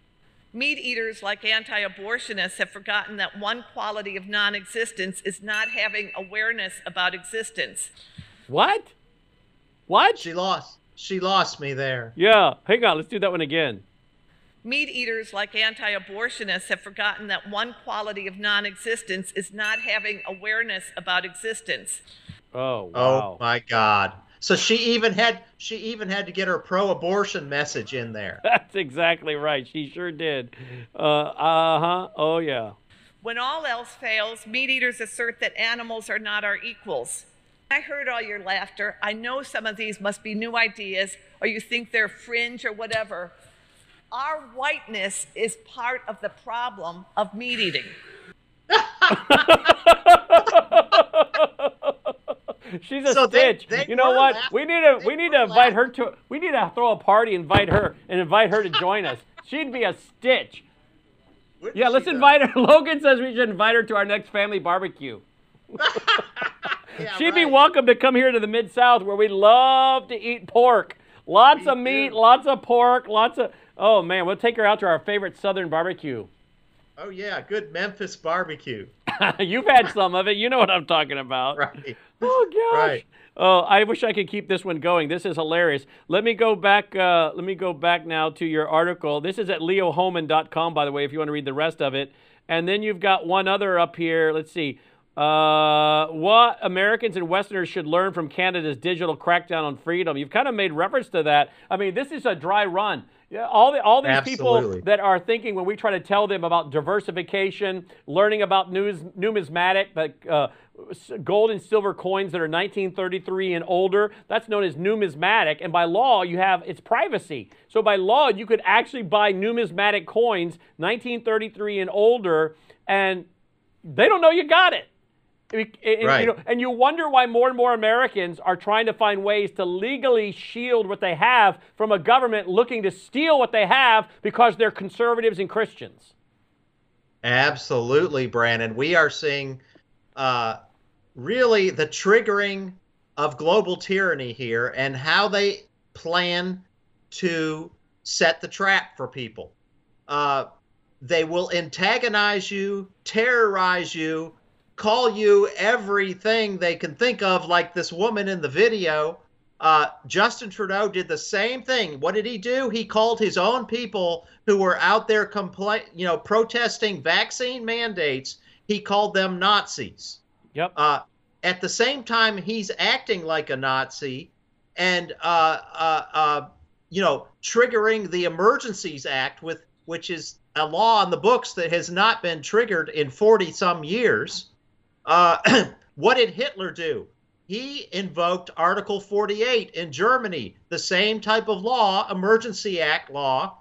Meat 0.52 0.80
eaters 0.80 1.22
like 1.22 1.46
anti 1.46 1.84
abortionists 1.84 2.58
have 2.58 2.72
forgotten 2.72 3.18
that 3.18 3.38
one 3.38 3.64
quality 3.74 4.18
of 4.18 4.28
non 4.28 4.56
existence 4.56 5.22
is 5.22 5.44
not 5.44 5.70
having 5.70 6.12
awareness 6.16 6.74
about 6.88 7.14
existence. 7.14 7.92
What? 8.48 8.94
What? 9.86 10.18
She 10.18 10.34
lost. 10.34 10.80
She 10.96 11.20
lost 11.20 11.60
me 11.60 11.74
there. 11.74 12.14
Yeah. 12.16 12.56
Hang 12.64 12.84
on. 12.84 12.98
Let's 12.98 13.10
do 13.10 13.20
that 13.20 13.32
one 13.32 13.42
again. 13.42 13.84
Meat 14.64 14.90
eaters 14.90 15.34
like 15.34 15.56
anti 15.56 15.94
abortionists 15.94 16.68
have 16.68 16.82
forgotten 16.82 17.28
that 17.28 17.50
one 17.50 17.76
quality 17.84 18.26
of 18.26 18.40
non 18.40 18.66
existence 18.66 19.32
is 19.36 19.54
not 19.54 19.80
having 19.82 20.22
awareness 20.28 20.86
about 20.98 21.26
existence. 21.26 22.02
Oh, 22.54 22.60
oh 22.60 22.86
wow. 22.94 23.34
Oh 23.34 23.38
my 23.40 23.60
God. 23.60 24.14
So 24.40 24.56
she 24.56 24.94
even 24.94 25.14
had 25.14 25.44
she 25.58 25.78
even 25.78 26.10
had 26.10 26.28
to 26.28 26.32
get 26.32 26.48
her 26.48 26.60
pro-abortion 26.60 27.50
message 27.50 27.94
in 27.94 28.14
there. 28.14 28.40
That's 28.44 28.76
exactly 28.76 29.36
right. 29.36 29.68
She 29.68 29.90
sure 29.90 30.12
did. 30.12 30.56
Uh 30.96 31.34
huh. 31.34 32.08
Oh 32.16 32.40
yeah. 32.40 32.72
When 33.22 33.38
all 33.38 33.66
else 33.66 33.90
fails, 33.90 34.48
meat 34.48 34.70
eaters 34.70 35.02
assert 35.02 35.42
that 35.42 35.58
animals 35.60 36.10
are 36.10 36.20
not 36.20 36.46
our 36.46 36.56
equals. 36.56 37.26
I 37.70 37.82
heard 37.82 38.08
all 38.08 38.22
your 38.22 38.40
laughter. 38.40 38.96
I 39.04 39.14
know 39.14 39.44
some 39.44 39.66
of 39.66 39.76
these 39.76 40.00
must 40.00 40.24
be 40.24 40.34
new 40.34 40.56
ideas, 40.56 41.18
or 41.42 41.48
you 41.48 41.60
think 41.60 41.92
they're 41.92 42.08
fringe 42.08 42.66
or 42.66 42.72
whatever. 42.72 43.34
Our 44.12 44.40
whiteness 44.56 45.28
is 45.36 45.56
part 45.66 46.02
of 46.08 46.20
the 46.22 46.30
problem 46.30 47.06
of 47.16 47.36
meat 47.36 47.60
eating. 47.60 47.84
She's 52.82 53.06
a 53.06 53.14
so 53.14 53.28
stitch. 53.28 53.68
They, 53.68 53.78
they 53.78 53.86
you 53.88 53.96
know 53.96 54.12
what? 54.12 54.36
Laughing. 54.36 54.50
We 54.52 54.66
need 54.66 54.82
to 54.82 55.02
we 55.06 55.16
need 55.16 55.32
to 55.32 55.44
invite 55.44 55.74
laughing. 55.74 55.76
her 55.76 55.88
to 55.90 56.14
we 56.30 56.40
need 56.40 56.52
to 56.52 56.72
throw 56.76 56.92
a 56.92 56.98
party, 56.98 57.36
invite 57.36 57.70
her, 57.70 57.96
and 58.08 58.20
invite 58.20 58.50
her 58.52 58.64
to 58.64 58.70
join 58.70 59.06
us. 59.06 59.20
She'd 59.46 59.72
be 59.72 59.84
a 59.84 59.94
stitch. 59.94 60.64
Wouldn't 61.62 61.78
yeah, 61.78 61.90
let's 61.90 62.08
invite 62.08 62.42
her. 62.42 62.52
Logan 62.60 63.02
says 63.02 63.20
we 63.20 63.36
should 63.36 63.50
invite 63.50 63.76
her 63.76 63.84
to 63.84 63.96
our 63.96 64.06
next 64.06 64.30
family 64.30 64.60
barbecue. 64.60 65.20
yeah, 67.00 67.16
She'd 67.18 67.26
right. 67.26 67.36
be 67.36 67.46
welcome 67.46 67.86
to 67.88 67.96
come 67.96 68.16
here 68.16 68.32
to 68.32 68.40
the 68.40 68.48
Mid 68.48 68.72
South 68.72 69.04
where 69.04 69.16
we 69.16 69.28
love 69.28 70.08
to 70.08 70.16
eat 70.16 70.48
pork. 70.48 70.98
Lots 71.26 71.68
of 71.68 71.78
meat, 71.78 72.12
lots 72.12 72.48
of 72.48 72.62
pork, 72.62 73.08
lots 73.08 73.38
of. 73.38 73.52
Oh 73.78 74.02
man, 74.02 74.26
we'll 74.26 74.38
take 74.38 74.58
her 74.58 74.66
out 74.66 74.80
to 74.80 74.88
our 74.88 75.00
favorite 75.00 75.38
Southern 75.38 75.70
barbecue. 75.70 76.28
Oh 76.98 77.10
yeah, 77.10 77.40
good 77.42 77.72
Memphis 77.72 78.16
barbecue. 78.16 78.88
You've 79.40 79.66
had 79.66 79.92
some 79.94 80.16
of 80.16 80.28
it. 80.28 80.38
You 80.38 80.50
know 80.50 80.58
what 80.58 80.70
I'm 80.70 80.86
talking 80.86 81.18
about. 81.18 81.58
Right. 81.58 81.98
Oh 82.22 82.50
gosh. 82.52 82.80
Right. 82.80 83.06
Oh, 83.38 83.60
I 83.60 83.86
wish 83.86 84.04
I 84.04 84.12
could 84.12 84.28
keep 84.28 84.50
this 84.50 84.66
one 84.66 84.82
going. 84.82 85.08
This 85.08 85.26
is 85.26 85.36
hilarious. 85.38 85.86
Let 86.10 86.26
me 86.26 86.34
go 86.34 86.56
back. 86.56 86.94
Uh, 86.94 87.32
let 87.34 87.46
me 87.46 87.56
go 87.56 87.72
back 87.72 88.06
now 88.06 88.30
to 88.32 88.46
your 88.46 88.68
article. 88.68 89.22
This 89.22 89.38
is 89.38 89.50
at 89.50 89.62
leohohmann.com, 89.62 90.74
by 90.74 90.84
the 90.84 90.92
way, 90.92 91.06
if 91.06 91.14
you 91.14 91.20
want 91.20 91.30
to 91.30 91.34
read 91.34 91.46
the 91.46 91.54
rest 91.54 91.82
of 91.82 91.94
it. 91.94 92.12
And 92.50 92.68
then 92.68 92.84
you've 92.84 93.00
got 93.00 93.26
one 93.26 93.48
other 93.48 93.80
up 93.80 93.96
here. 93.96 94.34
Let's 94.34 94.52
see. 94.52 94.80
Uh, 95.16 96.08
what 96.08 96.60
Americans 96.62 97.16
and 97.16 97.30
Westerners 97.30 97.70
should 97.70 97.86
learn 97.86 98.14
from 98.14 98.30
Canada's 98.30 98.78
digital 98.78 99.16
crackdown 99.16 99.64
on 99.64 99.78
freedom. 99.78 100.18
You've 100.18 100.30
kind 100.30 100.48
of 100.48 100.56
made 100.56 100.72
reference 100.74 101.10
to 101.10 101.24
that. 101.24 101.50
I 101.70 101.78
mean, 101.78 101.94
this 101.94 102.12
is 102.12 102.26
a 102.26 102.36
dry 102.36 102.66
run. 102.66 103.06
Yeah, 103.30 103.46
all 103.46 103.72
the 103.72 103.84
all 103.84 104.02
these 104.02 104.10
Absolutely. 104.10 104.78
people 104.78 104.86
that 104.86 105.00
are 105.00 105.20
thinking 105.20 105.54
when 105.54 105.66
we 105.66 105.76
try 105.76 105.92
to 105.92 106.00
tell 106.00 106.26
them 106.26 106.44
about 106.44 106.72
diversification, 106.72 107.86
learning 108.08 108.42
about 108.42 108.72
news, 108.72 108.98
numismatic, 109.16 109.90
like 109.96 110.26
uh, 110.28 110.48
gold 111.24 111.52
and 111.52 111.62
silver 111.62 111.94
coins 111.94 112.32
that 112.32 112.40
are 112.40 112.48
1933 112.48 113.54
and 113.54 113.66
older, 113.68 114.12
that's 114.28 114.48
known 114.48 114.64
as 114.64 114.76
numismatic. 114.76 115.60
And 115.62 115.72
by 115.72 115.86
law, 115.86 116.24
you 116.24 116.38
have 116.38 116.64
it's 116.66 116.80
privacy. 116.80 117.50
So 117.68 117.82
by 117.82 117.96
law, 117.96 118.30
you 118.30 118.46
could 118.46 118.62
actually 118.64 119.04
buy 119.04 119.32
numismatic 119.32 120.06
coins 120.06 120.58
1933 120.78 121.80
and 121.80 121.90
older, 121.92 122.56
and 122.88 123.26
they 123.84 124.08
don't 124.08 124.22
know 124.22 124.32
you 124.32 124.48
got 124.48 124.74
it. 124.74 124.88
And, 125.52 125.68
right. 126.06 126.22
you 126.22 126.28
know, 126.28 126.36
and 126.46 126.62
you 126.62 126.70
wonder 126.70 127.10
why 127.10 127.26
more 127.26 127.48
and 127.48 127.58
more 127.58 127.74
Americans 127.74 128.40
are 128.40 128.56
trying 128.56 128.86
to 128.86 128.94
find 128.94 129.24
ways 129.24 129.50
to 129.54 129.66
legally 129.66 130.32
shield 130.32 130.86
what 130.86 131.02
they 131.02 131.16
have 131.16 131.58
from 131.76 131.92
a 131.92 131.98
government 131.98 132.48
looking 132.48 132.84
to 132.84 132.92
steal 132.92 133.40
what 133.40 133.52
they 133.52 133.66
have 133.66 134.08
because 134.22 134.58
they're 134.58 134.70
conservatives 134.70 135.40
and 135.40 135.50
Christians. 135.50 136.14
Absolutely, 137.24 138.28
Brannon. 138.28 138.76
We 138.76 138.96
are 138.96 139.10
seeing 139.10 139.60
uh, 140.16 140.58
really 141.16 141.70
the 141.70 141.88
triggering 141.88 142.74
of 143.18 143.38
global 143.38 143.76
tyranny 143.76 144.34
here 144.34 144.74
and 144.76 144.96
how 144.96 145.28
they 145.28 145.64
plan 145.94 146.64
to 147.12 147.72
set 148.04 148.42
the 148.42 148.48
trap 148.48 148.96
for 148.96 149.08
people. 149.08 149.52
Uh, 150.08 150.46
they 151.02 151.24
will 151.24 151.52
antagonize 151.52 152.50
you, 152.50 152.90
terrorize 153.04 153.94
you, 153.94 154.34
call 154.76 155.10
you 155.10 155.50
everything 155.58 156.58
they 156.58 156.76
can 156.76 156.96
think 156.96 157.22
of, 157.22 157.46
like 157.46 157.74
this 157.74 157.92
woman 157.92 158.28
in 158.28 158.42
the 158.42 158.50
video, 158.50 159.20
Uh, 159.62 159.88
Justin 160.08 160.50
Trudeau 160.50 160.88
did 160.88 161.10
the 161.10 161.18
same 161.18 161.64
thing. 161.64 162.00
What 162.00 162.16
did 162.16 162.26
he 162.26 162.38
do? 162.38 162.70
He 162.70 162.86
called 162.86 163.20
his 163.20 163.38
own 163.38 163.66
people 163.66 164.26
who 164.46 164.58
were 164.58 164.80
out 164.80 165.08
there 165.08 165.28
compla- 165.28 165.84
you 165.94 166.06
know, 166.06 166.18
protesting 166.18 167.04
vaccine 167.04 167.66
mandates. 167.66 168.38
He 168.68 168.80
called 168.80 169.14
them 169.14 169.38
Nazis. 169.38 170.20
Yep. 170.54 170.74
Uh, 170.76 171.00
at 171.44 171.62
the 171.62 171.70
same 171.70 172.04
time, 172.04 172.38
he's 172.38 172.72
acting 172.78 173.24
like 173.24 173.50
a 173.50 173.56
Nazi, 173.56 174.32
and 174.76 175.14
uh, 175.22 175.60
uh, 175.74 176.02
uh, 176.14 176.46
you 176.90 177.02
know, 177.02 177.28
triggering 177.42 178.10
the 178.10 178.26
Emergencies 178.26 179.06
Act 179.06 179.42
with 179.42 179.66
which 179.86 180.12
is 180.12 180.38
a 180.56 180.66
law 180.66 181.04
in 181.04 181.10
the 181.10 181.18
books 181.18 181.54
that 181.54 181.72
has 181.72 181.90
not 181.90 182.22
been 182.22 182.44
triggered 182.44 182.90
in 182.90 183.10
40 183.10 183.52
some 183.52 183.84
years. 183.84 184.50
Uh, 185.04 185.66
what 185.96 186.18
did 186.18 186.30
Hitler 186.30 186.70
do? 186.70 187.08
He 187.48 187.88
invoked 187.92 188.52
Article 188.56 189.02
48 189.02 189.72
in 189.72 189.92
Germany, 189.92 190.56
the 190.70 190.78
same 190.78 191.20
type 191.20 191.48
of 191.48 191.64
law, 191.64 192.08
Emergency 192.12 192.80
Act 192.80 193.10
law, 193.10 193.58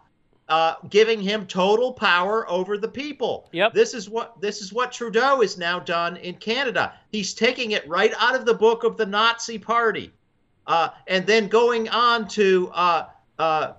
uh, 0.48 0.74
giving 0.88 1.20
him 1.20 1.46
total 1.46 1.92
power 1.92 2.48
over 2.50 2.78
the 2.78 2.88
people. 2.88 3.48
Yep. 3.52 3.74
This 3.74 3.94
is 3.94 4.08
what 4.08 4.40
this 4.40 4.60
is 4.60 4.72
what 4.72 4.92
Trudeau 4.92 5.40
has 5.40 5.58
now 5.58 5.78
done 5.78 6.16
in 6.18 6.34
Canada. 6.36 6.94
He's 7.10 7.34
taking 7.34 7.72
it 7.72 7.86
right 7.88 8.12
out 8.18 8.34
of 8.34 8.46
the 8.46 8.54
book 8.54 8.84
of 8.84 8.96
the 8.96 9.06
Nazi 9.06 9.58
Party, 9.58 10.12
uh, 10.66 10.90
and 11.06 11.26
then 11.26 11.48
going 11.48 11.88
on 11.88 12.28
to 12.28 12.70
uh, 12.74 13.06
uh 13.38 13.72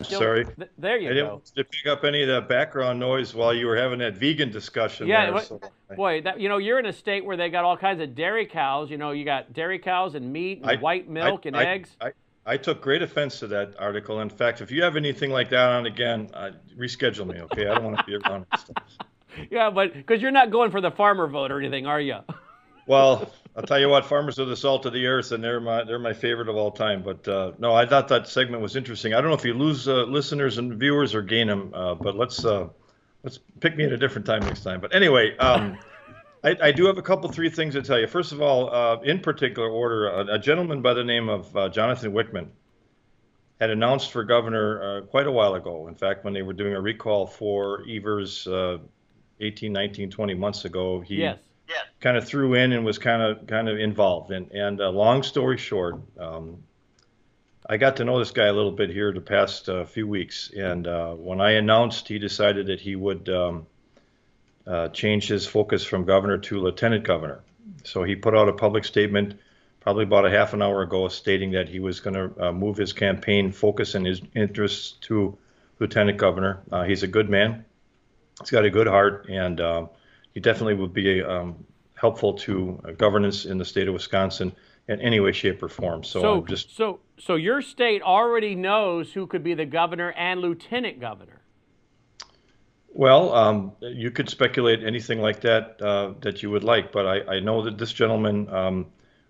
Still- 0.00 0.20
Sorry. 0.20 0.44
th- 0.44 0.70
there 0.78 0.96
you 0.98 1.10
I 1.10 1.12
didn't 1.14 1.28
want 1.30 1.46
to 1.46 1.64
pick 1.64 1.86
up 1.86 2.04
any 2.04 2.22
of 2.22 2.28
that 2.28 2.48
background 2.48 3.00
noise 3.00 3.34
while 3.34 3.52
you 3.52 3.66
were 3.66 3.76
having 3.76 3.98
that 3.98 4.14
vegan 4.14 4.50
discussion. 4.50 5.08
Yeah, 5.08 5.24
there, 5.26 5.34
what- 5.34 5.44
so 5.46 5.60
Boy, 5.96 6.20
that 6.22 6.38
you 6.40 6.48
know, 6.48 6.58
you're 6.58 6.78
in 6.78 6.86
a 6.86 6.92
state 6.92 7.24
where 7.24 7.36
they 7.36 7.48
got 7.50 7.64
all 7.64 7.76
kinds 7.76 8.00
of 8.00 8.14
dairy 8.14 8.46
cows. 8.46 8.90
You 8.90 8.96
know, 8.98 9.10
you 9.10 9.24
got 9.24 9.52
dairy 9.52 9.78
cows 9.78 10.14
and 10.14 10.32
meat 10.32 10.60
and 10.60 10.70
I- 10.70 10.76
white 10.76 11.08
milk 11.08 11.42
I- 11.44 11.48
and 11.48 11.56
eggs. 11.56 11.96
I, 12.00 12.12
I 12.46 12.56
took 12.56 12.80
great 12.80 13.02
offense 13.02 13.40
to 13.40 13.46
that 13.48 13.74
article. 13.78 14.20
In 14.20 14.30
fact, 14.30 14.60
if 14.60 14.70
you 14.70 14.82
have 14.82 14.96
anything 14.96 15.30
like 15.30 15.50
that 15.50 15.68
on 15.70 15.86
again, 15.86 16.30
uh, 16.32 16.52
reschedule 16.78 17.26
me, 17.26 17.40
okay? 17.40 17.66
I 17.66 17.74
don't 17.74 17.84
want 17.84 17.98
to 17.98 18.04
be 18.04 18.14
around. 18.16 18.46
Yeah, 19.50 19.70
but 19.70 19.92
because 19.92 20.20
you're 20.20 20.32
not 20.32 20.50
going 20.50 20.72
for 20.72 20.80
the 20.80 20.90
farmer 20.90 21.28
vote 21.28 21.52
or 21.52 21.60
anything, 21.60 21.86
are 21.86 22.00
you? 22.00 22.16
Well, 22.88 23.30
I'll 23.56 23.64
tell 23.64 23.78
you 23.78 23.88
what, 23.88 24.06
farmers 24.06 24.38
are 24.38 24.44
the 24.44 24.56
salt 24.56 24.86
of 24.86 24.92
the 24.92 25.06
earth, 25.06 25.32
and 25.32 25.42
they're 25.42 25.60
my 25.60 25.82
they're 25.82 25.98
my 25.98 26.12
favorite 26.12 26.48
of 26.48 26.56
all 26.56 26.70
time. 26.70 27.02
But 27.02 27.26
uh, 27.26 27.52
no, 27.58 27.74
I 27.74 27.86
thought 27.86 28.08
that 28.08 28.28
segment 28.28 28.62
was 28.62 28.76
interesting. 28.76 29.14
I 29.14 29.20
don't 29.20 29.30
know 29.30 29.36
if 29.36 29.44
you 29.44 29.54
lose 29.54 29.88
uh, 29.88 30.04
listeners 30.04 30.58
and 30.58 30.74
viewers 30.74 31.14
or 31.14 31.22
gain 31.22 31.48
them, 31.48 31.72
uh, 31.74 31.94
but 31.94 32.16
let's 32.16 32.44
uh, 32.44 32.68
let's 33.24 33.38
pick 33.60 33.76
me 33.76 33.84
at 33.84 33.92
a 33.92 33.96
different 33.96 34.26
time 34.26 34.42
next 34.42 34.62
time. 34.62 34.80
But 34.80 34.94
anyway, 34.94 35.36
um, 35.38 35.76
I, 36.44 36.56
I 36.62 36.72
do 36.72 36.86
have 36.86 36.98
a 36.98 37.02
couple 37.02 37.28
three 37.30 37.50
things 37.50 37.74
to 37.74 37.82
tell 37.82 37.98
you. 37.98 38.06
First 38.06 38.30
of 38.30 38.40
all, 38.40 38.72
uh, 38.72 39.00
in 39.00 39.18
particular 39.18 39.68
order, 39.68 40.08
a, 40.08 40.34
a 40.34 40.38
gentleman 40.38 40.80
by 40.80 40.94
the 40.94 41.04
name 41.04 41.28
of 41.28 41.56
uh, 41.56 41.68
Jonathan 41.68 42.12
Wichmann 42.12 42.48
had 43.60 43.70
announced 43.70 44.12
for 44.12 44.22
governor 44.22 45.02
quite 45.10 45.26
a 45.26 45.32
while 45.32 45.54
ago. 45.54 45.88
In 45.88 45.96
fact, 45.96 46.24
when 46.24 46.32
they 46.32 46.42
were 46.42 46.52
doing 46.52 46.74
a 46.74 46.80
recall 46.80 47.26
for 47.26 47.82
Evers 47.88 48.46
uh, 48.46 48.78
18, 49.40 49.72
19, 49.72 50.10
20 50.10 50.34
months 50.34 50.64
ago, 50.64 51.00
he 51.00 51.16
yes. 51.16 51.38
Kind 52.00 52.16
of 52.16 52.26
threw 52.26 52.54
in 52.54 52.72
and 52.72 52.84
was 52.84 52.98
kind 52.98 53.22
of 53.22 53.46
kind 53.46 53.68
of 53.68 53.78
involved. 53.78 54.30
And 54.30 54.50
and 54.52 54.80
uh, 54.80 54.90
long 54.90 55.22
story 55.22 55.58
short, 55.58 56.00
um, 56.18 56.62
I 57.68 57.76
got 57.76 57.96
to 57.96 58.04
know 58.04 58.18
this 58.18 58.30
guy 58.30 58.46
a 58.46 58.52
little 58.52 58.72
bit 58.72 58.90
here 58.90 59.12
the 59.12 59.20
past 59.20 59.68
uh, 59.68 59.84
few 59.84 60.06
weeks. 60.06 60.50
And 60.56 60.86
uh, 60.86 61.14
when 61.14 61.40
I 61.40 61.52
announced, 61.52 62.08
he 62.08 62.18
decided 62.18 62.66
that 62.68 62.80
he 62.80 62.96
would 62.96 63.28
um, 63.28 63.66
uh, 64.66 64.88
change 64.88 65.28
his 65.28 65.46
focus 65.46 65.84
from 65.84 66.04
governor 66.04 66.38
to 66.38 66.60
lieutenant 66.60 67.04
governor. 67.04 67.40
So 67.84 68.04
he 68.04 68.16
put 68.16 68.34
out 68.34 68.48
a 68.48 68.52
public 68.52 68.84
statement 68.84 69.38
probably 69.80 70.04
about 70.04 70.26
a 70.26 70.30
half 70.30 70.54
an 70.54 70.62
hour 70.62 70.82
ago 70.82 71.08
stating 71.08 71.52
that 71.52 71.68
he 71.68 71.80
was 71.80 72.00
going 72.00 72.14
to 72.14 72.48
uh, 72.48 72.52
move 72.52 72.76
his 72.76 72.92
campaign 72.92 73.52
focus 73.52 73.94
and 73.94 74.06
his 74.06 74.20
interests 74.34 74.92
to 75.02 75.36
lieutenant 75.78 76.18
governor. 76.18 76.60
Uh, 76.70 76.84
he's 76.84 77.02
a 77.02 77.06
good 77.06 77.30
man. 77.30 77.64
He's 78.40 78.50
got 78.50 78.64
a 78.64 78.70
good 78.70 78.86
heart, 78.86 79.26
and 79.28 79.60
uh, 79.60 79.86
he 80.34 80.40
definitely 80.40 80.74
would 80.74 80.92
be 80.92 81.22
um, 81.22 81.64
helpful 81.94 82.34
to 82.34 82.80
uh, 82.84 82.92
governance 82.92 83.44
in 83.44 83.58
the 83.58 83.64
state 83.64 83.88
of 83.88 83.94
Wisconsin 83.94 84.52
in 84.88 85.00
any 85.00 85.20
way, 85.20 85.32
shape, 85.32 85.62
or 85.62 85.68
form. 85.68 86.02
So, 86.02 86.20
So, 86.20 86.40
just 86.42 86.76
so, 86.76 87.00
so 87.18 87.34
your 87.34 87.60
state 87.60 88.02
already 88.02 88.54
knows 88.54 89.12
who 89.12 89.26
could 89.26 89.44
be 89.44 89.54
the 89.54 89.66
governor 89.66 90.12
and 90.12 90.40
lieutenant 90.40 91.00
governor. 91.00 91.42
well, 92.88 93.34
um, 93.34 93.72
you 93.80 94.10
could 94.10 94.28
speculate 94.30 94.82
anything 94.82 95.20
like 95.20 95.40
that 95.42 95.80
uh, 95.82 96.14
that 96.20 96.42
you 96.42 96.50
would 96.50 96.64
like, 96.64 96.90
but 96.90 97.06
I, 97.06 97.36
I 97.36 97.40
know 97.40 97.62
that 97.62 97.76
this 97.78 97.92
gentleman 97.92 98.48
um, 98.48 98.86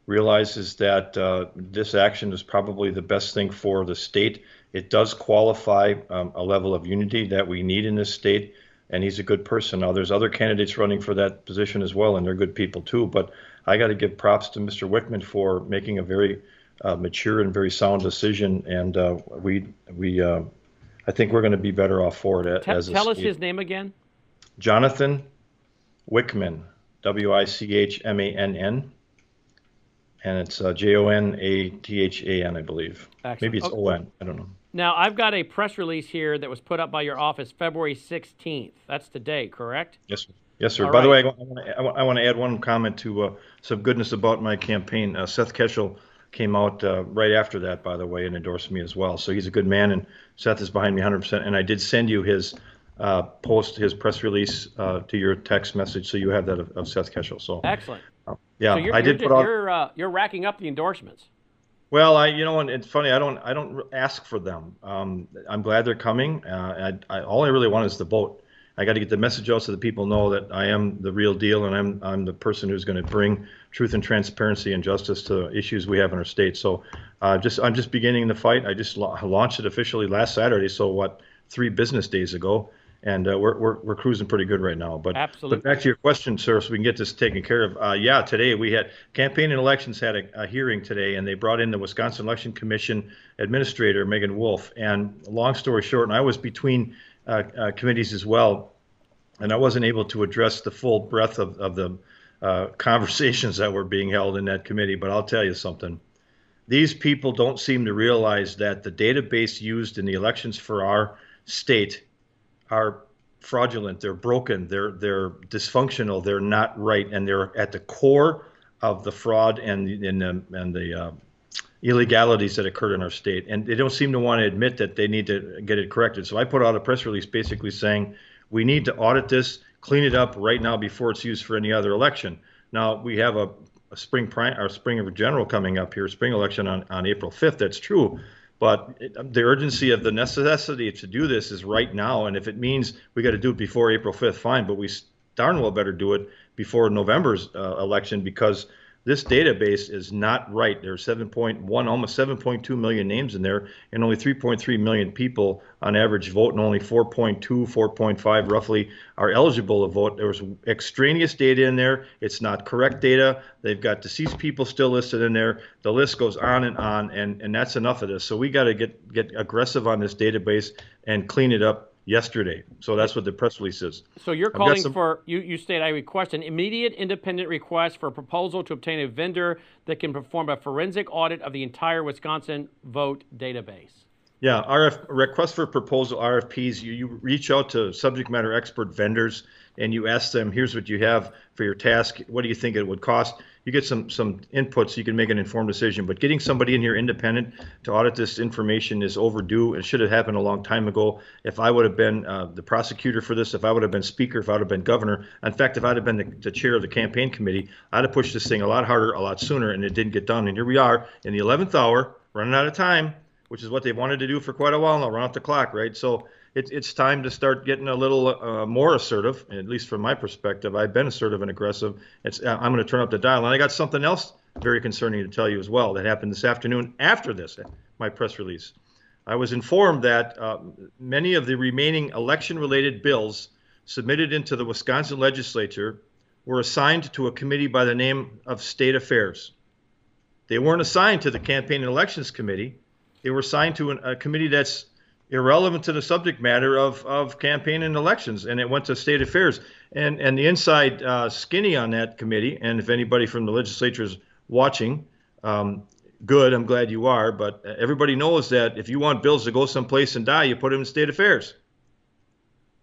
realizes 0.07 0.76
that 0.76 1.16
uh, 1.18 1.46
this 1.55 1.94
action 1.94 2.32
is 2.32 2.42
probably 2.42 2.90
the 2.90 3.03
best 3.03 3.34
thing 3.34 3.51
for 3.51 3.84
the 3.84 3.94
state. 3.94 4.44
It 4.72 4.90
does 4.90 5.12
qualify 5.12 5.94
um, 6.09 6.32
a 6.34 6.42
level 6.42 6.74
of 6.74 6.86
unity 6.86 7.26
that 7.28 7.46
we 7.46 7.62
need 7.62 7.84
in 7.84 7.94
this 7.94 8.12
state, 8.12 8.55
and 8.91 9.03
he's 9.03 9.18
a 9.18 9.22
good 9.22 9.45
person. 9.45 9.80
Now, 9.80 9.93
there's 9.93 10.11
other 10.11 10.28
candidates 10.28 10.78
running 10.78 11.01
for 11.01 11.14
that 11.14 11.45
position 11.45 11.82
as 11.82 11.95
well, 11.95 12.16
and 12.16 12.26
they're 12.26 12.34
good 12.34 12.55
people 12.55 12.82
too. 12.82 13.07
But 13.07 13.30
I 13.66 13.76
got 13.76 13.89
to 13.89 13.95
give 13.95 14.16
props 14.16 14.49
to 14.51 14.61
Mr. 14.61 14.89
Wichmann 14.89 15.22
for 15.22 15.61
making 15.61 15.99
a 15.99 16.03
very 16.03 16.41
uh, 16.82 16.97
mature 16.97 17.41
and 17.41 17.53
very 17.53 17.70
sound 17.70 18.03
decision, 18.03 18.64
and 18.66 18.97
uh, 18.97 19.18
we 19.28 19.66
we 19.95 20.22
uh, 20.22 20.43
I 21.07 21.12
think 21.12 21.32
we're 21.32 21.43
going 21.43 21.53
to 21.53 21.59
be 21.59 21.70
better 21.72 22.03
off 22.03 22.16
for 22.16 22.41
it 22.41 22.47
a- 22.47 22.61
Te- 22.61 22.70
as 22.70 22.89
a 22.89 22.93
tell 22.93 23.09
us 23.09 23.18
his 23.18 23.39
name 23.39 23.59
again. 23.59 23.93
Jonathan 24.59 25.22
Wichmann, 26.11 26.62
W 27.03 27.32
I 27.34 27.45
C 27.45 27.74
H 27.74 28.01
M 28.05 28.20
A 28.20 28.30
N 28.32 28.57
N, 28.57 28.93
and 30.24 30.39
it's 30.39 30.61
uh, 30.61 30.72
J 30.72 30.97
O 30.97 31.09
N 31.09 31.36
A 31.41 31.70
T 31.70 32.01
H 32.01 32.22
A 32.22 32.45
N, 32.45 32.57
I 32.57 32.62
believe. 32.62 33.09
Excellent. 33.24 33.43
Maybe 33.43 33.59
it's 33.59 33.66
Okay. 33.66 33.76
O 33.76 33.89
N. 33.89 34.11
I 34.20 34.24
don't 34.24 34.36
know. 34.36 34.49
Now, 34.73 34.95
I've 34.97 35.14
got 35.14 35.35
a 35.35 35.43
press 35.43 35.79
release 35.79 36.09
here 36.09 36.37
that 36.39 36.51
was 36.51 36.61
put 36.61 36.79
up 36.79 36.91
by 36.91 37.03
your 37.03 37.19
office 37.19 37.51
February 37.51 37.95
16th. 37.95 38.73
That's 38.87 39.09
today, 39.09 39.49
correct? 39.49 39.99
Yes, 40.09 40.23
sir. 40.23 40.33
Yes, 40.59 40.75
sir. 40.75 40.87
All 40.87 40.93
By 40.93 41.03
the 41.03 41.09
way, 41.09 41.21
I 41.21 41.25
want, 41.25 41.66
to, 41.66 41.79
I, 41.79 42.03
want, 42.03 42.19
to 42.19 42.27
add 42.27 42.37
one 42.37 42.59
comment 42.59 42.99
to 42.99 43.23
uh, 43.23 43.33
some 43.62 43.81
goodness 43.83 44.12
about 44.12 44.43
my 44.43 44.57
campaign. 44.57 45.16
Uh, 45.16 45.25
Seth 45.25 45.55
Keshel 45.55 45.97
came 46.33 46.57
out 46.57 46.83
uh, 46.85 47.05
right 47.05 47.33
after 47.33 47.59
that, 47.61 47.83
by 47.83 47.97
the 47.97 48.07
way, 48.07 48.27
and 48.27 48.37
endorsed 48.37 48.71
me 48.71 48.81
as 48.81 48.95
well. 48.97 49.16
So 49.16 49.33
he's 49.33 49.47
a 49.47 49.51
good 49.51 49.66
man, 49.66 49.93
and 49.93 50.05
Seth 50.37 50.61
is 50.61 50.69
behind 50.69 50.97
me 50.97 51.03
100%. 51.03 51.47
And 51.47 51.57
I 51.57 51.62
did 51.62 51.81
send 51.81 52.11
you 52.11 52.23
his 52.23 52.55
uh, 52.99 53.23
post, 53.23 53.77
his 53.77 53.95
press 53.95 54.23
release 54.23 54.69
uh, 54.79 55.01
to 55.01 55.16
your 55.16 55.37
text 55.37 55.77
message, 55.77 56.11
so 56.11 56.16
you 56.16 56.31
have 56.31 56.45
that 56.47 56.59
of, 56.59 56.77
of 56.77 56.89
Seth 56.89 57.14
Keshel. 57.14 57.41
So 57.41 57.61
Excellent. 57.62 58.03
yeah, 58.59 58.75
so 58.75 58.79
you're, 58.79 58.95
I 58.95 59.01
did 59.01 59.21
you're, 59.21 59.29
put 59.31 59.37
out. 59.37 59.43
you're, 59.43 59.71
uh, 59.71 59.91
you're 59.95 60.11
racking 60.11 60.45
up 60.45 60.59
the 60.59 60.69
endorsements. 60.69 61.29
Well, 61.91 62.16
I, 62.16 62.26
you 62.28 62.45
know, 62.45 62.61
and 62.61 62.68
it's 62.68 62.86
funny. 62.86 63.11
I 63.11 63.18
don't, 63.18 63.39
I 63.39 63.55
don't 63.55 63.82
ask 63.93 64.24
for 64.24 64.39
them. 64.39 64.76
Um, 64.82 65.28
I'm 65.49 65.62
glad 65.62 65.84
they're 65.84 65.95
coming. 65.95 66.45
Uh, 66.45 66.99
I, 67.11 67.18
I, 67.18 67.22
all 67.22 67.45
I 67.45 67.49
really 67.49 67.68
want 67.68 67.86
is 67.86 67.97
the 67.97 68.05
vote. 68.05 68.43
I 68.76 68.84
got 68.84 68.93
to 68.93 69.01
get 69.01 69.09
the 69.09 69.16
message 69.16 69.51
out 69.51 69.62
so 69.62 69.72
that 69.72 69.80
people 69.80 70.07
know 70.07 70.30
that 70.30 70.49
I 70.53 70.66
am 70.66 71.01
the 71.01 71.11
real 71.11 71.34
deal, 71.34 71.64
and 71.64 71.74
I'm, 71.74 71.99
I'm 72.03 72.24
the 72.24 72.32
person 72.32 72.68
who's 72.68 72.84
going 72.84 72.97
to 72.97 73.03
bring 73.03 73.47
truth 73.72 73.95
and 73.95 74.03
transparency 74.03 74.72
and 74.72 74.84
justice 74.84 75.22
to 75.24 75.51
issues 75.57 75.86
we 75.89 75.99
have 75.99 76.12
in 76.12 76.18
our 76.18 76.24
state. 76.24 76.57
So, 76.57 76.84
uh, 77.22 77.39
just, 77.39 77.59
I'm 77.59 77.74
just 77.74 77.91
beginning 77.91 78.28
the 78.28 78.34
fight. 78.34 78.66
I 78.66 78.74
just 78.74 78.97
la- 78.97 79.18
launched 79.24 79.59
it 79.59 79.66
officially 79.66 80.07
last 80.07 80.34
Saturday. 80.34 80.68
So, 80.68 80.89
what, 80.89 81.20
three 81.49 81.70
business 81.70 82.07
days 82.07 82.34
ago, 82.34 82.70
and 83.03 83.28
uh, 83.28 83.38
we're, 83.38 83.57
we're, 83.59 83.78
we're 83.78 83.94
cruising 83.94 84.26
pretty 84.26 84.44
good 84.44 84.61
right 84.61 84.76
now. 84.76 84.99
But, 84.99 85.16
Absolutely. 85.16 85.59
but 85.59 85.64
back 85.64 85.80
to 85.80 85.88
your 85.88 85.96
question, 85.96 86.36
sir, 86.36 86.61
so 86.61 86.70
we 86.70 86.78
can 86.78 86.84
get 86.84 86.96
this 86.96 87.12
taken 87.12 87.42
care 87.42 87.64
of. 87.64 87.76
Uh, 87.76 87.92
yeah, 87.92 88.22
today 88.22 88.55
we 88.55 88.72
had 88.72 88.90
campaign 89.14 89.53
and 89.53 89.61
elections 89.61 90.01
had 90.01 90.16
a, 90.16 90.42
a 90.42 90.46
hearing 90.46 90.82
today, 90.82 91.14
and 91.14 91.26
they 91.26 91.34
brought 91.34 91.61
in 91.61 91.70
the 91.70 91.78
Wisconsin 91.78 92.26
Election 92.26 92.53
Commission 92.53 93.12
administrator 93.38 94.05
Meagan 94.05 94.36
Wolfe. 94.36 94.72
And 94.76 95.22
long 95.28 95.55
story 95.55 95.82
short, 95.82 96.09
and 96.09 96.16
I 96.16 96.22
was 96.22 96.36
between 96.36 96.96
uh, 97.26 97.44
uh, 97.57 97.70
committees 97.72 98.12
as 98.12 98.26
well, 98.26 98.72
and 99.38 99.53
I 99.53 99.57
wasn't 99.57 99.84
able 99.84 100.07
to 100.07 100.24
address 100.24 100.62
the 100.62 100.72
full 100.72 100.99
breadth 101.01 101.38
of, 101.38 101.59
of 101.61 101.76
the 101.76 101.99
uh, 102.42 102.66
conversations 102.78 103.59
that 103.59 103.72
were 103.72 103.84
being 103.84 104.11
held 104.11 104.36
in 104.36 104.46
that 104.46 104.64
committee. 104.64 104.96
But 104.96 105.11
I'll 105.11 105.24
tell 105.24 105.44
you 105.44 105.55
something. 105.55 106.01
These 106.66 106.94
people 106.94 107.32
don't 107.32 107.61
seem 107.61 107.84
to 107.84 107.94
realize 107.94 108.57
that 108.57 108.82
the 108.82 108.90
database 108.90 109.61
used 109.61 109.99
in 109.99 110.05
the 110.05 110.14
elections 110.14 110.59
for 110.59 110.84
our 110.84 111.16
state 111.46 112.03
are 112.71 113.05
fraudulent. 113.41 114.01
They're 114.01 114.14
broken. 114.14 114.69
They're 114.69 114.93
they're 114.93 115.31
dysfunctional. 115.31 116.23
They're 116.23 116.41
not 116.41 116.79
right, 116.79 117.07
and 117.12 117.27
they're 117.27 117.57
at 117.57 117.73
the 117.73 117.81
core 117.81 118.47
of 118.83 119.05
the 119.05 119.12
fraud 119.12 119.59
and 119.59 119.89
and 120.05 120.21
the, 120.21 120.43
and 120.53 120.75
the 120.75 121.03
uh, 121.03 121.11
illegalities 121.83 122.57
that 122.57 122.66
occurred 122.66 122.93
in 122.93 123.03
our 123.03 123.11
state. 123.11 123.47
And 123.49 123.66
they 123.66 123.75
don't 123.75 123.91
seem 123.91 124.12
to 124.12 124.19
want 124.19 124.41
to 124.41 124.47
admit 124.47 124.79
that 124.79 124.97
they 124.97 125.07
need 125.07 125.27
to 125.29 125.61
get 125.64 125.79
it 125.79 125.91
corrected. 125.91 126.27
So 126.27 126.37
I 126.37 126.45
put 126.45 126.62
out 126.62 126.75
a 126.75 126.81
press 126.81 127.07
release 127.07 127.27
basically 127.27 127.71
saying 127.71 128.14
we 128.51 128.64
need 128.64 128.87
to 128.87 128.97
audit 128.97 129.29
this, 129.29 129.61
clean 129.81 130.05
it 130.05 130.14
up 130.14 130.35
right 130.37 130.61
now 130.61 130.77
before 130.77 131.11
it's 131.11 131.25
used 131.25 131.45
for 131.45 131.57
any 131.57 131.73
other 131.73 131.93
election. 131.93 132.41
Now 132.73 133.01
we 133.01 133.19
have 133.19 133.37
a, 133.37 133.51
a 133.93 133.97
spring 133.97 134.27
prime 134.27 134.59
or 134.59 134.69
spring 134.69 135.09
general 135.14 135.47
coming 135.47 135.79
up 135.79 135.95
here, 135.95 136.09
spring 136.09 136.33
election 136.33 136.66
on, 136.66 136.85
on 136.91 137.07
April 137.07 137.31
5th. 137.31 137.59
That's 137.59 137.79
true. 137.79 138.21
But 138.59 138.97
it, 139.01 139.33
the 139.33 139.43
urgency 139.43 139.93
of 139.93 140.03
the 140.03 140.13
necessity 140.13 140.91
to 140.93 141.07
do 141.07 141.27
this 141.27 141.53
is 141.53 141.65
right 141.65 141.93
now. 141.95 142.27
And 142.27 142.37
if 142.37 142.49
it 142.49 142.57
means 142.57 142.95
we 143.15 143.23
got 143.23 143.31
to 143.31 143.39
do 143.39 143.51
it 143.51 143.57
before 143.57 143.93
April 143.93 144.13
5th, 144.13 144.35
fine. 144.35 144.67
But 144.67 144.75
we 144.75 144.89
darn 145.37 145.61
well 145.61 145.71
better 145.71 145.93
do 145.93 146.15
it 146.15 146.29
before 146.57 146.91
November's 146.91 147.49
uh, 147.55 147.77
election 147.79 148.23
because 148.23 148.67
this 149.05 149.24
database 149.24 149.90
is 149.90 150.12
not 150.12 150.53
right. 150.53 150.80
There 150.82 150.92
are 150.92 150.96
7.1, 150.96 151.88
almost 151.88 152.18
7.2 152.18 152.76
million 152.76 153.09
names 153.09 153.34
in 153.34 153.40
there, 153.40 153.68
and 153.92 154.05
only 154.05 154.16
3.3 154.16 154.78
million 154.78 155.12
people 155.12 155.62
on 155.80 155.96
average 155.96 156.30
vote, 156.30 156.53
and 156.53 156.61
only 156.61 156.78
4.2, 156.78 157.40
4.5 157.40 158.51
roughly 158.51 158.90
are 159.16 159.30
eligible 159.30 159.86
to 159.86 159.92
vote. 159.92 160.16
There 160.18 160.26
was 160.26 160.42
extraneous 160.66 161.32
data 161.32 161.64
in 161.64 161.76
there. 161.76 162.07
It's 162.20 162.42
not 162.42 162.66
correct 162.66 163.01
data. 163.01 163.42
They've 163.62 163.80
got 163.80 164.03
deceased 164.03 164.36
people 164.36 164.64
still 164.64 164.90
listed 164.90 165.22
in 165.22 165.32
there. 165.32 165.62
The 165.82 165.92
list 165.92 166.18
goes 166.18 166.36
on 166.36 166.64
and 166.64 166.76
on, 166.76 167.11
and, 167.11 167.40
and 167.40 167.55
that's 167.55 167.76
enough 167.76 168.03
of 168.03 168.11
this. 168.11 168.24
So 168.24 168.36
we 168.36 168.51
got 168.51 168.64
to 168.64 168.74
get 168.74 169.12
get 169.12 169.32
aggressive 169.34 169.86
on 169.86 170.01
this 170.01 170.14
database 170.14 170.72
and 171.05 171.26
clean 171.26 171.53
it 171.53 171.62
up 171.62 171.88
yesterday. 172.09 172.63
So 172.81 172.97
that's 172.97 173.15
what 173.15 173.27
the 173.27 173.33
press 173.33 173.61
release 173.61 173.83
is. 173.83 174.03
So 174.25 174.33
you're 174.33 174.51
calling 174.51 174.81
some... 174.81 174.95
for 174.95 175.23
you. 175.27 175.41
You 175.41 175.59
state 175.59 175.83
I 175.83 175.89
request 175.89 176.33
an 176.33 176.43
immediate 176.43 176.95
independent 176.95 177.49
request 177.49 178.01
for 178.01 178.07
a 178.07 178.13
proposal 178.13 178.65
to 178.65 178.73
obtain 178.73 179.01
a 179.01 179.09
vendor 179.09 179.61
that 179.85 180.01
can 180.01 180.13
perform 180.13 180.49
a 180.49 180.57
forensic 180.57 181.07
audit 181.13 181.43
of 181.43 181.53
the 181.53 181.63
entire 181.63 182.03
Wisconsin 182.03 182.69
vote 182.85 183.25
database. 183.37 183.91
Yeah, 184.41 184.63
RF 184.67 185.07
request 185.09 185.55
for 185.55 185.67
proposal 185.67 186.19
RFPs. 186.19 186.81
You, 186.81 186.93
you 186.93 187.07
reach 187.23 187.51
out 187.51 187.71
to 187.71 187.93
subject 187.93 188.31
matter 188.31 188.55
expert 188.55 188.95
vendors 188.95 189.43
and 189.77 189.93
you 189.93 190.09
ask 190.09 190.33
them, 190.33 190.51
"Here's 190.51 190.75
what 190.75 190.89
you 190.89 191.05
have 191.05 191.35
for 191.55 191.65
your 191.65 191.75
task. 191.75 192.21
What 192.29 192.43
do 192.43 192.49
you 192.49 192.55
think 192.55 192.77
it 192.77 192.87
would 192.87 193.01
cost?" 193.01 193.35
You 193.69 193.73
get 193.73 193.85
some 193.85 194.09
some 194.09 194.41
input 194.51 194.91
so 194.91 194.97
you 194.97 195.05
can 195.05 195.14
make 195.14 195.29
an 195.29 195.39
informed 195.39 195.69
decision. 195.69 196.07
But 196.07 196.21
getting 196.21 196.41
somebody 196.41 196.75
in 196.75 196.81
here 196.81 196.97
independent 196.97 197.53
to 197.85 197.93
audit 197.93 198.14
this 198.14 198.39
information 198.39 199.03
is 199.03 199.19
overdue. 199.19 199.75
It 199.75 199.85
should 199.85 200.01
have 200.01 200.09
happened 200.09 200.39
a 200.39 200.41
long 200.41 200.62
time 200.62 200.89
ago. 200.89 201.21
If 201.45 201.61
I 201.61 201.71
would 201.71 201.85
have 201.85 201.95
been 201.95 202.25
uh, 202.25 202.47
the 202.47 202.62
prosecutor 202.62 203.21
for 203.21 203.35
this, 203.35 203.53
if 203.53 203.66
I 203.66 203.73
would 203.73 203.83
have 203.83 203.91
been 203.91 204.03
speaker, 204.03 204.39
if 204.39 204.49
I 204.49 204.53
would 204.53 204.62
have 204.62 204.69
been 204.69 204.85
governor, 204.85 205.27
in 205.43 205.53
fact, 205.53 205.77
if 205.77 205.85
I'd 205.85 205.97
have 205.97 206.05
been 206.07 206.16
the, 206.16 206.25
the, 206.25 206.51
chair 206.51 206.77
of 206.77 206.81
the 206.81 206.89
campaign 206.89 207.29
committee, 207.29 207.69
I'd 207.93 208.05
have 208.05 208.12
pushed 208.14 208.33
this 208.33 208.47
thing 208.47 208.62
a 208.62 208.66
lot 208.66 208.87
harder, 208.87 209.12
a 209.12 209.21
lot 209.21 209.39
sooner, 209.39 209.71
and 209.71 209.85
it 209.85 209.93
didn't 209.93 210.14
get 210.14 210.27
done. 210.27 210.49
And 210.49 210.57
here 210.57 210.64
we 210.64 210.79
are 210.79 211.07
in 211.27 211.35
the 211.35 211.41
11th 211.41 211.75
hour, 211.75 212.16
running 212.33 212.55
out 212.55 212.66
of 212.66 212.73
time, 212.73 213.12
which 213.49 213.62
is 213.62 213.69
what 213.69 213.83
they 213.83 213.93
wanted 213.93 214.21
to 214.21 214.27
do 214.27 214.41
for 214.41 214.55
quite 214.55 214.73
a 214.73 214.79
while 214.79 214.99
now, 214.99 215.11
run 215.11 215.25
out 215.25 215.35
the 215.35 215.41
clock, 215.41 215.75
right? 215.75 215.95
So 215.95 216.27
it, 216.55 216.70
it's 216.72 216.92
time 216.92 217.22
to 217.22 217.30
start 217.30 217.64
getting 217.64 217.88
a 217.88 217.94
little 217.94 218.28
uh, 218.28 218.66
more 218.66 218.94
assertive. 218.94 219.44
At 219.51 219.68
least 219.68 219.88
from 219.88 220.01
my 220.01 220.14
perspective, 220.14 220.74
I've 220.74 220.92
been 220.92 221.07
assertive 221.07 221.42
and 221.42 221.51
aggressive. 221.51 222.01
It's, 222.24 222.40
uh, 222.42 222.57
I'm 222.61 222.72
going 222.72 222.84
to 222.84 222.90
turn 222.90 223.01
up 223.01 223.11
the 223.11 223.18
dial, 223.18 223.44
and 223.44 223.55
I 223.55 223.59
got 223.59 223.72
something 223.72 224.05
else 224.05 224.32
very 224.61 224.80
concerning 224.80 225.22
to 225.24 225.34
tell 225.34 225.49
you 225.49 225.59
as 225.59 225.70
well 225.70 225.94
that 225.94 226.07
happened 226.07 226.32
this 226.32 226.44
afternoon 226.44 226.94
after 226.99 227.32
this, 227.32 227.59
my 227.99 228.09
press 228.09 228.38
release. 228.38 228.72
I 229.26 229.36
was 229.36 229.53
informed 229.53 230.05
that 230.05 230.38
uh, 230.38 230.59
many 230.99 231.34
of 231.34 231.46
the 231.46 231.57
remaining 231.57 232.11
election-related 232.11 233.03
bills 233.03 233.49
submitted 233.84 234.32
into 234.32 234.57
the 234.57 234.64
Wisconsin 234.64 235.18
legislature 235.18 236.03
were 236.46 236.61
assigned 236.61 237.12
to 237.12 237.26
a 237.26 237.32
committee 237.32 237.66
by 237.66 237.84
the 237.84 237.94
name 237.94 238.40
of 238.46 238.62
State 238.62 238.94
Affairs. 238.94 239.53
They 240.49 240.59
weren't 240.59 240.80
assigned 240.80 241.22
to 241.22 241.30
the 241.30 241.38
Campaign 241.38 241.82
and 241.82 241.90
Elections 241.90 242.30
Committee. 242.30 242.78
They 243.22 243.28
were 243.28 243.40
assigned 243.40 243.76
to 243.76 243.90
an, 243.90 244.01
a 244.03 244.16
committee 244.16 244.49
that's 244.49 244.86
irrelevant 245.31 245.85
to 245.85 245.93
the 245.93 246.03
subject 246.03 246.41
matter 246.41 246.76
of, 246.76 247.05
of 247.05 247.39
campaign 247.39 247.83
and 247.83 247.97
elections, 247.97 248.47
and 248.47 248.61
it 248.61 248.68
went 248.68 248.87
to 248.87 248.97
state 248.97 249.22
affairs. 249.22 249.61
And 249.93 250.20
and 250.20 250.39
the 250.39 250.47
inside 250.47 251.03
uh, 251.03 251.31
skinny 251.31 251.76
on 251.76 251.91
that 251.91 252.18
committee, 252.18 252.59
and 252.61 252.79
if 252.79 252.89
anybody 252.89 253.26
from 253.26 253.47
the 253.47 253.53
legislature 253.53 254.03
is 254.03 254.16
watching, 254.49 255.07
um, 255.43 255.85
good, 256.24 256.53
I'm 256.53 256.66
glad 256.66 256.91
you 256.91 257.07
are. 257.07 257.33
But 257.33 257.64
everybody 257.64 258.16
knows 258.16 258.51
that 258.51 258.79
if 258.79 258.89
you 258.89 258.99
want 258.99 259.22
bills 259.22 259.45
to 259.45 259.53
go 259.53 259.66
someplace 259.66 260.16
and 260.16 260.26
die, 260.26 260.45
you 260.45 260.57
put 260.57 260.70
them 260.70 260.81
in 260.81 260.85
state 260.85 261.09
affairs. 261.09 261.55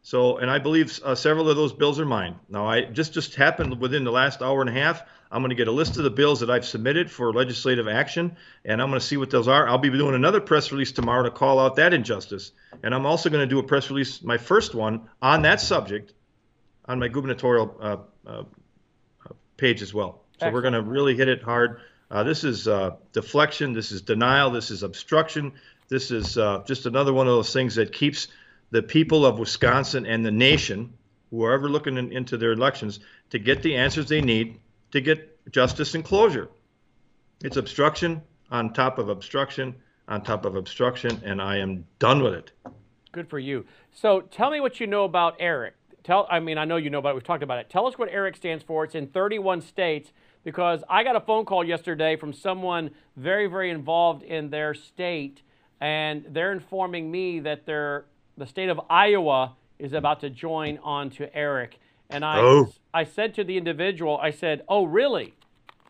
So, 0.01 0.37
and 0.37 0.51
I 0.51 0.59
believe 0.59 0.99
uh, 1.03 1.15
several 1.15 1.49
of 1.49 1.55
those 1.55 1.73
bills 1.73 1.99
are 1.99 2.05
mine. 2.05 2.35
Now, 2.47 2.67
I 2.67 2.83
just 2.83 3.13
just 3.13 3.35
happened 3.35 3.79
within 3.79 4.03
the 4.03 4.11
last 4.11 4.41
hour 4.41 4.61
and 4.61 4.69
a 4.69 4.73
half. 4.73 5.01
I'm 5.35 5.41
going 5.41 5.49
to 5.49 5.55
get 5.55 5.67
a 5.67 5.71
list 5.73 5.97
of 5.97 6.05
the 6.05 6.09
bills 6.09 6.39
that 6.39 6.49
I've 6.49 6.65
submitted 6.65 7.11
for 7.11 7.33
legislative 7.33 7.89
action, 7.89 8.37
and 8.63 8.81
I'm 8.81 8.89
going 8.89 9.01
to 9.01 9.05
see 9.05 9.17
what 9.17 9.29
those 9.29 9.49
are. 9.49 9.67
I'll 9.67 9.77
be 9.77 9.89
doing 9.89 10.15
another 10.15 10.39
press 10.39 10.71
release 10.71 10.93
tomorrow 10.93 11.23
to 11.23 11.29
call 11.29 11.59
out 11.59 11.75
that 11.75 11.93
injustice, 11.93 12.53
and 12.81 12.95
I'm 12.95 13.05
also 13.05 13.29
going 13.29 13.41
to 13.41 13.45
do 13.45 13.59
a 13.59 13.63
press 13.63 13.89
release, 13.89 14.23
my 14.23 14.37
first 14.37 14.73
one 14.73 15.09
on 15.21 15.41
that 15.41 15.59
subject, 15.59 16.13
on 16.85 16.99
my 16.99 17.09
gubernatorial 17.09 17.75
uh, 17.81 17.97
uh, 18.25 18.43
page 19.57 19.81
as 19.81 19.93
well. 19.93 20.21
So 20.39 20.45
Excellent. 20.45 20.53
we're 20.53 20.61
going 20.61 20.73
to 20.75 20.81
really 20.83 21.17
hit 21.17 21.27
it 21.27 21.43
hard. 21.43 21.81
Uh, 22.09 22.23
this 22.23 22.45
is 22.45 22.69
uh, 22.69 22.91
deflection. 23.11 23.73
This 23.73 23.91
is 23.91 24.03
denial. 24.03 24.51
This 24.51 24.71
is 24.71 24.83
obstruction. 24.83 25.51
This 25.89 26.11
is 26.11 26.37
uh, 26.37 26.63
just 26.65 26.85
another 26.85 27.11
one 27.11 27.27
of 27.27 27.33
those 27.33 27.51
things 27.51 27.75
that 27.75 27.91
keeps 27.91 28.29
the 28.71 28.81
people 28.81 29.25
of 29.25 29.37
Wisconsin 29.37 30.05
and 30.05 30.25
the 30.25 30.31
nation, 30.31 30.93
who 31.29 31.43
are 31.43 31.51
ever 31.51 31.67
looking 31.67 31.97
in, 31.97 32.13
into 32.13 32.37
their 32.37 32.53
elections, 32.53 33.01
to 33.31 33.37
get 33.37 33.63
the 33.63 33.75
answers 33.75 34.07
they 34.07 34.21
need 34.21 34.61
to 34.95 35.01
get 35.01 35.51
justice 35.51 35.93
and 35.93 36.05
closure. 36.05 36.47
It's 37.43 37.57
obstruction 37.57 38.21
on 38.49 38.71
top 38.71 38.97
of 38.97 39.09
obstruction 39.09 39.75
on 40.07 40.21
top 40.21 40.45
of 40.45 40.55
obstruction, 40.55 41.21
and 41.25 41.41
I 41.41 41.57
am 41.57 41.85
done 41.99 42.23
with 42.23 42.33
it. 42.33 42.51
Good 43.11 43.29
for 43.29 43.39
you. 43.39 43.65
So 43.91 44.21
tell 44.21 44.49
me 44.49 44.61
what 44.61 44.79
you 44.79 44.87
know 44.87 45.03
about 45.03 45.41
ERIC. 45.41 45.73
Tell, 46.03 46.27
I 46.29 46.39
mean, 46.39 46.57
I 46.57 46.63
know 46.63 46.77
you 46.77 46.89
know 46.89 46.99
about 46.99 47.09
it. 47.09 47.15
We've 47.15 47.23
talked 47.25 47.43
about 47.43 47.59
it. 47.59 47.69
Tell 47.69 47.87
us 47.87 47.97
what 47.97 48.09
ERIC 48.09 48.37
stands 48.37 48.63
for. 48.63 48.85
It's 48.85 48.95
in 48.95 49.07
31 49.07 49.63
states 49.63 50.13
because 50.45 50.81
I 50.87 51.03
got 51.03 51.17
a 51.17 51.21
phone 51.21 51.43
call 51.43 51.65
yesterday 51.65 52.15
from 52.15 52.31
someone 52.31 52.91
very, 53.17 53.47
very 53.47 53.71
involved 53.71 54.23
in 54.23 54.49
their 54.49 54.73
state, 54.73 55.41
and 55.81 56.23
they're 56.29 56.53
informing 56.53 57.11
me 57.11 57.41
that 57.41 57.65
they're 57.65 58.05
the 58.37 58.45
state 58.45 58.69
of 58.69 58.79
Iowa 58.89 59.55
is 59.77 59.91
about 59.91 60.21
to 60.21 60.29
join 60.29 60.77
on 60.83 61.09
to 61.11 61.27
ERIC. 61.37 61.79
And 62.09 62.23
I, 62.23 62.39
oh. 62.39 62.71
I 62.93 63.03
said 63.03 63.33
to 63.35 63.43
the 63.43 63.57
individual, 63.57 64.17
I 64.17 64.31
said, 64.31 64.63
"Oh, 64.67 64.85
really? 64.85 65.33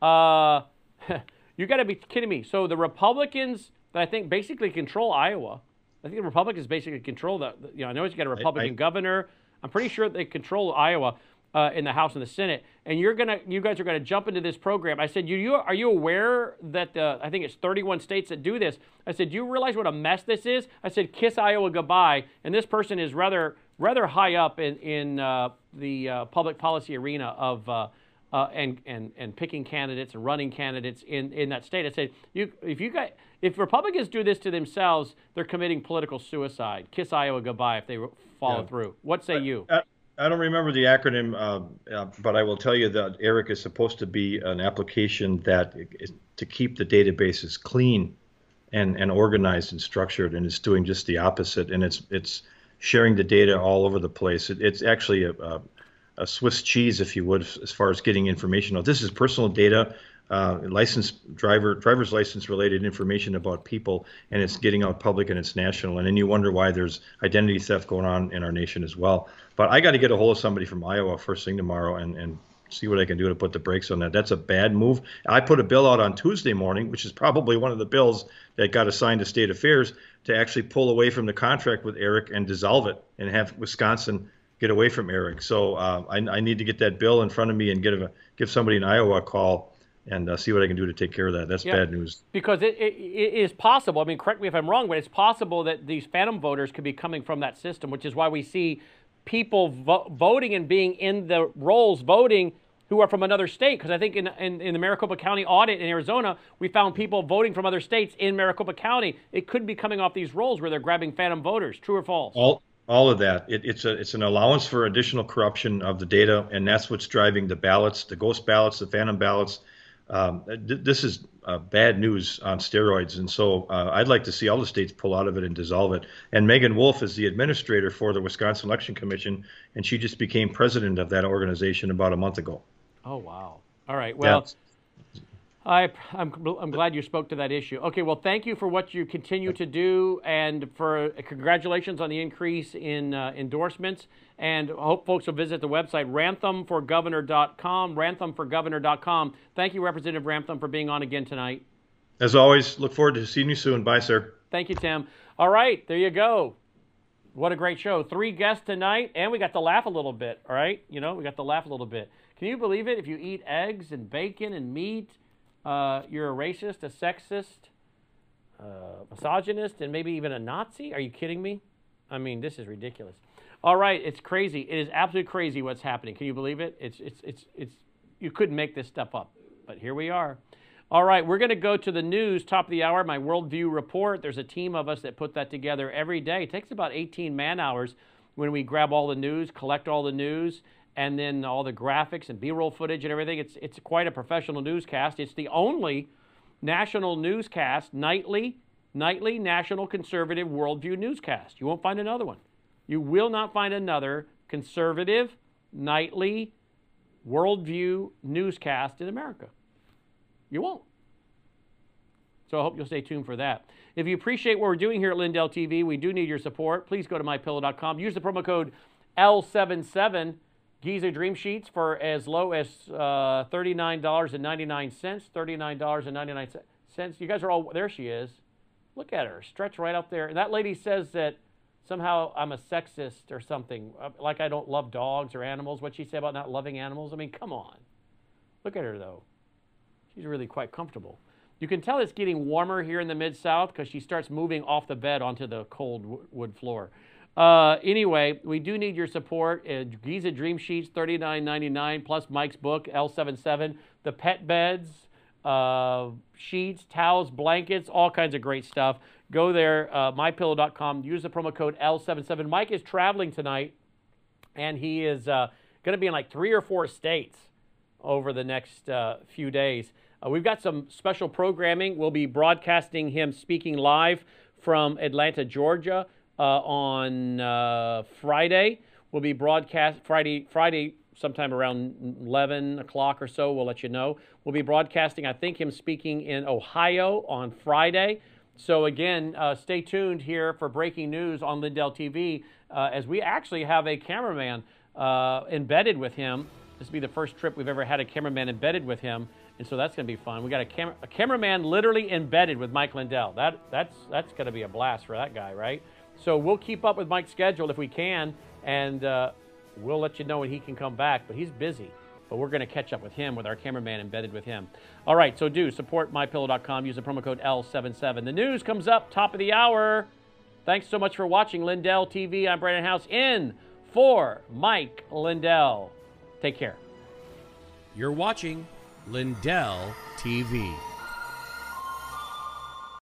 Uh, 0.01 0.61
you 1.57 1.65
got 1.67 1.77
to 1.77 1.85
be 1.85 1.95
kidding 1.95 2.29
me." 2.29 2.43
So 2.43 2.67
the 2.67 2.77
Republicans 2.77 3.71
that 3.93 4.01
I 4.01 4.05
think 4.05 4.29
basically 4.29 4.69
control 4.69 5.11
Iowa. 5.11 5.61
I 6.03 6.07
think 6.07 6.17
the 6.17 6.23
Republicans 6.23 6.67
basically 6.67 6.99
control 6.99 7.39
the. 7.39 7.53
You 7.73 7.85
know, 7.85 7.89
I 7.89 7.93
know 7.93 8.03
you 8.05 8.15
got 8.15 8.27
a 8.27 8.29
Republican 8.29 8.71
I, 8.71 8.73
I, 8.73 8.75
governor. 8.75 9.29
I'm 9.63 9.69
pretty 9.69 9.89
sure 9.89 10.07
they 10.09 10.25
control 10.25 10.73
Iowa 10.73 11.15
uh, 11.55 11.69
in 11.73 11.85
the 11.85 11.93
House 11.93 12.13
and 12.13 12.21
the 12.21 12.27
Senate, 12.27 12.65
and 12.85 12.99
you're 12.99 13.13
gonna, 13.13 13.39
you 13.47 13.61
guys 13.61 13.79
are 13.79 13.85
gonna 13.85 13.99
jump 13.99 14.27
into 14.27 14.41
this 14.41 14.57
program. 14.57 14.99
I 14.99 15.07
said, 15.07 15.29
you, 15.29 15.37
you 15.37 15.55
are 15.55 15.73
you 15.73 15.89
aware 15.89 16.55
that 16.61 16.93
the, 16.93 17.17
I 17.23 17.29
think 17.29 17.45
it's 17.45 17.55
31 17.55 18.01
states 18.01 18.29
that 18.29 18.43
do 18.43 18.59
this? 18.59 18.77
I 19.07 19.13
said, 19.13 19.29
do 19.29 19.35
you 19.35 19.49
realize 19.49 19.77
what 19.77 19.87
a 19.87 19.91
mess 19.91 20.23
this 20.23 20.45
is? 20.45 20.67
I 20.83 20.89
said, 20.89 21.13
kiss 21.13 21.37
Iowa 21.37 21.71
goodbye. 21.71 22.25
And 22.43 22.53
this 22.53 22.65
person 22.65 22.99
is 22.99 23.13
rather, 23.13 23.55
rather 23.77 24.07
high 24.07 24.35
up 24.35 24.59
in 24.59 24.77
in 24.77 25.19
uh, 25.19 25.49
the 25.73 26.09
uh, 26.09 26.25
public 26.25 26.57
policy 26.57 26.97
arena 26.97 27.35
of. 27.37 27.67
Uh, 27.67 27.87
uh, 28.33 28.49
and, 28.53 28.81
and, 28.85 29.13
and 29.15 29.33
picking 29.33 29.63
candidates 29.63 30.13
and 30.13 30.25
running 30.25 30.51
candidates 30.51 31.05
in, 31.07 31.31
in 31.31 31.47
that 31.47 31.63
state. 31.63 31.85
I 31.85 31.91
said, 31.91 32.09
you, 32.33 32.51
if 32.61 32.81
you 32.81 32.89
guys, 32.89 33.11
if 33.41 33.57
Republicans 33.57 34.09
do 34.09 34.25
this 34.25 34.39
to 34.39 34.51
themselves, 34.51 35.15
they're 35.35 35.45
committing 35.45 35.79
political 35.79 36.19
suicide. 36.19 36.87
Kiss 36.91 37.13
Iowa 37.13 37.39
goodbye 37.39 37.77
if 37.77 37.87
they 37.87 37.97
follow 38.41 38.61
yeah. 38.61 38.67
through. 38.67 38.95
What 39.03 39.23
say 39.23 39.39
you? 39.39 39.65
I 40.17 40.29
don't 40.29 40.39
remember 40.39 40.71
the 40.71 40.83
acronym, 40.83 41.35
uh, 41.35 41.93
uh, 41.93 42.05
but 42.19 42.35
I 42.35 42.43
will 42.43 42.55
tell 42.55 42.75
you 42.75 42.89
that 42.89 43.17
ERIC 43.19 43.49
is 43.49 43.61
supposed 43.61 43.99
to 43.99 44.05
be 44.05 44.39
an 44.39 44.61
application 44.61 45.41
that 45.45 45.73
is 45.99 46.13
to 46.37 46.45
keep 46.45 46.77
the 46.77 46.85
databases 46.85 47.61
clean 47.61 48.15
and, 48.71 48.99
and 48.99 49.11
organized 49.11 49.71
and 49.71 49.81
structured, 49.81 50.33
and 50.33 50.45
it's 50.45 50.59
doing 50.59 50.85
just 50.85 51.05
the 51.05 51.17
opposite. 51.17 51.69
And 51.69 51.83
it's 51.83 52.01
it's 52.09 52.43
sharing 52.85 53.15
the 53.15 53.23
data 53.23 53.59
all 53.59 53.85
over 53.85 53.97
the 53.97 54.09
place. 54.09 54.51
It, 54.51 54.61
it's 54.61 54.83
actually 54.83 55.23
a, 55.23 55.31
a, 55.31 55.61
a, 56.19 56.27
Swiss 56.27 56.61
cheese, 56.61 57.01
if 57.01 57.15
you 57.15 57.25
would, 57.25 57.41
as 57.41 57.71
far 57.71 57.89
as 57.89 57.99
getting 57.99 58.27
information. 58.27 58.75
Now, 58.75 58.83
this 58.83 59.01
is 59.01 59.09
personal 59.09 59.49
data 59.49 59.95
uh, 60.29 60.59
license 60.63 61.11
driver 61.11 61.75
driver's 61.75 62.11
license 62.11 62.49
related 62.49 62.83
information 62.83 63.35
about 63.35 63.63
people, 63.65 64.05
and 64.31 64.41
it's 64.41 64.57
getting 64.57 64.83
out 64.83 64.99
public 64.99 65.29
and 65.29 65.37
it's 65.37 65.55
national. 65.55 65.97
And 65.97 66.07
then 66.07 66.15
you 66.15 66.27
wonder 66.27 66.51
why 66.51 66.71
there's 66.71 67.01
identity 67.23 67.59
theft 67.59 67.87
going 67.87 68.05
on 68.05 68.31
in 68.31 68.43
our 68.43 68.51
nation 68.51 68.83
as 68.83 68.95
well. 68.95 69.29
But 69.55 69.69
I 69.69 69.81
got 69.81 69.91
to 69.91 69.97
get 69.97 70.11
a 70.11 70.17
hold 70.17 70.37
of 70.37 70.41
somebody 70.41 70.65
from 70.65 70.83
Iowa 70.83 71.17
first 71.17 71.45
thing 71.45 71.57
tomorrow 71.57 71.95
and 71.95 72.15
and 72.15 72.37
see 72.69 72.87
what 72.87 72.99
I 72.99 73.05
can 73.05 73.17
do 73.17 73.29
to 73.29 73.35
put 73.35 73.53
the 73.53 73.59
brakes 73.59 73.91
on 73.91 73.99
that. 73.99 74.11
That's 74.11 74.31
a 74.31 74.37
bad 74.37 74.75
move. 74.75 75.01
I 75.27 75.39
put 75.41 75.59
a 75.59 75.63
bill 75.63 75.89
out 75.89 75.99
on 75.99 76.15
Tuesday 76.15 76.53
morning, 76.53 76.91
which 76.91 77.05
is 77.05 77.11
probably 77.11 77.57
one 77.57 77.71
of 77.71 77.77
the 77.77 77.85
bills 77.85 78.25
that 78.55 78.71
got 78.71 78.87
assigned 78.87 79.19
to 79.19 79.25
state 79.25 79.49
affairs 79.49 79.93
to 80.25 80.35
actually 80.35 80.63
pull 80.63 80.89
away 80.89 81.09
from 81.09 81.25
the 81.25 81.33
contract 81.33 81.85
with 81.85 81.97
Eric 81.97 82.29
and 82.33 82.47
dissolve 82.47 82.87
it 82.87 83.03
and 83.17 83.29
have 83.29 83.57
Wisconsin 83.57 84.29
get 84.59 84.71
away 84.71 84.89
from 84.89 85.09
Eric. 85.09 85.41
So 85.41 85.75
uh, 85.75 86.03
I, 86.09 86.17
I, 86.17 86.39
need 86.39 86.59
to 86.59 86.63
get 86.63 86.79
that 86.79 86.97
bill 86.97 87.21
in 87.21 87.29
front 87.29 87.51
of 87.51 87.57
me 87.57 87.71
and 87.71 87.83
get 87.83 87.93
a, 87.93 88.11
give 88.37 88.49
somebody 88.49 88.77
in 88.77 88.83
Iowa 88.83 89.17
a 89.17 89.21
call 89.21 89.73
and 90.07 90.29
uh, 90.29 90.37
see 90.37 90.53
what 90.53 90.61
I 90.61 90.67
can 90.67 90.75
do 90.75 90.85
to 90.85 90.93
take 90.93 91.11
care 91.11 91.27
of 91.27 91.33
that. 91.33 91.47
That's 91.47 91.65
yeah, 91.65 91.73
bad 91.73 91.91
news. 91.91 92.21
Because 92.31 92.61
it, 92.61 92.75
it, 92.77 92.93
it 92.93 93.33
is 93.33 93.51
possible. 93.51 94.01
I 94.01 94.05
mean, 94.05 94.17
correct 94.17 94.39
me 94.39 94.47
if 94.47 94.55
I'm 94.55 94.69
wrong, 94.69 94.87
but 94.87 94.97
it's 94.97 95.07
possible 95.07 95.63
that 95.63 95.87
these 95.87 96.05
phantom 96.05 96.39
voters 96.39 96.71
could 96.71 96.83
be 96.83 96.93
coming 96.93 97.23
from 97.23 97.39
that 97.41 97.57
system, 97.57 97.89
which 97.89 98.05
is 98.05 98.15
why 98.15 98.27
we 98.27 98.43
see 98.43 98.81
people 99.25 99.69
vo- 99.69 100.07
voting 100.11 100.55
and 100.55 100.67
being 100.67 100.93
in 100.93 101.27
the 101.27 101.51
rolls 101.55 102.01
voting 102.01 102.53
who 102.89 103.01
are 103.01 103.07
from 103.07 103.23
another 103.23 103.47
state. 103.47 103.79
Because 103.79 103.91
I 103.91 103.97
think 103.97 104.15
in, 104.15 104.27
in, 104.27 104.61
in, 104.61 104.73
the 104.73 104.79
Maricopa 104.79 105.15
County 105.15 105.45
audit 105.45 105.81
in 105.81 105.87
Arizona, 105.87 106.37
we 106.59 106.67
found 106.67 106.95
people 106.95 107.23
voting 107.23 107.53
from 107.53 107.65
other 107.65 107.81
states 107.81 108.15
in 108.19 108.35
Maricopa 108.35 108.73
County. 108.73 109.17
It 109.31 109.47
could 109.47 109.65
be 109.65 109.75
coming 109.75 109.99
off 109.99 110.13
these 110.13 110.33
rolls 110.33 110.61
where 110.61 110.69
they're 110.69 110.79
grabbing 110.79 111.11
phantom 111.11 111.41
voters. 111.41 111.77
True 111.79 111.95
or 111.95 112.03
false? 112.03 112.33
All, 112.35 112.61
all 112.87 113.09
of 113.09 113.17
that. 113.19 113.45
It, 113.47 113.65
it's 113.65 113.85
a 113.85 113.93
it's 113.93 114.13
an 114.13 114.23
allowance 114.23 114.67
for 114.67 114.85
additional 114.85 115.23
corruption 115.23 115.81
of 115.81 115.99
the 115.99 116.05
data, 116.05 116.47
and 116.51 116.67
that's 116.67 116.89
what's 116.89 117.07
driving 117.07 117.47
the 117.47 117.55
ballots, 117.55 118.03
the 118.03 118.15
ghost 118.15 118.45
ballots, 118.45 118.79
the 118.79 118.87
phantom 118.87 119.17
ballots. 119.17 119.61
Um, 120.09 120.43
th- 120.45 120.81
this 120.83 121.03
is 121.03 121.25
uh, 121.43 121.57
bad 121.57 121.99
news 121.99 122.39
on 122.39 122.59
steroids, 122.59 123.17
and 123.17 123.29
so 123.29 123.65
uh, 123.69 123.89
I'd 123.93 124.07
like 124.07 124.25
to 124.25 124.31
see 124.31 124.49
all 124.49 124.59
the 124.59 124.67
states 124.67 124.91
pull 124.91 125.15
out 125.15 125.27
of 125.27 125.37
it 125.37 125.43
and 125.43 125.55
dissolve 125.55 125.93
it. 125.93 126.05
And 126.31 126.45
Meagan 126.47 126.75
Wolfe 126.75 127.01
is 127.01 127.15
the 127.15 127.25
administrator 127.25 127.89
for 127.89 128.13
the 128.13 128.21
Wisconsin 128.21 128.69
Election 128.69 128.95
Commission, 128.95 129.45
and 129.75 129.85
she 129.85 129.97
just 129.97 130.19
became 130.19 130.49
president 130.49 130.99
of 130.99 131.09
that 131.09 131.25
organization 131.25 131.91
about 131.91 132.13
a 132.13 132.17
month 132.17 132.37
ago. 132.37 132.61
Oh 133.03 133.17
wow! 133.17 133.59
All 133.87 133.95
right, 133.95 134.15
well. 134.17 134.43
Yeah 134.45 134.53
I, 135.65 135.91
I'm, 136.13 136.31
I'm 136.59 136.69
glad 136.69 136.93
you 136.93 137.01
spoke 137.01 137.29
to 137.29 137.35
that 137.37 137.51
issue. 137.51 137.77
Okay, 137.77 138.03
well, 138.03 138.17
thank 138.17 138.45
you 138.45 138.55
for 138.55 138.67
what 138.67 138.93
you 138.93 139.05
continue 139.05 139.51
to 139.53 139.65
do, 139.65 140.21
and 140.23 140.69
for 140.75 141.05
uh, 141.05 141.09
congratulations 141.27 142.01
on 142.01 142.09
the 142.09 142.21
increase 142.21 142.75
in 142.75 143.15
uh, 143.15 143.33
endorsements. 143.35 144.05
And 144.37 144.69
I 144.69 144.73
hope 144.75 145.07
folks 145.07 145.25
will 145.25 145.33
visit 145.33 145.61
the 145.61 145.69
website 145.69 146.11
ramthunforgovernor.com. 146.11 147.95
Ramthunforgovernor.com. 147.95 149.33
Thank 149.55 149.73
you, 149.73 149.83
Representative 149.83 150.23
Ramthun, 150.23 150.59
for 150.59 150.67
being 150.67 150.89
on 150.89 151.01
again 151.01 151.25
tonight. 151.25 151.65
As 152.19 152.35
always, 152.35 152.79
look 152.79 152.93
forward 152.93 153.15
to 153.15 153.25
seeing 153.25 153.49
you 153.49 153.55
soon. 153.55 153.83
Bye, 153.83 153.99
sir. 153.99 154.33
Thank 154.51 154.69
you, 154.69 154.75
Tim. 154.75 155.07
All 155.39 155.49
right, 155.49 155.85
there 155.87 155.97
you 155.97 156.11
go. 156.11 156.55
What 157.33 157.51
a 157.51 157.55
great 157.55 157.79
show. 157.79 158.03
Three 158.03 158.31
guests 158.31 158.63
tonight, 158.65 159.11
and 159.15 159.31
we 159.31 159.39
got 159.39 159.51
to 159.53 159.59
laugh 159.59 159.87
a 159.87 159.89
little 159.89 160.13
bit, 160.13 160.39
all 160.47 160.55
right? 160.55 160.81
You 160.89 161.01
know, 161.01 161.15
we 161.15 161.23
got 161.23 161.35
to 161.35 161.43
laugh 161.43 161.65
a 161.65 161.69
little 161.69 161.85
bit. 161.85 162.09
Can 162.37 162.47
you 162.47 162.57
believe 162.57 162.87
it? 162.87 162.97
If 162.97 163.07
you 163.07 163.17
eat 163.17 163.41
eggs 163.45 163.91
and 163.91 164.09
bacon 164.09 164.53
and 164.53 164.73
meat, 164.73 165.09
uh, 165.65 166.03
you're 166.09 166.29
a 166.29 166.35
racist, 166.35 166.83
a 166.83 166.89
sexist, 166.89 167.69
uh, 168.59 169.03
misogynist, 169.09 169.81
and 169.81 169.91
maybe 169.91 170.11
even 170.11 170.31
a 170.31 170.39
Nazi? 170.39 170.93
Are 170.93 170.99
you 170.99 171.09
kidding 171.09 171.41
me? 171.41 171.61
I 172.09 172.17
mean, 172.17 172.41
this 172.41 172.59
is 172.59 172.67
ridiculous. 172.67 173.15
All 173.63 173.75
right, 173.75 173.99
it's 174.03 174.19
crazy. 174.19 174.61
It 174.61 174.77
is 174.77 174.89
absolutely 174.93 175.29
crazy 175.29 175.61
what's 175.61 175.81
happening. 175.81 176.13
Can 176.15 176.27
you 176.27 176.33
believe 176.33 176.59
it? 176.59 176.77
It's 176.79 176.99
it's 176.99 177.19
it's 177.23 177.45
it's 177.55 177.75
you 178.19 178.29
couldn't 178.29 178.55
make 178.55 178.75
this 178.75 178.87
stuff 178.87 179.15
up, 179.15 179.33
but 179.65 179.79
here 179.79 179.95
we 179.95 180.09
are. 180.09 180.37
All 180.91 181.03
right, 181.03 181.25
we're 181.25 181.39
going 181.39 181.49
to 181.49 181.55
go 181.55 181.77
to 181.77 181.91
the 181.91 182.03
news, 182.03 182.45
top 182.45 182.65
of 182.65 182.71
the 182.71 182.83
hour, 182.83 183.03
my 183.03 183.17
worldview 183.17 183.73
report. 183.73 184.21
There's 184.21 184.37
a 184.37 184.43
team 184.43 184.75
of 184.75 184.87
us 184.87 185.01
that 185.01 185.17
put 185.17 185.33
that 185.33 185.49
together 185.49 185.91
every 185.91 186.21
day. 186.21 186.43
It 186.43 186.51
takes 186.51 186.69
about 186.69 186.91
18 186.93 187.35
man 187.35 187.59
hours 187.59 187.95
when 188.35 188.51
we 188.51 188.61
grab 188.61 188.93
all 188.93 189.07
the 189.07 189.15
news, 189.15 189.49
collect 189.49 189.87
all 189.87 190.03
the 190.03 190.11
news, 190.11 190.61
and 190.95 191.19
then 191.19 191.43
all 191.43 191.63
the 191.63 191.73
graphics 191.73 192.29
and 192.29 192.39
B-roll 192.39 192.71
footage 192.71 193.03
and 193.03 193.11
everything. 193.11 193.39
It's 193.39 193.57
it's 193.61 193.79
quite 193.83 194.07
a 194.07 194.11
professional 194.11 194.61
newscast. 194.61 195.19
It's 195.19 195.33
the 195.33 195.47
only 195.49 196.09
national 196.61 197.15
newscast, 197.15 197.93
nightly, 197.93 198.57
nightly 198.93 199.39
national 199.39 199.87
conservative 199.87 200.47
worldview 200.47 200.97
newscast. 200.97 201.59
You 201.59 201.67
won't 201.67 201.81
find 201.81 201.99
another 201.99 202.25
one. 202.25 202.37
You 202.87 203.01
will 203.01 203.29
not 203.29 203.53
find 203.53 203.73
another 203.73 204.27
conservative 204.47 205.35
nightly 205.73 206.53
worldview 207.27 208.11
newscast 208.23 209.01
in 209.01 209.07
America. 209.07 209.47
You 210.49 210.61
won't. 210.61 210.83
So 212.49 212.59
I 212.59 212.63
hope 212.63 212.77
you'll 212.77 212.85
stay 212.85 213.01
tuned 213.01 213.25
for 213.25 213.35
that. 213.35 213.65
If 213.95 214.07
you 214.07 214.15
appreciate 214.15 214.59
what 214.59 214.67
we're 214.67 214.75
doing 214.75 214.99
here 214.99 215.11
at 215.11 215.17
Lindell 215.17 215.49
TV, 215.49 215.83
we 215.83 215.97
do 215.97 216.13
need 216.13 216.29
your 216.29 216.37
support. 216.37 216.87
Please 216.87 217.07
go 217.07 217.17
to 217.17 217.23
mypillow.com. 217.23 217.99
Use 217.99 218.13
the 218.13 218.21
promo 218.21 218.45
code 218.45 218.71
L77 219.17 220.35
Giza 220.85 221.09
Dream 221.09 221.33
Sheets 221.33 221.67
for 221.67 221.97
as 221.97 222.27
low 222.27 222.51
as 222.51 222.67
uh, 222.93 223.45
$39.99. 223.51 225.21
$39.99. 225.35 227.19
You 227.19 227.27
guys 227.27 227.41
are 227.41 227.49
all, 227.49 227.71
there 227.73 227.89
she 227.89 228.07
is. 228.07 228.29
Look 228.95 229.11
at 229.11 229.25
her, 229.25 229.41
stretch 229.41 229.79
right 229.79 229.95
up 229.95 230.11
there. 230.11 230.27
And 230.27 230.37
that 230.37 230.51
lady 230.51 230.75
says 230.75 231.09
that 231.09 231.37
somehow 231.87 232.33
I'm 232.37 232.51
a 232.51 232.57
sexist 232.57 233.31
or 233.31 233.41
something, 233.41 233.93
uh, 233.99 234.11
like 234.19 234.39
I 234.39 234.47
don't 234.47 234.69
love 234.69 234.91
dogs 234.91 235.33
or 235.33 235.41
animals. 235.41 235.81
What 235.81 235.95
she 235.95 236.05
said 236.05 236.19
about 236.19 236.35
not 236.35 236.51
loving 236.51 236.77
animals? 236.77 237.13
I 237.13 237.15
mean, 237.15 237.31
come 237.31 237.51
on. 237.51 237.77
Look 238.63 238.75
at 238.75 238.83
her, 238.83 238.99
though. 238.99 239.23
She's 240.13 240.25
really 240.25 240.45
quite 240.45 240.71
comfortable. 240.71 241.19
You 241.59 241.67
can 241.67 241.81
tell 241.81 241.97
it's 241.97 242.13
getting 242.13 242.45
warmer 242.45 242.83
here 242.83 242.99
in 242.99 243.07
the 243.07 243.15
Mid 243.15 243.35
South 243.35 243.73
because 243.73 243.87
she 243.87 243.99
starts 243.99 244.29
moving 244.29 244.61
off 244.61 244.85
the 244.85 244.95
bed 244.95 245.23
onto 245.23 245.47
the 245.47 245.63
cold 245.65 246.27
wood 246.31 246.55
floor. 246.55 246.91
Uh, 247.37 247.77
anyway, 247.83 248.39
we 248.43 248.59
do 248.59 248.77
need 248.77 248.95
your 248.95 249.07
support. 249.07 249.67
Uh, 249.69 249.83
Giza 249.83 250.31
Dream 250.31 250.57
Sheets, 250.57 250.89
$39.99, 250.89 252.05
plus 252.05 252.29
Mike's 252.29 252.55
book, 252.55 252.87
L77, 252.93 253.75
the 254.03 254.11
pet 254.11 254.47
beds, 254.47 254.89
uh, 255.43 256.11
sheets, 256.37 256.85
towels, 256.89 257.29
blankets, 257.29 257.89
all 257.89 258.09
kinds 258.09 258.35
of 258.35 258.41
great 258.41 258.63
stuff. 258.63 258.99
Go 259.31 259.51
there, 259.51 259.89
uh, 259.93 260.11
mypillow.com. 260.13 261.03
Use 261.03 261.23
the 261.23 261.29
promo 261.29 261.53
code 261.53 261.77
L77. 261.81 262.47
Mike 262.47 262.71
is 262.71 262.81
traveling 262.81 263.31
tonight, 263.31 263.73
and 264.55 264.77
he 264.77 265.05
is 265.05 265.27
uh, 265.27 265.47
going 265.83 265.93
to 265.93 265.99
be 265.99 266.07
in 266.07 266.13
like 266.13 266.31
three 266.31 266.53
or 266.53 266.61
four 266.61 266.87
states 266.87 267.37
over 268.01 268.31
the 268.31 268.43
next 268.43 268.89
uh, 268.89 269.17
few 269.27 269.51
days. 269.51 269.91
We've 270.27 270.43
got 270.43 270.59
some 270.59 270.87
special 270.89 271.29
programming. 271.29 271.97
We'll 271.97 272.09
be 272.09 272.25
broadcasting 272.25 273.09
him 273.11 273.31
speaking 273.31 273.77
live 273.77 274.23
from 274.59 274.97
Atlanta, 274.97 275.45
Georgia 275.45 276.07
uh, 276.39 276.41
on 276.41 277.39
uh, 277.39 278.03
Friday. 278.21 278.79
We'll 279.11 279.21
be 279.21 279.33
broadcast 279.33 279.99
Friday, 280.03 280.47
Friday 280.51 280.95
sometime 281.15 281.53
around 281.53 282.17
11 282.21 282.79
o'clock 282.79 283.21
or 283.21 283.27
so. 283.27 283.53
We'll 283.53 283.65
let 283.65 283.83
you 283.83 283.89
know. 283.89 284.17
We'll 284.43 284.53
be 284.53 284.61
broadcasting, 284.61 285.25
I 285.25 285.33
think, 285.33 285.59
him 285.59 285.71
speaking 285.71 286.21
in 286.21 286.45
Ohio 286.47 287.25
on 287.27 287.51
Friday. 287.51 288.19
So, 288.57 288.85
again, 288.85 289.35
uh, 289.35 289.55
stay 289.55 289.81
tuned 289.81 290.21
here 290.21 290.53
for 290.53 290.69
breaking 290.69 291.09
news 291.09 291.41
on 291.41 291.61
Lindell 291.61 291.91
TV 291.91 292.43
uh, 292.71 292.89
as 292.91 293.05
we 293.05 293.21
actually 293.21 293.63
have 293.63 293.87
a 293.87 293.97
cameraman 293.97 294.63
uh, 294.95 295.41
embedded 295.51 295.97
with 295.97 296.13
him. 296.13 296.47
This 296.79 296.87
will 296.87 296.93
be 296.93 296.99
the 296.99 297.07
first 297.07 297.37
trip 297.37 297.57
we've 297.57 297.67
ever 297.67 297.85
had 297.85 297.99
a 297.99 298.05
cameraman 298.05 298.49
embedded 298.49 298.85
with 298.85 298.99
him. 298.99 299.27
And 299.57 299.67
so 299.67 299.77
that's 299.77 299.95
going 299.95 300.05
to 300.05 300.11
be 300.11 300.21
fun. 300.21 300.43
We 300.43 300.49
got 300.49 300.61
a, 300.61 300.65
cam- 300.65 300.93
a 301.01 301.07
cameraman 301.07 301.63
literally 301.63 302.11
embedded 302.11 302.57
with 302.57 302.71
Mike 302.71 302.93
Lindell. 302.93 303.33
That, 303.33 303.59
that's 303.71 303.95
that's 304.11 304.33
going 304.33 304.47
to 304.47 304.51
be 304.51 304.63
a 304.63 304.67
blast 304.67 305.05
for 305.05 305.15
that 305.15 305.33
guy, 305.33 305.53
right? 305.53 305.81
So 306.23 306.37
we'll 306.37 306.57
keep 306.57 306.85
up 306.85 306.97
with 306.97 307.07
Mike's 307.07 307.31
schedule 307.31 307.69
if 307.69 307.77
we 307.77 307.87
can, 307.87 308.33
and 308.63 309.03
uh, 309.03 309.31
we'll 309.77 309.99
let 309.99 310.19
you 310.19 310.25
know 310.25 310.39
when 310.39 310.49
he 310.49 310.59
can 310.59 310.75
come 310.75 310.95
back. 310.95 311.23
But 311.27 311.35
he's 311.35 311.51
busy. 311.51 311.91
But 312.29 312.37
we're 312.37 312.49
going 312.49 312.61
to 312.61 312.65
catch 312.65 312.91
up 312.91 313.03
with 313.03 313.13
him 313.13 313.35
with 313.35 313.45
our 313.45 313.55
cameraman 313.55 313.99
embedded 313.99 314.33
with 314.33 314.45
him. 314.45 314.67
All 315.05 315.15
right, 315.15 315.37
so 315.37 315.47
do 315.47 315.69
support 315.69 316.11
mypillow.com. 316.11 316.85
Use 316.85 316.95
the 316.95 317.01
promo 317.01 317.23
code 317.23 317.39
L77. 317.41 318.25
The 318.25 318.31
news 318.31 318.63
comes 318.63 318.87
up 318.87 319.11
top 319.11 319.33
of 319.33 319.39
the 319.39 319.53
hour. 319.53 320.07
Thanks 320.65 320.87
so 320.87 320.97
much 320.97 321.15
for 321.15 321.27
watching 321.27 321.63
Lindell 321.63 322.07
TV. 322.07 322.49
I'm 322.49 322.59
Brannon 322.59 322.83
Howse 322.83 323.05
in 323.07 323.53
for 323.93 324.41
Mike 324.51 325.05
Lindell. 325.11 325.91
Take 326.41 326.57
care. 326.57 326.75
You're 327.95 328.11
watching 328.11 328.65
Lindell 329.07 329.93
TV. 330.17 330.73